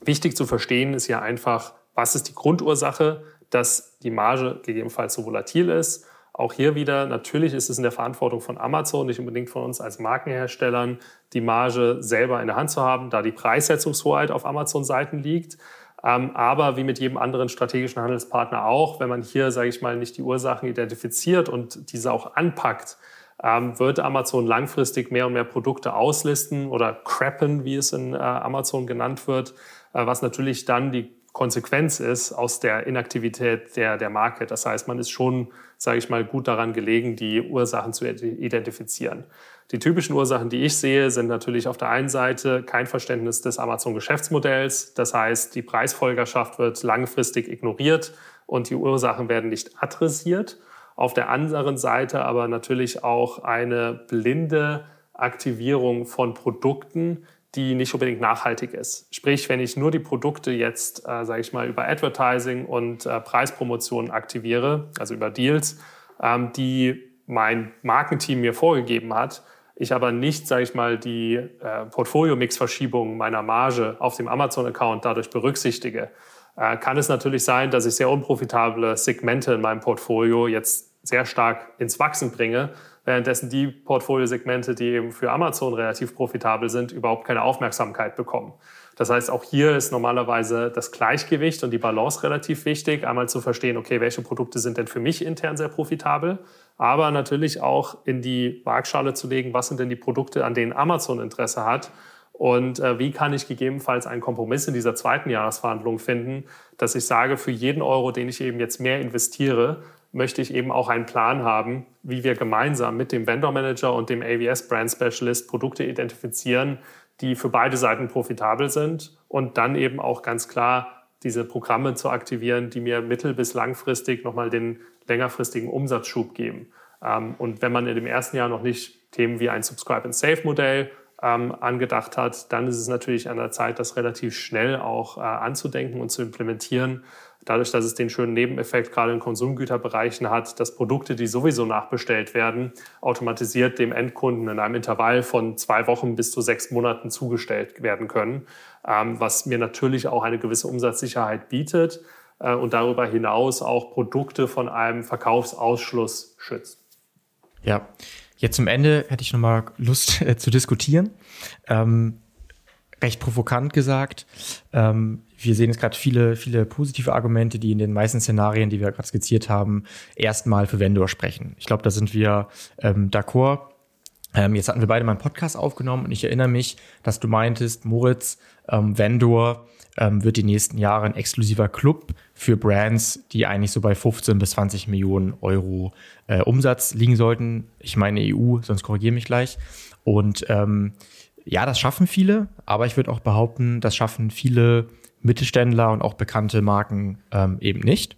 Wichtig 0.03 0.37
zu 0.37 0.47
verstehen 0.47 0.95
ist 0.95 1.07
ja 1.07 1.21
einfach, 1.21 1.75
was 1.95 2.15
ist 2.15 2.29
die 2.29 2.35
Grundursache, 2.35 3.23
dass 3.51 3.99
die 3.99 4.11
Marge 4.11 4.61
gegebenenfalls 4.65 5.15
so 5.15 5.27
volatil 5.27 5.69
ist 5.69 6.07
auch 6.33 6.53
hier 6.55 6.75
wieder, 6.75 7.07
natürlich 7.07 7.53
ist 7.55 7.69
es 7.69 7.77
in 7.77 7.83
der 7.83 7.93
Verantwortung 7.93 8.41
von 8.41 8.57
Amazon, 8.57 9.07
nicht 9.07 9.19
unbedingt 9.19 9.51
von 9.51 9.65
uns 9.65 9.81
als 9.81 9.99
Markenherstellern, 9.99 10.99
die 11.33 11.41
Marge 11.41 11.99
selber 12.01 12.41
in 12.41 12.47
der 12.47 12.57
Hand 12.57 12.71
zu 12.71 12.81
haben, 12.81 13.11
da 13.11 13.21
die 13.21 13.31
Preissetzungshoheit 13.33 14.31
auf 14.31 14.47
Amazon-Seiten 14.47 15.19
liegt. 15.19 15.59
Ähm, 16.03 16.35
aber 16.35 16.77
wie 16.77 16.85
mit 16.85 16.99
jedem 16.99 17.19
anderen 17.19 17.49
strategischen 17.49 18.03
Handelspartner 18.03 18.65
auch, 18.65 19.01
wenn 19.01 19.09
man 19.09 19.23
hier, 19.23 19.51
sage 19.51 19.69
ich 19.69 19.83
mal, 19.83 19.97
nicht 19.97 20.17
die 20.17 20.23
Ursachen 20.23 20.69
identifiziert 20.69 21.49
und 21.49 21.93
diese 21.93 22.13
auch 22.13 22.37
anpackt, 22.37 22.97
ähm, 23.43 23.79
wird 23.79 24.01
Amazon 24.01 24.47
langfristig 24.47 25.11
mehr 25.11 25.27
und 25.27 25.33
mehr 25.33 25.45
Produkte 25.45 25.95
auslisten 25.95 26.69
oder 26.69 26.93
crappen, 26.93 27.65
wie 27.65 27.77
es 27.77 27.93
in 27.93 28.15
äh, 28.15 28.19
Amazon 28.19 28.87
genannt 28.87 29.27
wird, 29.29 29.55
äh, 29.93 30.07
was 30.07 30.23
natürlich 30.23 30.65
dann 30.65 30.93
die 30.93 31.15
Konsequenz 31.33 32.01
ist 32.01 32.33
aus 32.33 32.61
der 32.61 32.87
Inaktivität 32.87 33.77
der, 33.77 33.97
der 33.99 34.11
Marke. 34.11 34.47
Das 34.47 34.67
heißt, 34.67 34.89
man 34.89 34.99
ist 34.99 35.11
schon, 35.11 35.53
sage 35.77 35.99
ich 35.99 36.11
mal, 36.11 36.25
gut 36.25 36.49
daran 36.49 36.73
gelegen, 36.73 37.15
die 37.15 37.41
Ursachen 37.41 37.93
zu 37.93 38.05
identifizieren. 38.05 39.25
Die 39.73 39.79
typischen 39.79 40.17
Ursachen, 40.17 40.49
die 40.49 40.65
ich 40.65 40.77
sehe, 40.77 41.11
sind 41.13 41.29
natürlich 41.29 41.69
auf 41.69 41.77
der 41.77 41.91
einen 41.91 42.09
Seite 42.09 42.65
kein 42.65 42.87
Verständnis 42.87 43.41
des 43.41 43.59
Amazon-Geschäftsmodells. 43.59 44.95
Das 44.95 45.15
heißt, 45.15 45.55
die 45.55 45.63
Preisfolgerschaft 45.63 46.59
wird 46.59 46.83
langfristig 46.83 47.49
ignoriert 47.49 48.13
und 48.47 48.69
die 48.69 48.75
Ursachen 48.75 49.29
werden 49.29 49.49
nicht 49.49 49.81
adressiert. 49.81 50.59
Auf 50.97 51.15
der 51.15 51.29
anderen 51.29 51.79
Seite 51.79 52.25
aber 52.25 52.49
natürlich 52.49 53.05
auch 53.05 53.45
eine 53.45 53.95
blinde 54.09 54.87
Aktivierung 55.15 56.05
von 56.05 56.35
Produkten, 56.35 57.25
die 57.55 57.75
nicht 57.75 57.95
unbedingt 57.95 58.21
nachhaltig 58.21 58.75
ist. 58.75 59.15
Sprich, 59.15 59.49
wenn 59.49 59.61
ich 59.61 59.77
nur 59.77 59.91
die 59.91 59.99
Produkte 59.99 60.51
jetzt, 60.51 61.09
äh, 61.09 61.25
sage 61.25 61.41
ich 61.41 61.53
mal, 61.53 61.69
über 61.69 61.87
Advertising 61.87 62.65
und 62.67 63.07
äh, 63.07 63.21
Preispromotionen 63.21 64.11
aktiviere, 64.11 64.91
also 64.99 65.15
über 65.15 65.31
Deals, 65.31 65.79
ähm, 66.21 66.53
die 66.53 67.09
mein 67.27 67.73
Markenteam 67.83 68.41
mir 68.41 68.55
vorgegeben 68.55 69.15
hat, 69.15 69.43
ich 69.81 69.95
aber 69.95 70.13
nicht, 70.13 70.47
sage 70.47 70.63
ich 70.63 70.75
mal, 70.75 70.99
die 70.99 71.37
äh, 71.37 71.87
Portfolio-Mix-Verschiebung 71.91 73.17
meiner 73.17 73.43
Marge 73.43 73.97
auf 73.99 74.15
dem 74.15 74.29
Amazon-Account 74.29 75.07
dadurch 75.07 75.31
berücksichtige, 75.31 76.11
äh, 76.57 76.77
kann 76.77 76.99
es 76.99 77.09
natürlich 77.09 77.45
sein, 77.45 77.71
dass 77.71 77.87
ich 77.87 77.95
sehr 77.95 78.11
unprofitable 78.11 78.99
Segmente 78.99 79.55
in 79.55 79.63
meinem 79.63 79.81
Portfolio 79.81 80.47
jetzt 80.47 80.91
sehr 81.03 81.25
stark 81.25 81.73
ins 81.79 81.99
Wachsen 81.99 82.31
bringe, 82.31 82.75
währenddessen 83.07 83.49
die 83.49 83.69
Portfoliosegmente, 83.69 84.75
die 84.75 84.89
eben 84.91 85.13
für 85.13 85.33
Amazon 85.33 85.73
relativ 85.73 86.15
profitabel 86.15 86.69
sind, 86.69 86.93
überhaupt 86.93 87.27
keine 87.27 87.43
Aufmerksamkeit 87.43 88.17
bekommen. 88.17 88.53
Das 88.97 89.09
heißt, 89.09 89.31
auch 89.31 89.45
hier 89.45 89.77
ist 89.77 89.93
normalerweise 89.93 90.71
das 90.71 90.93
Gleichgewicht 90.93 91.65
und 91.65 91.71
die 91.71 91.79
Balance 91.79 92.23
relativ 92.23 92.67
wichtig, 92.67 93.07
einmal 93.07 93.31
zu 93.31 93.41
verstehen, 93.41 93.79
okay, 93.79 93.99
welche 94.03 94.21
Produkte 94.21 94.59
sind 94.59 94.77
denn 94.77 94.89
für 94.89 95.01
mich 95.01 95.25
intern 95.25 95.57
sehr 95.57 95.69
profitabel, 95.69 96.39
aber 96.81 97.11
natürlich 97.11 97.61
auch 97.61 98.07
in 98.07 98.23
die 98.23 98.63
Waagschale 98.65 99.13
zu 99.13 99.29
legen, 99.29 99.53
was 99.53 99.69
sind 99.69 99.79
denn 99.81 99.91
die 99.91 99.97
Produkte, 99.97 100.47
an 100.47 100.55
denen 100.55 100.73
Amazon 100.73 101.21
Interesse 101.21 101.67
hat? 101.67 101.91
Und 102.33 102.81
äh, 102.81 102.99
wie 102.99 103.11
kann 103.11 103.35
ich 103.35 103.47
gegebenenfalls 103.47 104.07
einen 104.07 104.23
Kompromiss 104.23 104.67
in 104.67 104.73
dieser 104.73 104.95
zweiten 104.95 105.29
Jahresverhandlung 105.29 105.99
finden, 105.99 106.45
dass 106.79 106.95
ich 106.95 107.05
sage, 107.05 107.37
für 107.37 107.51
jeden 107.51 107.83
Euro, 107.83 108.13
den 108.13 108.31
ich 108.31 108.41
eben 108.41 108.59
jetzt 108.61 108.81
mehr 108.81 108.99
investiere, 108.99 109.83
möchte 110.13 110.41
ich 110.41 110.55
eben 110.55 110.73
auch 110.73 110.89
einen 110.89 111.05
Plan 111.05 111.43
haben, 111.43 111.85
wie 112.03 112.25
wir 112.25 112.35
gemeinsam 112.35 112.97
mit 112.97 113.13
dem 113.13 113.27
Vendor 113.27 113.53
Manager 113.53 113.93
und 113.93 114.09
dem 114.09 114.23
AWS 114.23 114.67
Brand 114.69 114.91
Specialist 114.91 115.51
Produkte 115.51 115.85
identifizieren, 115.85 116.79
die 117.21 117.35
für 117.35 117.51
beide 117.51 117.77
Seiten 117.77 118.09
profitabel 118.09 118.71
sind 118.71 119.19
und 119.29 119.59
dann 119.59 119.77
eben 119.77 120.01
auch 120.01 120.23
ganz 120.23 120.49
klar 120.49 121.01
diese 121.23 121.45
Programme 121.45 121.93
zu 121.93 122.09
aktivieren, 122.09 122.71
die 122.71 122.81
mir 122.81 123.03
mittel- 123.03 123.35
bis 123.35 123.53
langfristig 123.53 124.25
nochmal 124.25 124.49
den 124.49 124.81
längerfristigen 125.11 125.69
Umsatzschub 125.69 126.35
geben. 126.35 126.73
Ähm, 127.05 127.35
und 127.37 127.61
wenn 127.61 127.73
man 127.73 127.87
in 127.87 127.95
dem 127.95 128.07
ersten 128.07 128.37
Jahr 128.39 128.49
noch 128.49 128.63
nicht 128.63 129.11
Themen 129.11 129.41
wie 129.41 129.51
ein 129.51 129.63
Subscribe 129.63 130.05
and 130.05 130.15
Save 130.15 130.41
Modell 130.45 130.91
ähm, 131.23 131.55
angedacht 131.61 132.17
hat, 132.17 132.51
dann 132.53 132.67
ist 132.67 132.79
es 132.79 132.89
natürlich 132.89 133.29
an 133.29 133.37
der 133.37 133.51
Zeit, 133.51 133.79
das 133.79 133.97
relativ 133.97 134.37
schnell 134.37 134.77
auch 134.77 135.19
äh, 135.19 135.21
anzudenken 135.21 136.01
und 136.01 136.11
zu 136.11 136.23
implementieren. 136.23 137.05
Dadurch, 137.45 137.71
dass 137.71 137.87
es 137.87 137.95
den 137.95 138.11
schönen 138.11 138.35
Nebeneffekt 138.35 138.93
gerade 138.93 139.13
in 139.13 139.19
Konsumgüterbereichen 139.19 140.29
hat, 140.29 140.61
dass 140.61 140.77
Produkte, 140.77 141.17
die 141.17 141.27
sowieso 141.27 141.65
nachbestellt 141.65 142.35
werden, 142.35 142.73
automatisiert 143.01 143.79
dem 143.79 143.93
Endkunden 143.93 144.49
in 144.49 144.59
einem 144.59 144.75
Intervall 144.75 145.23
von 145.23 145.57
zwei 145.57 145.87
Wochen 145.87 146.17
bis 146.17 146.33
zu 146.33 146.43
sechs 146.43 146.71
Monaten 146.71 147.11
zugestellt 147.11 147.83
werden 147.83 148.09
können, 148.09 148.47
ähm, 148.87 149.19
was 149.21 149.47
mir 149.47 149.59
natürlich 149.59 150.07
auch 150.07 150.23
eine 150.23 150.39
gewisse 150.39 150.69
Umsatzsicherheit 150.69 151.49
bietet 151.49 152.01
und 152.49 152.73
darüber 152.73 153.07
hinaus 153.07 153.63
auch 153.63 153.93
Produkte 153.93 154.49
von 154.49 154.69
einem 154.69 155.05
Verkaufsausschluss 155.05 156.37
schützt. 156.39 156.79
Ja, 157.63 157.87
Jetzt 158.41 158.57
zum 158.57 158.69
Ende 158.69 159.05
hätte 159.09 159.23
ich 159.23 159.35
nochmal 159.35 159.65
Lust 159.77 160.23
äh, 160.27 160.37
zu 160.37 160.51
diskutieren. 160.51 161.11
Ähm, 161.69 162.21
recht 163.03 163.21
provokant 163.21 163.73
gesagt. 163.75 164.27
Ähm, 164.73 165.23
wir 165.39 165.55
sehen 165.55 165.69
jetzt 165.69 165.79
gerade 165.79 165.97
viele, 165.97 166.37
viele 166.37 166.65
positive 166.65 167.13
Argumente, 167.13 167.59
die 167.59 167.73
in 167.73 167.79
den 167.79 167.93
meisten 167.93 168.21
Szenarien, 168.21 168.71
die 168.71 168.81
wir 168.81 168.93
gerade 168.93 169.07
skizziert 169.07 169.51
haben, 169.51 169.85
erstmal 170.17 170.67
für 170.67 170.81
Vendor 170.81 171.09
sprechen. 171.09 171.55
Ich 171.59 171.67
glaube, 171.67 171.83
da 171.83 171.91
sind 171.91 172.15
wir 172.15 172.49
ähm, 172.79 173.11
d'accord. 173.11 173.61
Ähm, 174.33 174.55
jetzt 174.55 174.69
hatten 174.69 174.81
wir 174.81 174.89
beide 174.89 175.05
mal 175.05 175.13
einen 175.13 175.21
Podcast 175.21 175.57
aufgenommen 175.57 176.07
und 176.07 176.13
ich 176.13 176.25
erinnere 176.25 176.49
mich, 176.49 176.79
dass 177.03 177.21
du 177.21 177.29
meintest, 177.29 177.85
Moritz, 177.85 178.39
ähm, 178.69 178.97
Vendor 178.97 179.67
ähm, 179.97 180.25
wird 180.25 180.37
die 180.37 180.43
nächsten 180.43 180.79
Jahre 180.79 181.07
ein 181.07 181.15
exklusiver 181.15 181.69
Club 181.69 182.15
für 182.35 182.57
Brands, 182.57 183.25
die 183.33 183.47
eigentlich 183.47 183.73
so 183.73 183.81
bei 183.81 183.95
15 183.95 184.39
bis 184.39 184.51
20 184.51 184.89
Millionen 184.89 185.35
Euro 185.41 185.93
äh, 186.27 186.41
Umsatz 186.43 186.95
liegen 186.95 187.17
sollten. 187.17 187.69
Ich 187.79 187.97
meine 187.97 188.21
EU, 188.21 188.61
sonst 188.63 188.83
korrigiere 188.83 189.15
mich 189.15 189.25
gleich. 189.25 189.59
Und 190.05 190.47
ähm, 190.49 190.93
ja, 191.45 191.67
das 191.67 191.79
schaffen 191.79 192.07
viele, 192.07 192.49
aber 192.67 192.87
ich 192.87 192.97
würde 192.97 193.11
auch 193.11 193.21
behaupten, 193.21 193.81
das 193.81 193.97
schaffen 193.97 194.31
viele 194.31 194.89
Mittelständler 195.23 195.91
und 195.91 196.03
auch 196.03 196.15
bekannte 196.15 196.63
Marken 196.63 197.19
ähm, 197.31 197.59
eben 197.61 197.81
nicht. 197.81 198.17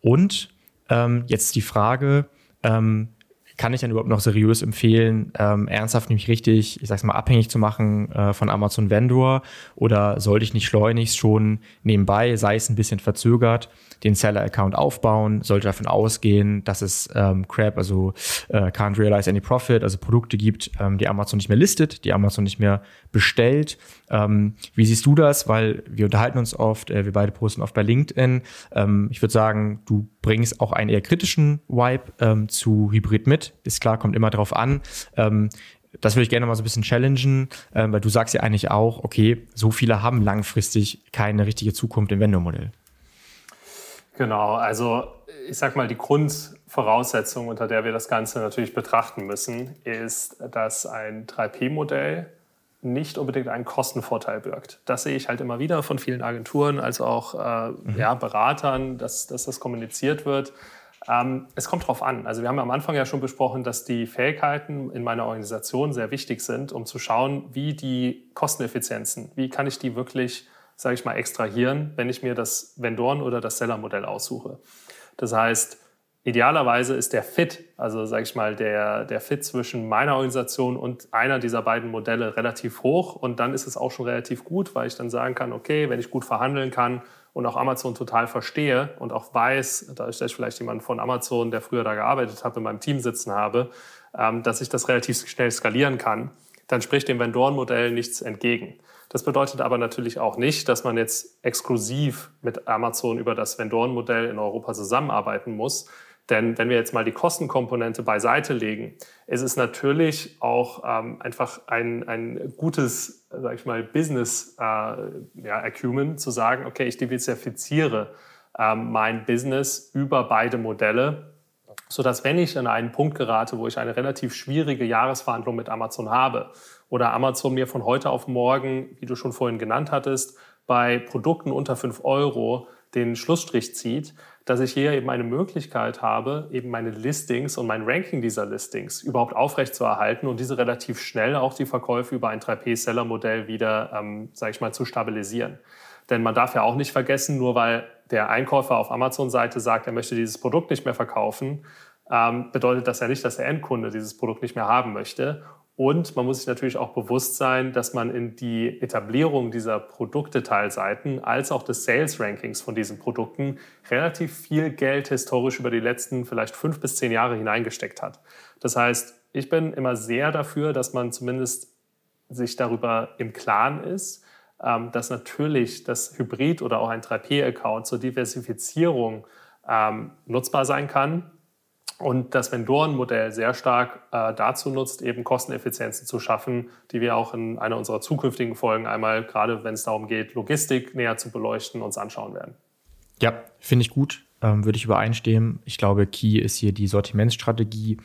Und 0.00 0.50
ähm, 0.88 1.24
jetzt 1.26 1.54
die 1.56 1.60
Frage, 1.60 2.26
ähm, 2.62 3.08
kann 3.60 3.74
ich 3.74 3.82
dann 3.82 3.90
überhaupt 3.90 4.08
noch 4.08 4.20
seriös 4.20 4.62
empfehlen, 4.62 5.34
ähm, 5.38 5.68
ernsthaft 5.68 6.08
nämlich 6.08 6.28
richtig, 6.28 6.80
ich 6.80 6.88
sag's 6.88 7.02
mal, 7.02 7.12
abhängig 7.12 7.50
zu 7.50 7.58
machen 7.58 8.10
äh, 8.10 8.32
von 8.32 8.48
Amazon 8.48 8.88
Vendor? 8.88 9.42
Oder 9.76 10.18
sollte 10.18 10.44
ich 10.44 10.54
nicht 10.54 10.64
schleunigst 10.64 11.18
schon 11.18 11.58
nebenbei, 11.82 12.36
sei 12.36 12.54
es 12.54 12.70
ein 12.70 12.74
bisschen 12.74 13.00
verzögert, 13.00 13.68
den 14.02 14.14
Seller-Account 14.14 14.74
aufbauen, 14.74 15.42
sollte 15.42 15.66
davon 15.66 15.86
ausgehen, 15.86 16.64
dass 16.64 16.80
es 16.80 17.10
ähm, 17.14 17.46
Crap, 17.48 17.76
also 17.76 18.14
äh, 18.48 18.70
can't 18.70 18.98
realize 18.98 19.28
any 19.28 19.40
profit, 19.40 19.82
also 19.82 19.98
Produkte 19.98 20.38
gibt, 20.38 20.70
ähm, 20.80 20.96
die 20.96 21.06
Amazon 21.06 21.36
nicht 21.36 21.50
mehr 21.50 21.58
listet, 21.58 22.06
die 22.06 22.14
Amazon 22.14 22.44
nicht 22.44 22.60
mehr 22.60 22.80
bestellt. 23.12 23.76
Ähm, 24.08 24.54
wie 24.74 24.86
siehst 24.86 25.04
du 25.04 25.14
das? 25.14 25.48
Weil 25.48 25.82
wir 25.86 26.06
unterhalten 26.06 26.38
uns 26.38 26.58
oft, 26.58 26.90
äh, 26.90 27.04
wir 27.04 27.12
beide 27.12 27.30
posten 27.30 27.60
oft 27.60 27.74
bei 27.74 27.82
LinkedIn. 27.82 28.40
Ähm, 28.72 29.08
ich 29.10 29.20
würde 29.20 29.32
sagen, 29.32 29.80
du 29.84 30.08
bringst 30.22 30.60
auch 30.60 30.72
einen 30.72 30.90
eher 30.90 31.00
kritischen 31.00 31.60
Vibe 31.68 32.12
ähm, 32.20 32.48
zu 32.48 32.90
Hybrid 32.92 33.26
mit. 33.26 33.54
Ist 33.64 33.80
klar, 33.80 33.98
kommt 33.98 34.16
immer 34.16 34.30
drauf 34.30 34.54
an. 34.54 34.80
Ähm, 35.16 35.50
das 36.00 36.14
würde 36.14 36.22
ich 36.24 36.30
gerne 36.30 36.46
mal 36.46 36.54
so 36.54 36.62
ein 36.62 36.64
bisschen 36.64 36.82
challengen, 36.82 37.48
äh, 37.74 37.86
weil 37.88 38.00
du 38.00 38.08
sagst 38.08 38.34
ja 38.34 38.42
eigentlich 38.42 38.70
auch, 38.70 39.02
okay, 39.02 39.46
so 39.54 39.70
viele 39.70 40.02
haben 40.02 40.22
langfristig 40.22 41.04
keine 41.12 41.46
richtige 41.46 41.72
Zukunft 41.72 42.12
im 42.12 42.20
Vendor-Modell. 42.20 42.70
Genau, 44.16 44.54
also 44.54 45.04
ich 45.48 45.56
sag 45.56 45.76
mal, 45.76 45.88
die 45.88 45.96
Grundvoraussetzung, 45.96 47.48
unter 47.48 47.66
der 47.66 47.84
wir 47.84 47.92
das 47.92 48.08
Ganze 48.08 48.40
natürlich 48.40 48.74
betrachten 48.74 49.26
müssen, 49.26 49.76
ist, 49.84 50.36
dass 50.52 50.86
ein 50.86 51.26
3P-Modell 51.26 52.26
nicht 52.82 53.18
unbedingt 53.18 53.48
einen 53.48 53.64
Kostenvorteil 53.64 54.40
birgt. 54.40 54.80
Das 54.86 55.02
sehe 55.02 55.16
ich 55.16 55.28
halt 55.28 55.40
immer 55.40 55.58
wieder 55.58 55.82
von 55.82 55.98
vielen 55.98 56.22
Agenturen 56.22 56.80
als 56.80 57.00
auch 57.00 57.34
äh, 57.34 57.70
mhm. 57.70 57.98
ja, 57.98 58.14
Beratern, 58.14 58.96
dass, 58.96 59.26
dass 59.26 59.44
das 59.44 59.60
kommuniziert 59.60 60.24
wird. 60.24 60.52
Ähm, 61.08 61.48
es 61.54 61.68
kommt 61.68 61.82
darauf 61.82 62.02
an. 62.02 62.26
Also 62.26 62.42
wir 62.42 62.48
haben 62.48 62.58
am 62.58 62.70
Anfang 62.70 62.94
ja 62.94 63.06
schon 63.06 63.20
besprochen, 63.20 63.64
dass 63.64 63.84
die 63.84 64.06
Fähigkeiten 64.06 64.90
in 64.90 65.02
meiner 65.02 65.24
Organisation 65.26 65.92
sehr 65.92 66.10
wichtig 66.10 66.40
sind, 66.40 66.72
um 66.72 66.86
zu 66.86 66.98
schauen, 66.98 67.48
wie 67.52 67.74
die 67.74 68.30
Kosteneffizienzen, 68.34 69.30
wie 69.34 69.48
kann 69.48 69.66
ich 69.66 69.78
die 69.78 69.94
wirklich, 69.94 70.48
sage 70.76 70.94
ich 70.94 71.04
mal, 71.04 71.14
extrahieren, 71.14 71.92
wenn 71.96 72.08
ich 72.08 72.22
mir 72.22 72.34
das 72.34 72.74
Vendoren- 72.76 73.22
oder 73.22 73.40
das 73.40 73.58
Seller-Modell 73.58 74.04
aussuche. 74.04 74.58
Das 75.16 75.32
heißt, 75.32 75.78
idealerweise 76.24 76.94
ist 76.94 77.12
der 77.12 77.22
Fit, 77.22 77.64
also 77.76 78.04
sage 78.04 78.24
ich 78.24 78.34
mal, 78.34 78.54
der, 78.54 79.04
der 79.04 79.20
Fit 79.20 79.44
zwischen 79.44 79.88
meiner 79.88 80.14
Organisation 80.14 80.76
und 80.76 81.08
einer 81.12 81.38
dieser 81.38 81.62
beiden 81.62 81.90
Modelle 81.90 82.36
relativ 82.36 82.82
hoch. 82.82 83.16
Und 83.16 83.40
dann 83.40 83.54
ist 83.54 83.66
es 83.66 83.76
auch 83.76 83.90
schon 83.90 84.06
relativ 84.06 84.44
gut, 84.44 84.74
weil 84.74 84.86
ich 84.86 84.96
dann 84.96 85.08
sagen 85.08 85.34
kann, 85.34 85.52
okay, 85.52 85.88
wenn 85.88 85.98
ich 85.98 86.10
gut 86.10 86.24
verhandeln 86.24 86.70
kann 86.70 87.02
und 87.32 87.46
auch 87.46 87.56
Amazon 87.56 87.94
total 87.94 88.26
verstehe 88.26 88.90
und 88.98 89.12
auch 89.12 89.32
weiß, 89.32 89.92
da 89.94 90.08
ich 90.08 90.34
vielleicht 90.34 90.58
jemanden 90.58 90.82
von 90.82 91.00
Amazon, 91.00 91.50
der 91.50 91.62
früher 91.62 91.84
da 91.84 91.94
gearbeitet 91.94 92.44
hat, 92.44 92.56
in 92.56 92.64
meinem 92.64 92.80
Team 92.80 93.00
sitzen 93.00 93.32
habe, 93.32 93.70
ähm, 94.16 94.42
dass 94.42 94.60
ich 94.60 94.68
das 94.68 94.88
relativ 94.88 95.26
schnell 95.26 95.50
skalieren 95.50 95.96
kann, 95.96 96.32
dann 96.66 96.82
spricht 96.82 97.08
dem 97.08 97.18
Vendoren-Modell 97.18 97.92
nichts 97.92 98.20
entgegen. 98.20 98.78
Das 99.08 99.24
bedeutet 99.24 99.60
aber 99.60 99.76
natürlich 99.76 100.20
auch 100.20 100.36
nicht, 100.36 100.68
dass 100.68 100.84
man 100.84 100.96
jetzt 100.96 101.44
exklusiv 101.44 102.30
mit 102.42 102.68
Amazon 102.68 103.18
über 103.18 103.34
das 103.34 103.58
Vendoren-Modell 103.58 104.26
in 104.26 104.38
Europa 104.38 104.72
zusammenarbeiten 104.72 105.56
muss, 105.56 105.88
denn 106.30 106.56
wenn 106.56 106.68
wir 106.68 106.76
jetzt 106.76 106.94
mal 106.94 107.04
die 107.04 107.12
Kostenkomponente 107.12 108.02
beiseite 108.02 108.52
legen, 108.52 108.94
ist 109.26 109.42
es 109.42 109.56
natürlich 109.56 110.36
auch 110.40 110.82
ähm, 110.86 111.20
einfach 111.20 111.60
ein, 111.66 112.08
ein 112.08 112.54
gutes, 112.56 113.26
sag 113.30 113.54
ich 113.54 113.66
mal, 113.66 113.82
Business 113.82 114.56
äh, 114.58 114.62
ja, 114.62 115.60
Acumen 115.62 116.18
zu 116.18 116.30
sagen, 116.30 116.66
okay, 116.66 116.86
ich 116.86 116.96
diversifiziere 116.96 118.14
ähm, 118.58 118.90
mein 118.92 119.24
Business 119.24 119.90
über 119.92 120.24
beide 120.24 120.58
Modelle, 120.58 121.34
sodass 121.88 122.24
wenn 122.24 122.38
ich 122.38 122.56
an 122.56 122.66
einen 122.66 122.92
Punkt 122.92 123.16
gerate, 123.16 123.58
wo 123.58 123.66
ich 123.66 123.78
eine 123.78 123.96
relativ 123.96 124.34
schwierige 124.34 124.84
Jahresverhandlung 124.84 125.56
mit 125.56 125.68
Amazon 125.68 126.10
habe 126.10 126.52
oder 126.88 127.12
Amazon 127.12 127.54
mir 127.54 127.66
von 127.66 127.84
heute 127.84 128.10
auf 128.10 128.28
morgen, 128.28 128.96
wie 129.00 129.06
du 129.06 129.16
schon 129.16 129.32
vorhin 129.32 129.58
genannt 129.58 129.90
hattest, 129.90 130.38
bei 130.66 130.98
Produkten 130.98 131.50
unter 131.50 131.74
5 131.74 132.04
Euro 132.04 132.68
den 132.94 133.16
Schlussstrich 133.16 133.74
zieht, 133.74 134.14
dass 134.50 134.58
ich 134.58 134.72
hier 134.72 134.90
eben 134.94 135.08
eine 135.08 135.22
Möglichkeit 135.22 136.02
habe, 136.02 136.48
eben 136.50 136.70
meine 136.70 136.90
Listings 136.90 137.56
und 137.56 137.68
mein 137.68 137.84
Ranking 137.84 138.20
dieser 138.20 138.46
Listings 138.46 139.00
überhaupt 139.00 139.32
aufrechtzuerhalten 139.32 140.26
und 140.26 140.40
diese 140.40 140.58
relativ 140.58 141.00
schnell 141.00 141.36
auch 141.36 141.54
die 141.54 141.66
Verkäufe 141.66 142.16
über 142.16 142.30
ein 142.30 142.40
3P-Seller-Modell 142.40 143.46
wieder, 143.46 143.92
ähm, 143.94 144.30
sage 144.32 144.50
ich 144.50 144.60
mal, 144.60 144.74
zu 144.74 144.84
stabilisieren. 144.84 145.60
Denn 146.10 146.24
man 146.24 146.34
darf 146.34 146.56
ja 146.56 146.62
auch 146.62 146.74
nicht 146.74 146.90
vergessen, 146.90 147.38
nur 147.38 147.54
weil 147.54 147.84
der 148.10 148.28
Einkäufer 148.28 148.76
auf 148.76 148.90
Amazon-Seite 148.90 149.60
sagt, 149.60 149.86
er 149.86 149.92
möchte 149.92 150.16
dieses 150.16 150.38
Produkt 150.38 150.70
nicht 150.70 150.84
mehr 150.84 150.94
verkaufen, 150.94 151.64
ähm, 152.10 152.50
bedeutet 152.50 152.88
das 152.88 152.98
ja 152.98 153.06
nicht, 153.06 153.24
dass 153.24 153.36
der 153.36 153.46
Endkunde 153.46 153.90
dieses 153.90 154.18
Produkt 154.18 154.42
nicht 154.42 154.56
mehr 154.56 154.66
haben 154.66 154.92
möchte. 154.92 155.44
Und 155.80 156.14
man 156.14 156.26
muss 156.26 156.40
sich 156.40 156.46
natürlich 156.46 156.76
auch 156.76 156.92
bewusst 156.92 157.38
sein, 157.38 157.72
dass 157.72 157.94
man 157.94 158.14
in 158.14 158.36
die 158.36 158.82
Etablierung 158.82 159.50
dieser 159.50 159.80
Produktdetailseiten 159.80 161.24
als 161.24 161.50
auch 161.50 161.62
des 161.62 161.86
Sales 161.86 162.20
Rankings 162.20 162.60
von 162.60 162.74
diesen 162.74 162.98
Produkten 162.98 163.56
relativ 163.90 164.36
viel 164.36 164.68
Geld 164.68 165.08
historisch 165.08 165.58
über 165.58 165.70
die 165.70 165.80
letzten 165.80 166.26
vielleicht 166.26 166.54
fünf 166.54 166.80
bis 166.80 166.96
zehn 166.96 167.10
Jahre 167.12 167.34
hineingesteckt 167.34 168.02
hat. 168.02 168.20
Das 168.60 168.76
heißt, 168.76 169.22
ich 169.32 169.48
bin 169.48 169.72
immer 169.72 169.96
sehr 169.96 170.32
dafür, 170.32 170.74
dass 170.74 170.92
man 170.92 171.12
zumindest 171.12 171.72
sich 172.28 172.56
darüber 172.56 173.14
im 173.16 173.32
Klaren 173.32 173.82
ist, 173.82 174.22
ähm, 174.62 174.92
dass 174.92 175.08
natürlich 175.08 175.84
das 175.84 176.18
Hybrid 176.18 176.60
oder 176.60 176.80
auch 176.80 176.90
ein 176.90 177.00
3P-Account 177.00 177.86
zur 177.86 177.98
Diversifizierung 177.98 179.26
ähm, 179.66 180.10
nutzbar 180.26 180.66
sein 180.66 180.88
kann 180.88 181.30
und 182.00 182.34
das 182.34 182.50
Vendoren-Modell 182.50 183.30
sehr 183.32 183.54
stark 183.54 184.00
äh, 184.10 184.34
dazu 184.34 184.70
nutzt, 184.70 185.02
eben 185.02 185.22
Kosteneffizienzen 185.22 186.06
zu 186.06 186.18
schaffen, 186.18 186.70
die 186.92 187.00
wir 187.00 187.16
auch 187.16 187.34
in 187.34 187.58
einer 187.58 187.76
unserer 187.76 188.00
zukünftigen 188.00 188.54
Folgen 188.54 188.86
einmal, 188.86 189.24
gerade 189.24 189.62
wenn 189.64 189.74
es 189.74 189.84
darum 189.84 190.08
geht, 190.08 190.34
Logistik 190.34 190.94
näher 190.94 191.16
zu 191.16 191.30
beleuchten, 191.30 191.82
uns 191.82 191.98
anschauen 191.98 192.34
werden. 192.34 192.54
Ja, 193.20 193.42
finde 193.58 193.82
ich 193.82 193.90
gut, 193.90 194.24
ähm, 194.40 194.64
würde 194.64 194.76
ich 194.76 194.84
übereinstimmen. 194.84 195.60
Ich 195.64 195.76
glaube, 195.76 196.06
Key 196.06 196.38
ist 196.38 196.56
hier 196.56 196.72
die 196.72 196.86
Sortimentsstrategie. 196.86 197.98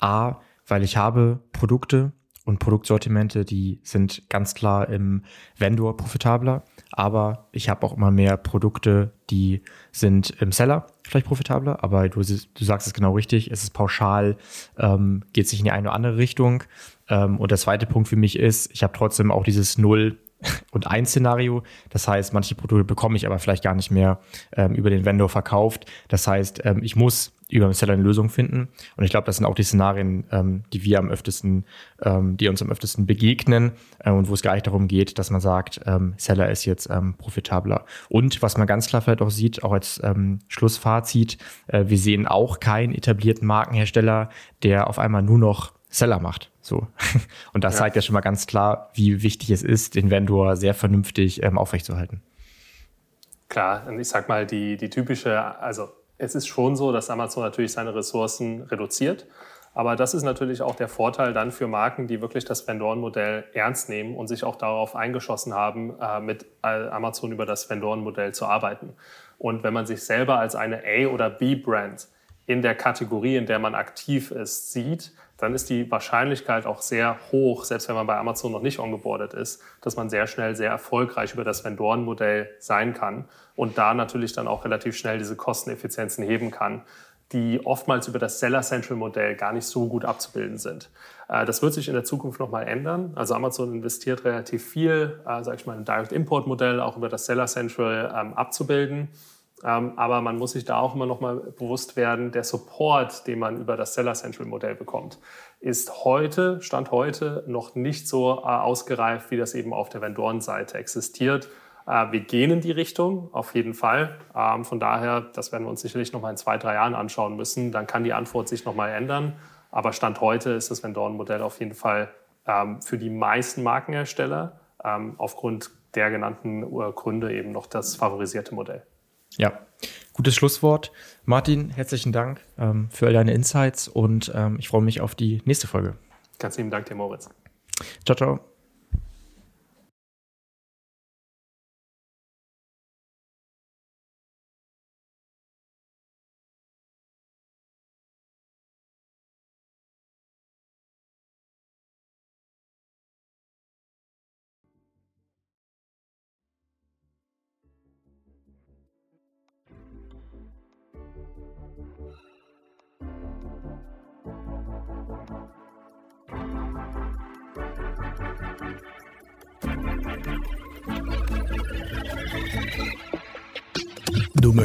A, 0.00 0.36
weil 0.66 0.82
ich 0.82 0.96
habe 0.96 1.40
Produkte 1.52 2.12
und 2.44 2.58
Produktsortimente, 2.58 3.44
die 3.44 3.80
sind 3.84 4.28
ganz 4.28 4.54
klar 4.54 4.88
im 4.88 5.22
Vendor 5.56 5.96
profitabler. 5.96 6.64
Aber 6.90 7.48
ich 7.52 7.68
habe 7.68 7.86
auch 7.86 7.96
immer 7.96 8.10
mehr 8.10 8.36
Produkte, 8.36 9.12
die 9.30 9.62
sind 9.92 10.30
im 10.40 10.50
Seller 10.50 10.86
vielleicht 11.04 11.26
profitabler. 11.26 11.84
Aber 11.84 12.08
du, 12.08 12.20
du 12.20 12.64
sagst 12.64 12.86
es 12.88 12.94
genau 12.94 13.14
richtig. 13.14 13.50
Es 13.50 13.62
ist 13.62 13.70
pauschal, 13.70 14.36
ähm, 14.76 15.22
geht 15.32 15.48
sich 15.48 15.60
in 15.60 15.66
die 15.66 15.70
eine 15.70 15.88
oder 15.88 15.94
andere 15.94 16.16
Richtung. 16.16 16.64
Ähm, 17.08 17.38
und 17.38 17.50
der 17.52 17.58
zweite 17.58 17.86
Punkt 17.86 18.08
für 18.08 18.16
mich 18.16 18.38
ist, 18.38 18.72
ich 18.72 18.82
habe 18.82 18.92
trotzdem 18.96 19.30
auch 19.30 19.44
dieses 19.44 19.78
Null 19.78 20.18
und 20.72 20.88
ein 20.88 21.06
Szenario. 21.06 21.62
Das 21.90 22.08
heißt, 22.08 22.32
manche 22.32 22.56
Produkte 22.56 22.84
bekomme 22.84 23.16
ich 23.16 23.24
aber 23.24 23.38
vielleicht 23.38 23.62
gar 23.62 23.76
nicht 23.76 23.92
mehr 23.92 24.18
ähm, 24.56 24.74
über 24.74 24.90
den 24.90 25.04
Vendor 25.04 25.28
verkauft. 25.28 25.86
Das 26.08 26.26
heißt, 26.26 26.62
ähm, 26.64 26.82
ich 26.82 26.96
muss 26.96 27.32
über 27.52 27.66
den 27.66 27.74
Seller 27.74 27.92
eine 27.92 28.02
Lösung 28.02 28.30
finden. 28.30 28.68
Und 28.96 29.04
ich 29.04 29.10
glaube, 29.10 29.26
das 29.26 29.36
sind 29.36 29.46
auch 29.46 29.54
die 29.54 29.62
Szenarien, 29.62 30.24
ähm, 30.30 30.62
die 30.72 30.84
wir 30.84 30.98
am 30.98 31.10
öftesten, 31.10 31.64
ähm, 32.02 32.36
die 32.36 32.48
uns 32.48 32.62
am 32.62 32.70
öftesten 32.70 33.06
begegnen 33.06 33.72
äh, 34.00 34.10
und 34.10 34.28
wo 34.28 34.34
es 34.34 34.42
gar 34.42 34.54
nicht 34.54 34.66
darum 34.66 34.88
geht, 34.88 35.18
dass 35.18 35.30
man 35.30 35.40
sagt, 35.40 35.80
ähm, 35.86 36.14
Seller 36.16 36.50
ist 36.50 36.64
jetzt 36.64 36.88
ähm, 36.90 37.14
profitabler. 37.18 37.84
Und 38.08 38.42
was 38.42 38.56
man 38.56 38.66
ganz 38.66 38.86
klar 38.86 39.02
vielleicht 39.02 39.22
auch 39.22 39.30
sieht, 39.30 39.62
auch 39.62 39.72
als 39.72 40.00
ähm, 40.02 40.40
Schlussfazit, 40.48 41.38
äh, 41.68 41.84
wir 41.86 41.98
sehen 41.98 42.26
auch 42.26 42.60
keinen 42.60 42.94
etablierten 42.94 43.46
Markenhersteller, 43.46 44.30
der 44.62 44.88
auf 44.88 44.98
einmal 44.98 45.22
nur 45.22 45.38
noch 45.38 45.72
Seller 45.88 46.20
macht. 46.20 46.50
So. 46.62 46.86
Und 47.52 47.64
das 47.64 47.74
ja. 47.74 47.80
zeigt 47.80 47.96
ja 47.96 48.02
schon 48.02 48.14
mal 48.14 48.20
ganz 48.20 48.46
klar, 48.46 48.90
wie 48.94 49.22
wichtig 49.22 49.50
es 49.50 49.62
ist, 49.62 49.94
den 49.94 50.10
Vendor 50.10 50.56
sehr 50.56 50.74
vernünftig 50.74 51.42
ähm, 51.42 51.58
aufrechtzuerhalten. 51.58 52.22
Klar, 53.48 53.86
und 53.86 54.00
ich 54.00 54.08
sag 54.08 54.30
mal, 54.30 54.46
die, 54.46 54.78
die 54.78 54.88
typische, 54.88 55.38
also 55.60 55.90
es 56.18 56.34
ist 56.34 56.46
schon 56.46 56.76
so, 56.76 56.92
dass 56.92 57.10
Amazon 57.10 57.42
natürlich 57.42 57.72
seine 57.72 57.94
Ressourcen 57.94 58.62
reduziert. 58.62 59.26
Aber 59.74 59.96
das 59.96 60.12
ist 60.12 60.22
natürlich 60.22 60.60
auch 60.60 60.74
der 60.74 60.88
Vorteil 60.88 61.32
dann 61.32 61.50
für 61.50 61.66
Marken, 61.66 62.06
die 62.06 62.20
wirklich 62.20 62.44
das 62.44 62.68
Vendorenmodell 62.68 63.44
ernst 63.54 63.88
nehmen 63.88 64.16
und 64.16 64.26
sich 64.26 64.44
auch 64.44 64.56
darauf 64.56 64.94
eingeschossen 64.94 65.54
haben, 65.54 65.98
äh, 65.98 66.20
mit 66.20 66.44
Amazon 66.60 67.32
über 67.32 67.46
das 67.46 67.70
Vendorenmodell 67.70 68.34
zu 68.34 68.46
arbeiten. 68.46 68.94
Und 69.38 69.62
wenn 69.62 69.72
man 69.72 69.86
sich 69.86 70.04
selber 70.04 70.38
als 70.38 70.54
eine 70.54 70.82
A- 70.84 71.06
oder 71.06 71.30
B-Brand 71.30 72.08
in 72.46 72.60
der 72.60 72.74
Kategorie, 72.74 73.36
in 73.36 73.46
der 73.46 73.58
man 73.58 73.74
aktiv 73.74 74.30
ist, 74.30 74.72
sieht, 74.72 75.12
dann 75.42 75.56
ist 75.56 75.68
die 75.70 75.90
Wahrscheinlichkeit 75.90 76.66
auch 76.66 76.82
sehr 76.82 77.18
hoch, 77.32 77.64
selbst 77.64 77.88
wenn 77.88 77.96
man 77.96 78.06
bei 78.06 78.16
Amazon 78.16 78.52
noch 78.52 78.62
nicht 78.62 78.78
ongeboardet 78.78 79.34
ist, 79.34 79.60
dass 79.80 79.96
man 79.96 80.08
sehr 80.08 80.28
schnell 80.28 80.54
sehr 80.54 80.70
erfolgreich 80.70 81.34
über 81.34 81.42
das 81.42 81.64
Vendorenmodell 81.64 82.48
sein 82.60 82.94
kann 82.94 83.24
und 83.56 83.76
da 83.76 83.92
natürlich 83.92 84.32
dann 84.34 84.46
auch 84.46 84.64
relativ 84.64 84.96
schnell 84.96 85.18
diese 85.18 85.34
Kosteneffizienzen 85.34 86.24
heben 86.24 86.52
kann, 86.52 86.82
die 87.32 87.60
oftmals 87.66 88.06
über 88.06 88.20
das 88.20 88.38
Seller 88.38 88.62
Central 88.62 88.96
Modell 88.96 89.34
gar 89.34 89.52
nicht 89.52 89.64
so 89.64 89.88
gut 89.88 90.04
abzubilden 90.04 90.58
sind. 90.58 90.90
Äh, 91.28 91.44
das 91.44 91.60
wird 91.60 91.74
sich 91.74 91.88
in 91.88 91.94
der 91.94 92.04
Zukunft 92.04 92.38
nochmal 92.38 92.68
ändern. 92.68 93.10
Also 93.16 93.34
Amazon 93.34 93.74
investiert 93.74 94.24
relativ 94.24 94.64
viel, 94.64 95.20
äh, 95.26 95.42
sage 95.42 95.56
ich 95.56 95.66
mal, 95.66 95.76
ein 95.76 95.84
Direct 95.84 96.12
Import 96.12 96.46
Modell 96.46 96.78
auch 96.80 96.96
über 96.96 97.08
das 97.08 97.26
Seller 97.26 97.46
Central 97.46 98.14
ähm, 98.16 98.34
abzubilden. 98.34 99.08
Ähm, 99.64 99.92
aber 99.96 100.20
man 100.20 100.38
muss 100.38 100.52
sich 100.52 100.64
da 100.64 100.78
auch 100.78 100.94
immer 100.94 101.06
noch 101.06 101.20
mal 101.20 101.36
bewusst 101.36 101.96
werden, 101.96 102.32
der 102.32 102.44
Support, 102.44 103.26
den 103.26 103.38
man 103.38 103.60
über 103.60 103.76
das 103.76 103.94
Seller 103.94 104.14
Central 104.14 104.46
Modell 104.46 104.74
bekommt, 104.74 105.18
ist 105.60 106.04
heute, 106.04 106.60
Stand 106.60 106.90
heute, 106.90 107.44
noch 107.46 107.74
nicht 107.74 108.08
so 108.08 108.38
äh, 108.38 108.46
ausgereift, 108.46 109.30
wie 109.30 109.36
das 109.36 109.54
eben 109.54 109.72
auf 109.72 109.88
der 109.88 110.00
Vendorenseite 110.00 110.76
existiert. 110.78 111.48
Äh, 111.86 112.10
wir 112.10 112.20
gehen 112.20 112.50
in 112.50 112.60
die 112.60 112.72
Richtung, 112.72 113.32
auf 113.32 113.54
jeden 113.54 113.74
Fall. 113.74 114.18
Ähm, 114.34 114.64
von 114.64 114.80
daher, 114.80 115.20
das 115.20 115.52
werden 115.52 115.64
wir 115.64 115.70
uns 115.70 115.82
sicherlich 115.82 116.12
noch 116.12 116.20
mal 116.20 116.30
in 116.30 116.36
zwei, 116.36 116.58
drei 116.58 116.74
Jahren 116.74 116.96
anschauen 116.96 117.36
müssen. 117.36 117.70
Dann 117.70 117.86
kann 117.86 118.02
die 118.02 118.12
Antwort 118.12 118.48
sich 118.48 118.64
noch 118.64 118.74
mal 118.74 118.88
ändern. 118.88 119.36
Aber 119.70 119.92
Stand 119.92 120.20
heute 120.20 120.50
ist 120.50 120.70
das 120.70 120.82
Vendoren-Modell 120.82 121.40
auf 121.40 121.60
jeden 121.60 121.74
Fall 121.74 122.12
ähm, 122.46 122.82
für 122.82 122.98
die 122.98 123.10
meisten 123.10 123.62
Markenhersteller 123.62 124.58
aufgrund 125.18 125.70
der 125.94 126.10
genannten 126.10 126.64
äh, 126.64 126.92
Gründe 126.92 127.32
eben 127.32 127.52
noch 127.52 127.66
das 127.66 127.94
favorisierte 127.94 128.52
Modell. 128.52 128.84
Ja, 129.38 129.66
gutes 130.12 130.34
Schlusswort. 130.34 130.92
Martin, 131.24 131.70
herzlichen 131.70 132.12
Dank 132.12 132.40
ähm, 132.58 132.88
für 132.90 133.06
all 133.06 133.12
deine 133.12 133.32
Insights 133.32 133.88
und 133.88 134.32
ähm, 134.34 134.56
ich 134.58 134.68
freue 134.68 134.82
mich 134.82 135.00
auf 135.00 135.14
die 135.14 135.42
nächste 135.44 135.66
Folge. 135.66 135.96
Ganz 136.38 136.56
lieben 136.56 136.70
Dank 136.70 136.86
dir, 136.86 136.94
Moritz. 136.94 137.28
Ciao, 138.04 138.16
ciao. 138.16 138.51